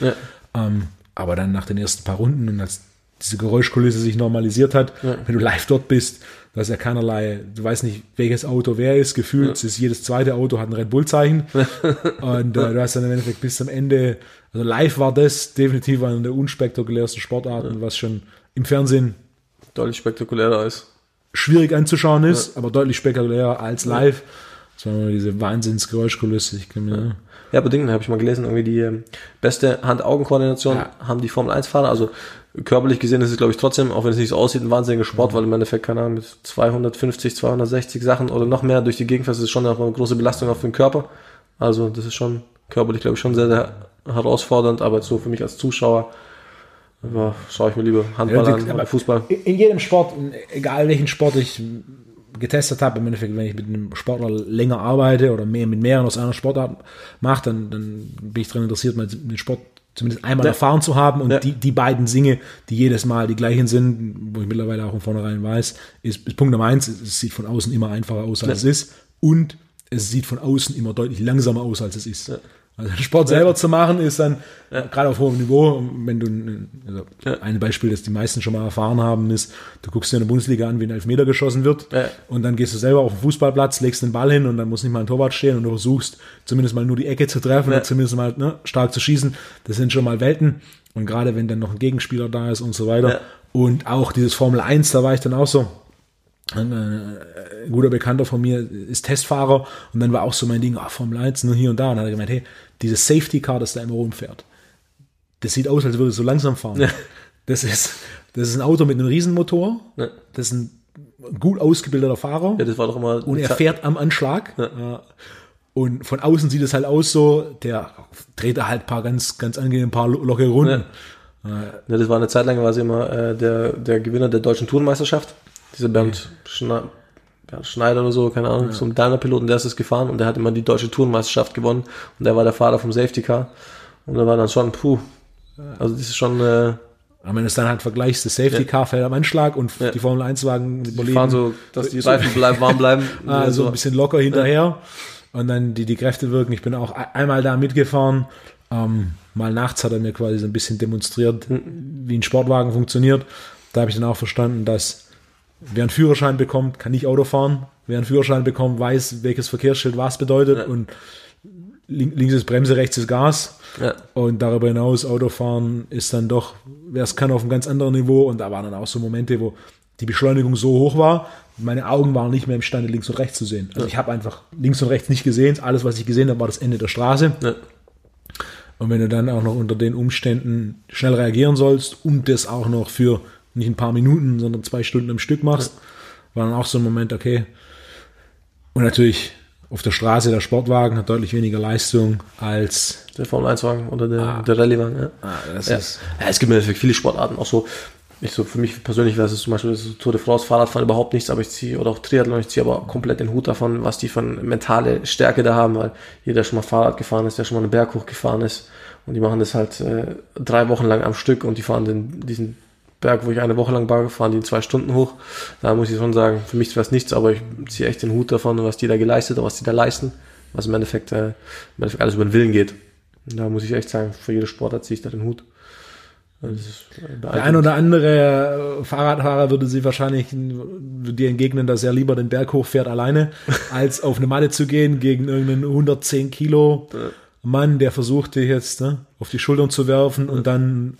[0.54, 2.80] Ähm, aber dann nach den ersten paar Runden und als
[3.22, 6.22] diese Geräuschkulisse sich normalisiert hat, wenn du live dort bist,
[6.54, 9.66] da ist ja keinerlei, du weißt nicht, welches Auto wer ist, gefühlt ja.
[9.66, 11.46] ist jedes zweite Auto hat ein Red Bull-Zeichen.
[12.20, 14.18] und äh, du hast dann im Endeffekt bis zum Ende,
[14.52, 17.80] also live war das definitiv eine der unspektakulärsten Sportarten, ja.
[17.80, 18.22] was schon
[18.54, 19.16] im Fernsehen
[19.74, 20.86] deutlich spektakulärer ist.
[21.32, 22.58] Schwierig anzuschauen ist, ja.
[22.58, 24.22] aber deutlich spektakulärer als live.
[24.76, 26.56] Das war immer diese Wahnsinnsgeräuschkulisse.
[26.56, 27.16] Ich kann mir,
[27.50, 29.02] ja, aber Dingen habe ich mal gelesen, irgendwie die ähm,
[29.40, 30.90] beste Hand-Augen-Koordination ja.
[31.00, 31.88] haben die Formel 1-Fahrer.
[31.88, 32.10] Also
[32.62, 35.04] körperlich gesehen ist es, glaube ich, trotzdem, auch wenn es nicht so aussieht, ein wahnsinniger
[35.04, 35.36] Sport, mhm.
[35.36, 39.24] weil im Endeffekt, keine Ahnung, mit 250, 260 Sachen oder noch mehr durch die Gegend
[39.24, 41.08] fährst, ist schon eine große Belastung auf den Körper.
[41.58, 43.74] Also das ist schon körperlich, glaube ich, schon sehr, sehr
[44.06, 46.10] herausfordernd, aber so für mich als Zuschauer
[47.14, 49.22] ja, schaue ich mir lieber Handball ja, an oder Fußball.
[49.28, 50.14] In jedem Sport,
[50.52, 51.62] egal welchen Sport ich
[52.38, 56.06] getestet habe, im Endeffekt, wenn ich mit einem Sportler länger arbeite oder mehr mit mehreren
[56.06, 56.78] aus einer Sportart
[57.20, 59.60] mache, dann, dann bin ich daran interessiert, mal den Sport
[59.94, 60.50] zumindest einmal ja.
[60.50, 61.38] erfahren zu haben und ja.
[61.38, 62.38] die, die beiden Singe,
[62.68, 66.36] die jedes Mal die gleichen sind, wo ich mittlerweile auch von vornherein weiß, ist, ist
[66.36, 68.70] Punkt Nummer eins, es sieht von außen immer einfacher aus, als ja.
[68.70, 69.56] es ist und
[69.90, 72.32] es sieht von außen immer deutlich langsamer aus, als es ist.
[72.76, 74.38] Also Sport selber zu machen, ist dann
[74.72, 74.80] ja.
[74.80, 76.26] gerade auf hohem Niveau, wenn du,
[76.88, 77.40] also ja.
[77.40, 79.52] ein Beispiel, das die meisten schon mal erfahren haben, ist,
[79.82, 82.10] du guckst dir eine Bundesliga an, wie ein Elfmeter geschossen wird ja.
[82.26, 84.82] und dann gehst du selber auf den Fußballplatz, legst den Ball hin und dann muss
[84.82, 87.68] nicht mal ein Torwart stehen und du versuchst zumindest mal nur die Ecke zu treffen
[87.68, 89.36] oder zumindest mal ne, stark zu schießen.
[89.62, 90.60] Das sind schon mal Welten
[90.94, 93.20] und gerade wenn dann noch ein Gegenspieler da ist und so weiter
[93.52, 95.68] und auch dieses Formel 1, da war ich dann auch so,
[96.52, 100.60] ein, äh, ein guter Bekannter von mir ist Testfahrer und dann war auch so mein
[100.60, 101.90] Ding, ah, Formel 1, nur hier und da.
[101.90, 102.42] Und dann hat er gemeint, hey,
[102.82, 104.44] dieses Safety Car, das da immer rumfährt,
[105.40, 106.80] das sieht aus, als würde es so langsam fahren.
[106.80, 106.88] Ja.
[107.46, 107.96] Das, ist,
[108.32, 109.80] das ist ein Auto mit einem Riesenmotor.
[109.96, 110.08] Ja.
[110.32, 110.82] Das ist ein
[111.38, 112.56] gut ausgebildeter Fahrer.
[112.58, 113.26] Ja, das war doch immer.
[113.26, 114.54] Und er fährt am Anschlag.
[114.56, 115.02] Ja.
[115.74, 117.90] Und von außen sieht es halt aus so, der
[118.36, 120.84] dreht da halt ein paar ganz, ganz angenehm, ein paar lockere Runden.
[121.44, 121.82] Ja.
[121.88, 125.34] das war eine Zeit lang quasi immer äh, der, der Gewinner der deutschen Tourenmeisterschaft.
[125.76, 126.84] Dieser Bernd, Schne
[127.46, 128.72] Bernd Schneider oder so, keine Ahnung, ja.
[128.72, 131.84] so ein Daimler-Piloten, der ist es gefahren und der hat immer die deutsche Tourenmeisterschaft gewonnen
[132.18, 133.48] und der war der Fahrer vom Safety Car.
[134.06, 134.98] Und da war dann schon, puh,
[135.78, 136.40] also das ist schon...
[136.40, 136.74] Äh,
[137.22, 139.90] aber wenn du es dann halt vergleichst, das Safety Car fällt am Anschlag und ja.
[139.90, 143.08] die Formel 1 Wagen, die, die fahren so, dass die Reifen bleiben, warm bleiben.
[143.26, 143.66] also so.
[143.66, 144.76] ein bisschen locker hinterher
[145.32, 146.52] und dann die, die Kräfte wirken.
[146.52, 148.26] Ich bin auch einmal da mitgefahren.
[148.70, 152.04] Ähm, mal nachts hat er mir quasi so ein bisschen demonstriert, mhm.
[152.04, 153.24] wie ein Sportwagen funktioniert.
[153.72, 155.03] Da habe ich dann auch verstanden, dass
[155.72, 157.66] wer einen Führerschein bekommt, kann nicht Auto fahren.
[157.86, 160.58] Wer einen Führerschein bekommt, weiß, welches Verkehrsschild was bedeutet.
[160.58, 160.64] Ja.
[160.64, 160.88] Und
[161.86, 163.58] links ist Bremse, rechts ist Gas.
[163.80, 163.94] Ja.
[164.14, 166.54] Und darüber hinaus, Autofahren ist dann doch,
[166.90, 168.22] wer es kann, auf einem ganz anderen Niveau.
[168.22, 169.54] Und da waren dann auch so Momente, wo
[170.00, 173.44] die Beschleunigung so hoch war, meine Augen waren nicht mehr imstande, links und rechts zu
[173.44, 173.68] sehen.
[173.74, 173.86] Also ja.
[173.86, 175.60] ich habe einfach links und rechts nicht gesehen.
[175.60, 177.32] Alles, was ich gesehen habe, war das Ende der Straße.
[177.42, 177.54] Ja.
[178.78, 182.68] Und wenn du dann auch noch unter den Umständen schnell reagieren sollst und das auch
[182.68, 183.20] noch für
[183.54, 185.72] nicht ein paar Minuten, sondern zwei Stunden am Stück machst,
[186.34, 187.46] war dann auch so ein Moment, okay.
[188.72, 189.32] Und natürlich
[189.70, 194.08] auf der Straße der Sportwagen hat deutlich weniger Leistung als der Formel 1 Wagen oder
[194.08, 194.42] der, ah.
[194.42, 194.98] der Rallye-Wagen.
[195.00, 195.10] Ja.
[195.22, 195.78] Ah, ja.
[195.78, 195.78] ja.
[196.28, 197.66] es gibt mir viele Sportarten auch so.
[198.20, 201.12] Ich so für mich persönlich wäre es zum Beispiel das Tour de France, Fahrradfahren überhaupt
[201.12, 203.98] nichts, aber ich ziehe oder auch Triathlon, ich ziehe aber komplett den Hut davon, was
[203.98, 205.90] die von mentale Stärke da haben, weil
[206.24, 208.68] jeder schon mal Fahrrad gefahren ist, der schon mal einen Berg hochgefahren ist
[209.06, 212.20] und die machen das halt äh, drei Wochen lang am Stück und die fahren den,
[212.20, 212.56] diesen
[213.04, 215.12] Berg, wo ich eine Woche lang Bar gefahren, die zwei Stunden hoch.
[215.60, 218.10] Da muss ich schon sagen, für mich wäre es nichts, aber ich ziehe echt den
[218.12, 220.12] Hut davon, was die da geleistet haben, was die da leisten,
[220.54, 221.34] was im Endeffekt, äh, im
[221.78, 222.74] Endeffekt alles über den Willen geht.
[223.30, 225.44] Und da muss ich echt sagen, für jede Sportart ziehe ich da den Hut.
[226.40, 232.30] Der ein oder andere äh, Fahrradfahrer würde sie wahrscheinlich dir entgegnen, dass er lieber den
[232.30, 233.32] Berg hochfährt alleine,
[233.70, 236.88] als auf eine Matte zu gehen gegen irgendeinen 110 Kilo
[237.44, 240.96] Mann, der versucht, dich jetzt ne, auf die Schultern zu werfen und dann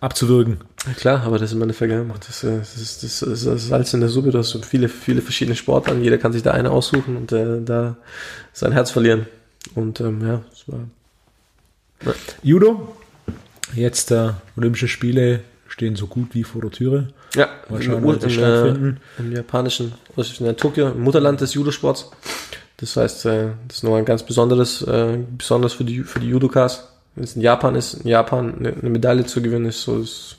[0.00, 0.58] abzuwürgen.
[0.96, 3.92] Klar, aber das ist im Endeffekt das, äh, das, ist, das, ist, das ist Salz
[3.94, 4.30] in der Suppe.
[4.30, 6.02] Du hast viele, viele verschiedene Sportarten.
[6.02, 7.96] Jeder kann sich da eine aussuchen und äh, da
[8.52, 9.26] sein Herz verlieren.
[9.74, 10.80] Und ähm, ja, es war.
[12.04, 12.14] Ja.
[12.42, 12.96] Judo?
[13.74, 17.08] Jetzt äh, Olympische Spiele stehen so gut wie vor der Türe.
[17.34, 19.00] Ja, Mal im, schauen, sie im, stattfinden.
[19.18, 19.92] äh, im japanischen,
[20.40, 22.10] denn, Tokio, im Mutterland des Judosports.
[22.78, 26.28] Das heißt, äh, das ist noch ein ganz besonderes, äh, besonders für die, für die
[26.28, 26.88] Judokas.
[27.18, 30.36] Wenn es in Japan ist, in Japan eine, eine Medaille zu gewinnen, ist so, ist,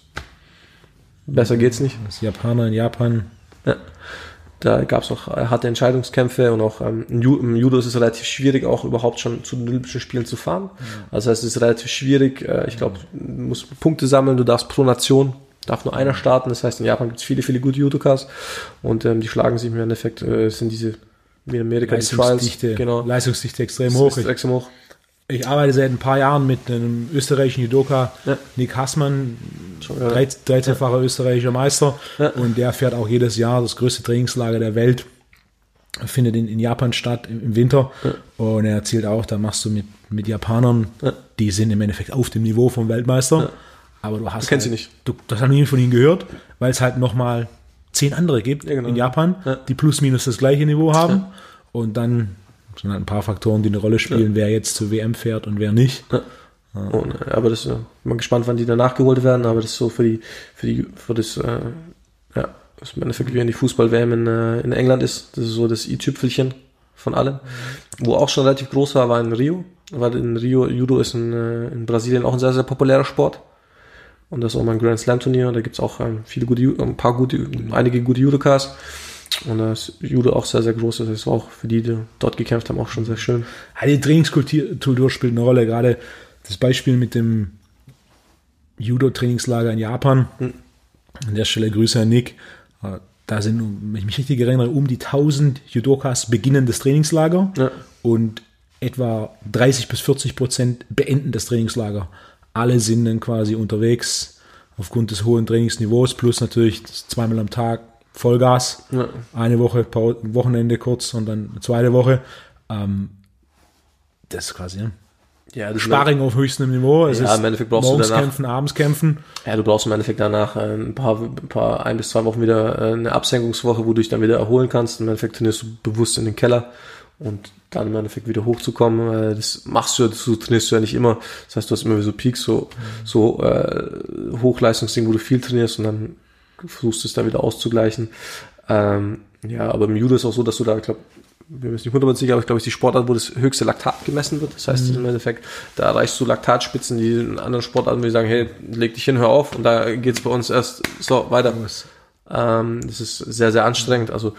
[1.28, 1.98] besser geht's nicht.
[2.06, 3.26] Das Japaner in Japan.
[4.62, 7.96] Da gab es auch harte Entscheidungskämpfe und auch ähm, im, Ju im Judo ist es
[7.96, 10.70] relativ schwierig, auch überhaupt schon zu den Olympischen Spielen zu fahren.
[11.12, 12.42] Also das heißt, es ist relativ schwierig.
[12.48, 15.34] Äh, ich glaube, du musst Punkte sammeln, du darfst pro Nation,
[15.66, 16.48] darf nur einer starten.
[16.50, 18.28] Das heißt, in Japan gibt es viele, viele gute Judokas
[18.82, 20.96] und ähm, die schlagen sich im Endeffekt, äh, sind diese
[21.46, 22.18] wie in Amerika die Trials.
[22.18, 23.02] Leistungsdichte, Genau.
[23.06, 24.18] Leistungsdichte extrem hoch.
[24.18, 24.70] extrem hoch.
[25.32, 28.38] Ich arbeite seit ein paar Jahren mit einem österreichischen Judoka, Ja.
[28.56, 29.38] Nick Hassmann,
[29.80, 30.10] Schon, ja.
[30.10, 32.00] 13 13-facher österreichischer Meister.
[32.18, 32.30] Ja.
[32.30, 35.06] Und der fährt auch jedes Jahr das größte Trainingslager der Welt.
[36.06, 37.92] Findet in, in Japan statt im, im Winter.
[38.38, 41.14] Und er erzählt auch, da machst du mit, mit Japanern, Ja.
[41.38, 43.52] die sind im Endeffekt auf dem Niveau vom Weltmeister.
[44.02, 44.46] Aber du hast.
[44.46, 44.90] Du kennst halt, sie nicht.
[45.06, 46.26] Du, das haben nie von ihnen gehört,
[46.58, 47.48] weil es halt nochmal
[47.92, 48.88] zehn andere gibt genau.
[48.88, 49.56] in Japan, Ja.
[49.68, 51.26] die plus minus das gleiche Niveau haben.
[51.72, 52.36] Und dann
[52.82, 55.60] sind halt ein paar Faktoren, die eine Rolle spielen, wer jetzt zur WM fährt und
[55.60, 56.04] wer nicht.
[56.74, 59.72] Und, äh, aber das, äh, bin mal gespannt, wann die da nachgeholt werden, aber das
[59.72, 60.22] ist so für die,
[60.54, 61.60] für die, für das, äh,
[62.36, 65.36] ja, das ist im Endeffekt wie wenn die Fußball-WM in, äh, in England ist.
[65.36, 66.54] Das ist so das i-Tüpfelchen
[66.96, 67.40] von allem.
[68.00, 69.66] Wo auch schon relativ groß war, war in Rio.
[69.92, 73.42] Weil in Rio, Judo ist in, äh, in Brasilien auch ein sehr, sehr populärer Sport.
[74.30, 75.52] Und das ist auch mal ein Grand Slam Turnier.
[75.52, 78.76] Da gibt's auch ähm, viele gute, ein paar gute, einige gute Judokas.
[79.46, 80.98] Und da ist Judo auch sehr, sehr groß.
[80.98, 83.46] Das war auch für die, die dort gekämpft haben, auch schon sehr schön.
[83.80, 85.66] Ja, die Trainingskultur spielt eine Rolle.
[85.66, 85.98] Gerade
[86.48, 87.52] das Beispiel mit dem
[88.78, 90.28] Judo-Trainingslager in Japan.
[90.40, 92.36] An der Stelle Grüße an Nick.
[92.84, 93.62] Äh, Da sind,
[93.94, 97.72] wenn ich mich richtig erinnere, um die 1000 Judokas beginnen das Trainingslager Ja.
[98.02, 98.42] und
[98.80, 102.10] etwa 30 bis 40 Prozent beenden das Trainingslager.
[102.54, 104.40] Alle sind dann quasi unterwegs
[104.78, 107.82] aufgrund des hohen Trainingsniveaus plus natürlich das zweimal am Tag
[108.20, 108.84] Vollgas.
[108.92, 109.08] Ja.
[109.34, 112.20] Eine Woche, Wochenende kurz und dann eine zweite Woche.
[112.70, 113.12] Ähm,
[114.28, 114.90] das ist quasi?
[115.54, 117.08] Ja, das Sparring auf höchstem Niveau.
[117.08, 119.20] Es Ja, im Endeffekt brauchst du danach- kämpfen, abends kämpfen.
[119.46, 122.42] Ja, du brauchst im Endeffekt danach äh, ein paar, ein paar, ein bis zwei Wochen
[122.42, 125.00] wieder äh, eine Absenkungswoche, wo du dich dann wieder erholen kannst.
[125.00, 126.72] Im Endeffekt trainierst du bewusst in den Keller
[127.20, 129.32] und dann im Endeffekt wieder hochzukommen.
[129.32, 131.20] Äh, das machst du, ja, das trainierst du ja nicht immer.
[131.48, 132.70] Das heißt, du hast immer wieder so Peaks, so,
[133.06, 133.92] so äh,
[134.42, 136.16] Hochleistungsding, wo du viel trainierst und dann
[136.68, 138.10] versuchst du es da wieder auszugleichen.
[138.68, 141.00] Ähm, ja, aber im Judo ist auch so, dass du da, ich glaube,
[141.50, 143.66] wir sind nicht 100% sicher, aber ich glaube, es ist die Sportart, wo das höchste
[143.66, 144.54] Laktat gemessen wird.
[144.54, 145.44] Das heißt, im Endeffekt,
[145.76, 149.18] da erreichst du Laktatspitzen, die in anderen Sportarten, wo die sagen, hey, leg dich hin,
[149.18, 149.56] hör auf.
[149.56, 151.54] Und da geht's bei uns erst so weiter.
[152.30, 154.12] Ähm, das ist sehr, sehr anstrengend.
[154.12, 154.36] Also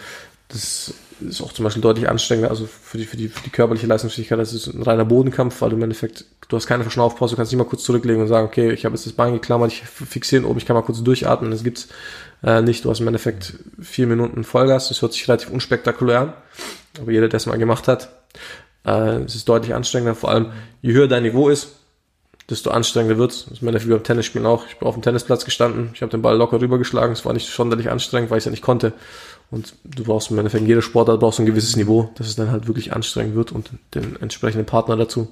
[0.49, 3.87] das ist auch zum Beispiel deutlich anstrengender, also für die, für die, für die körperliche
[3.87, 7.37] Leistungsfähigkeit, das ist ein reiner Bodenkampf, weil du im Endeffekt, du hast keine Verschnaufpause, du
[7.37, 9.83] kannst nicht mal kurz zurücklegen und sagen, okay, ich habe jetzt das Bein geklammert, ich
[9.83, 11.89] fixiere ihn oben, ich kann mal kurz durchatmen, das gibt's
[12.43, 12.85] äh, nicht.
[12.85, 16.33] Du hast im Endeffekt vier Minuten Vollgas, das hört sich relativ unspektakulär an,
[17.01, 18.09] aber jeder, der es mal gemacht hat,
[18.87, 20.53] äh, es ist deutlich anstrengender, vor allem
[20.83, 21.77] je höher dein Niveau ist,
[22.49, 23.45] desto anstrengender wird's.
[23.45, 24.67] Das ist im Endeffekt wie beim Tennisspielen auch.
[24.67, 27.49] Ich bin auf dem Tennisplatz gestanden, ich habe den Ball locker rübergeschlagen, es war nicht
[27.49, 28.93] sonderlich anstrengend, weil ich es ja nicht konnte.
[29.51, 32.37] Und du brauchst im Endeffekt in jeder Sportart brauchst du ein gewisses Niveau, dass es
[32.37, 35.29] dann halt wirklich anstrengend wird und den entsprechenden Partner dazu.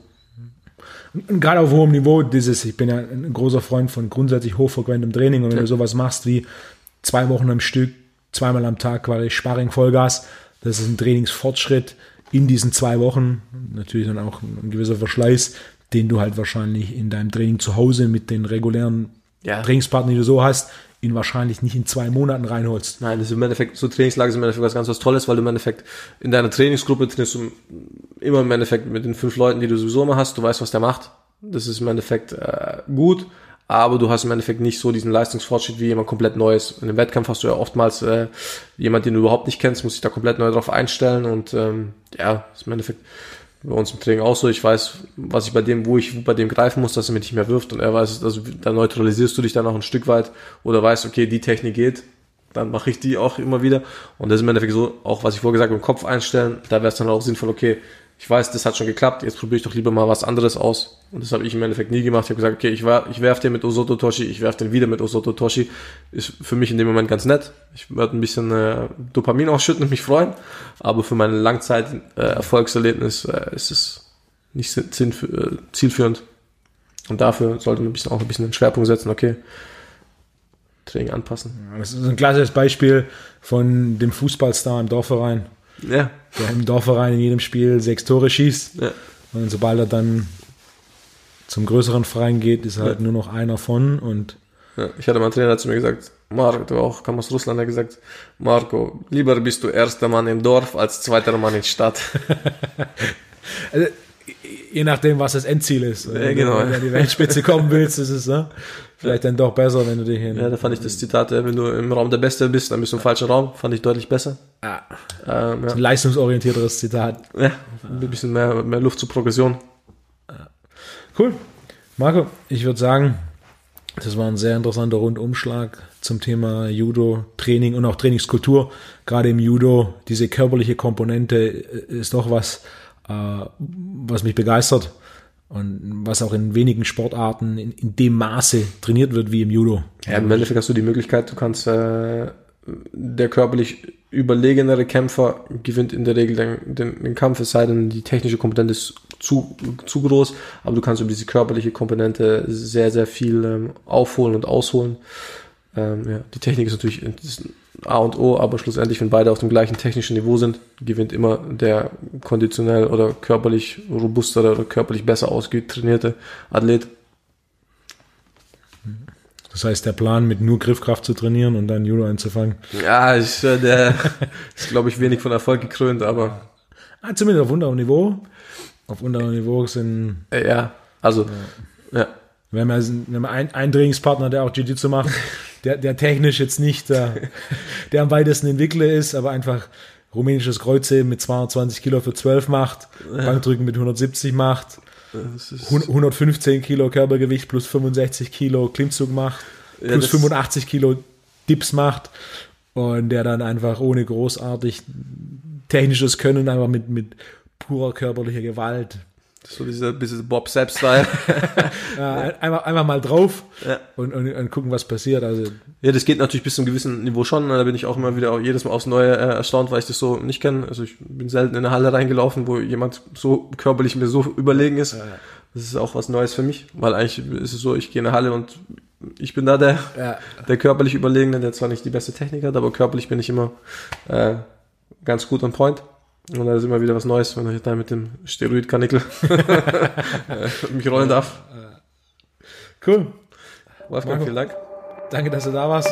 [1.28, 5.12] Und gerade auf hohem Niveau, dieses, ich bin ja ein großer Freund von grundsätzlich hochfrequentem
[5.12, 5.62] Training und wenn Ja.
[5.62, 6.46] du sowas machst wie
[7.02, 7.90] zwei Wochen am Stück,
[8.32, 10.26] zweimal am Tag quasi Sparring Vollgas,
[10.62, 11.94] das ist ein Trainingsfortschritt
[12.30, 13.40] in diesen zwei Wochen,
[13.74, 15.54] natürlich dann auch ein gewisser Verschleiß,
[15.94, 19.08] den du halt wahrscheinlich in deinem Training zu Hause mit den regulären
[19.42, 19.62] Ja.
[19.62, 20.70] Trainingspartnern, die du so hast,
[21.00, 23.00] ihn wahrscheinlich nicht in zwei Monaten reinholst.
[23.00, 25.36] Nein, das ist im Endeffekt, so Trainingslager sind im Endeffekt was ganz was Tolles, weil
[25.36, 25.84] du im Endeffekt
[26.20, 27.52] in deiner Trainingsgruppe trainierst du
[28.20, 30.72] immer im Endeffekt mit den fünf Leuten, die du sowieso immer hast, du weißt, was
[30.72, 31.10] der macht.
[31.40, 33.26] Das ist im Endeffekt äh, gut,
[33.68, 36.78] aber du hast im Endeffekt nicht so diesen Leistungsfortschritt wie jemand komplett Neues.
[36.82, 38.26] In einem Wettkampf hast du ja oftmals äh,
[38.76, 41.92] jemand, den du überhaupt nicht kennst, muss sich da komplett neu drauf einstellen und ähm,
[42.18, 43.04] ja, ist im Endeffekt
[43.62, 44.48] bei uns im Training auch so.
[44.48, 47.22] Ich weiß, was ich bei dem, wo ich bei dem greifen muss, dass er mich
[47.22, 50.06] nicht mehr wirft und er weiß, also da neutralisierst du dich dann auch ein Stück
[50.06, 50.30] weit
[50.62, 52.04] oder weißt, okay, die Technik geht,
[52.52, 53.82] dann mache ich die auch immer wieder.
[54.18, 56.76] Und das ist im Endeffekt so, auch was ich vorgesagt habe, im Kopf einstellen, da
[56.76, 57.78] wäre es dann auch sinnvoll, okay,
[58.18, 60.98] ich weiß, das hat schon geklappt, jetzt probiere ich doch lieber mal was anderes aus.
[61.12, 62.24] Und das habe ich im Endeffekt nie gemacht.
[62.24, 64.72] Ich habe gesagt, okay, ich, war, ich werfe den mit Osoto Toshi, ich werfe den
[64.72, 65.70] wieder mit Osoto Toshi.
[66.10, 67.52] Ist für mich in dem Moment ganz nett.
[67.76, 70.34] Ich werde ein bisschen äh, Dopamin ausschütten und mich freuen.
[70.80, 74.10] Aber für mein Langzeit-Erfolgserlebnis äh, ist es
[74.52, 74.82] nicht äh,
[75.72, 76.22] zielführend.
[77.08, 79.36] Und dafür sollte man ein bisschen, auch ein bisschen den Schwerpunkt setzen, okay,
[80.84, 81.52] Training anpassen.
[81.78, 83.06] Das ist ein klassisches Beispiel
[83.40, 85.46] von dem Fußballstar im Dorfverein,
[85.82, 88.80] Ja, der im Dorfverein in jedem Spiel sechs Tore schießt.
[88.80, 88.92] ja.
[89.34, 90.26] Und sobald er dann
[91.48, 94.36] zum größeren Verein geht, ist halt nur noch einer von und
[94.98, 97.58] ich hatte mal einen Trainer zu mir gesagt, Marco, der war auch, kam aus Russland,
[97.58, 97.98] hat gesagt,
[98.38, 102.00] Marco, lieber bist du erster Mann im Dorf als zweiter Mann in Stadt.
[103.72, 103.86] also,
[104.72, 106.06] je nachdem, was das Endziel ist.
[106.06, 106.58] Ja, genau.
[106.58, 108.48] Wenn du an die Weltspitze kommen willst, ist es ne?
[108.98, 110.36] Vielleicht dann doch besser, wenn du dich hin.
[110.36, 112.80] Ja, da fand ich das Zitat, äh, wenn du im Raum der Beste bist, dann
[112.80, 114.36] bist du im falschen Raum, fand ich deutlich besser.
[114.60, 114.80] Ah,
[115.26, 115.72] Ähm, ja.
[115.72, 117.22] ein leistungsorientierteres Zitat.
[117.38, 117.52] ja,
[117.88, 119.56] ein bisschen mehr, mehr Luft zur Progression.
[121.18, 121.32] Cool.
[121.96, 123.16] Marco, ich würde sagen,
[123.96, 128.70] das war ein sehr interessanter Rundumschlag zum Thema Judo, Training und auch Trainingskultur.
[129.06, 132.62] Gerade im Judo, diese körperliche Komponente äh, ist doch was,
[133.08, 133.12] äh,
[133.58, 134.92] was mich begeistert
[135.48, 139.82] und was auch in wenigen Sportarten in, in dem Maße trainiert wird wie im Judo.
[140.06, 142.26] Ja, im Endeffekt hast du die Möglichkeit, du kannst, äh,
[142.92, 147.90] der körperlich überlegenere Kämpfer gewinnt in der Regel den, den, den Kampf, es sei denn,
[147.90, 150.34] die technische Komponente ist zu, zu groß,
[150.64, 154.96] aber du kannst über diese körperliche Komponente sehr, sehr viel ähm, aufholen und ausholen.
[155.78, 157.42] Ähm, ja, die Technik ist natürlich das
[157.86, 161.38] A und O, aber schlussendlich, wenn beide auf dem gleichen technischen Niveau sind, gewinnt immer
[161.38, 161.90] der
[162.22, 166.14] konditionell oder körperlich robustere oder körperlich besser ausgetrainierte
[166.50, 166.88] Athlet.
[169.52, 172.56] Das heißt, der Plan mit nur Griffkraft zu trainieren und dann Judo anzufangen.
[172.82, 173.94] Ja, ich, äh, der
[174.56, 176.48] ist, glaube ich, wenig von Erfolg gekrönt, aber
[177.00, 178.18] Ah, zumindest auf unterem Niveau.
[178.86, 181.26] Auf unterem Niveau sind äh, ja, also,
[181.92, 182.08] ja.
[182.50, 185.10] Wir haben, ja, wir haben einen, einen Trainingspartner, der auch Jiu-Jitsu macht,
[185.64, 187.14] der, der technisch jetzt nicht der,
[187.92, 189.68] der am weitesten Entwickler ist, aber einfach
[190.14, 194.78] rumänisches Kreuzheben mit 220 Kilo für 12 macht, Bankdrücken mit 170 macht,
[195.12, 199.44] Das ist, 115 Kilo Körpergewicht plus 65 Kilo Klimmzug macht,
[199.80, 201.02] Ja, plus das- 85 Kilo
[201.48, 202.10] Dips macht
[202.74, 204.82] und der dann einfach ohne großartig
[205.68, 207.14] technisches Können einfach mit, mit
[207.58, 208.98] purer körperlicher Gewalt
[209.50, 211.06] so dieser bisschen Bob Sepp-Style.
[211.96, 212.00] äh,
[212.40, 213.80] einfach, einfach mal drauf Ja.
[213.96, 215.24] und, und, und gucken, was passiert.
[215.24, 215.44] Also
[215.80, 217.48] ja, das geht natürlich bis zu einem gewissen Niveau schon.
[217.48, 219.98] Da bin ich auch immer wieder jedes Mal aufs Neue äh, erstaunt, weil ich das
[219.98, 220.66] so nicht kenne.
[220.68, 224.76] Also ich bin selten in eine Halle reingelaufen, wo jemand so körperlich mir so überlegen
[224.76, 224.96] ist.
[225.54, 228.06] Das ist auch was Neues für mich, weil eigentlich ist es so, ich gehe in
[228.06, 228.58] eine Halle und
[229.18, 230.18] ich bin da der, Ja.
[230.46, 233.52] der körperlich Überlegene, der zwar nicht die beste Technik hat, aber körperlich bin ich immer
[234.08, 234.34] äh,
[235.04, 235.82] ganz gut on point.
[236.36, 239.00] Und da ist immer wieder was Neues, wenn ich da mit dem Steroid-Kanickel
[239.30, 241.40] äh, mich rollen darf.
[242.86, 243.06] Cool.
[243.88, 244.24] Wolfgang, Marco.
[244.24, 244.54] vielen Dank.
[245.10, 245.88] Danke, dass du da warst.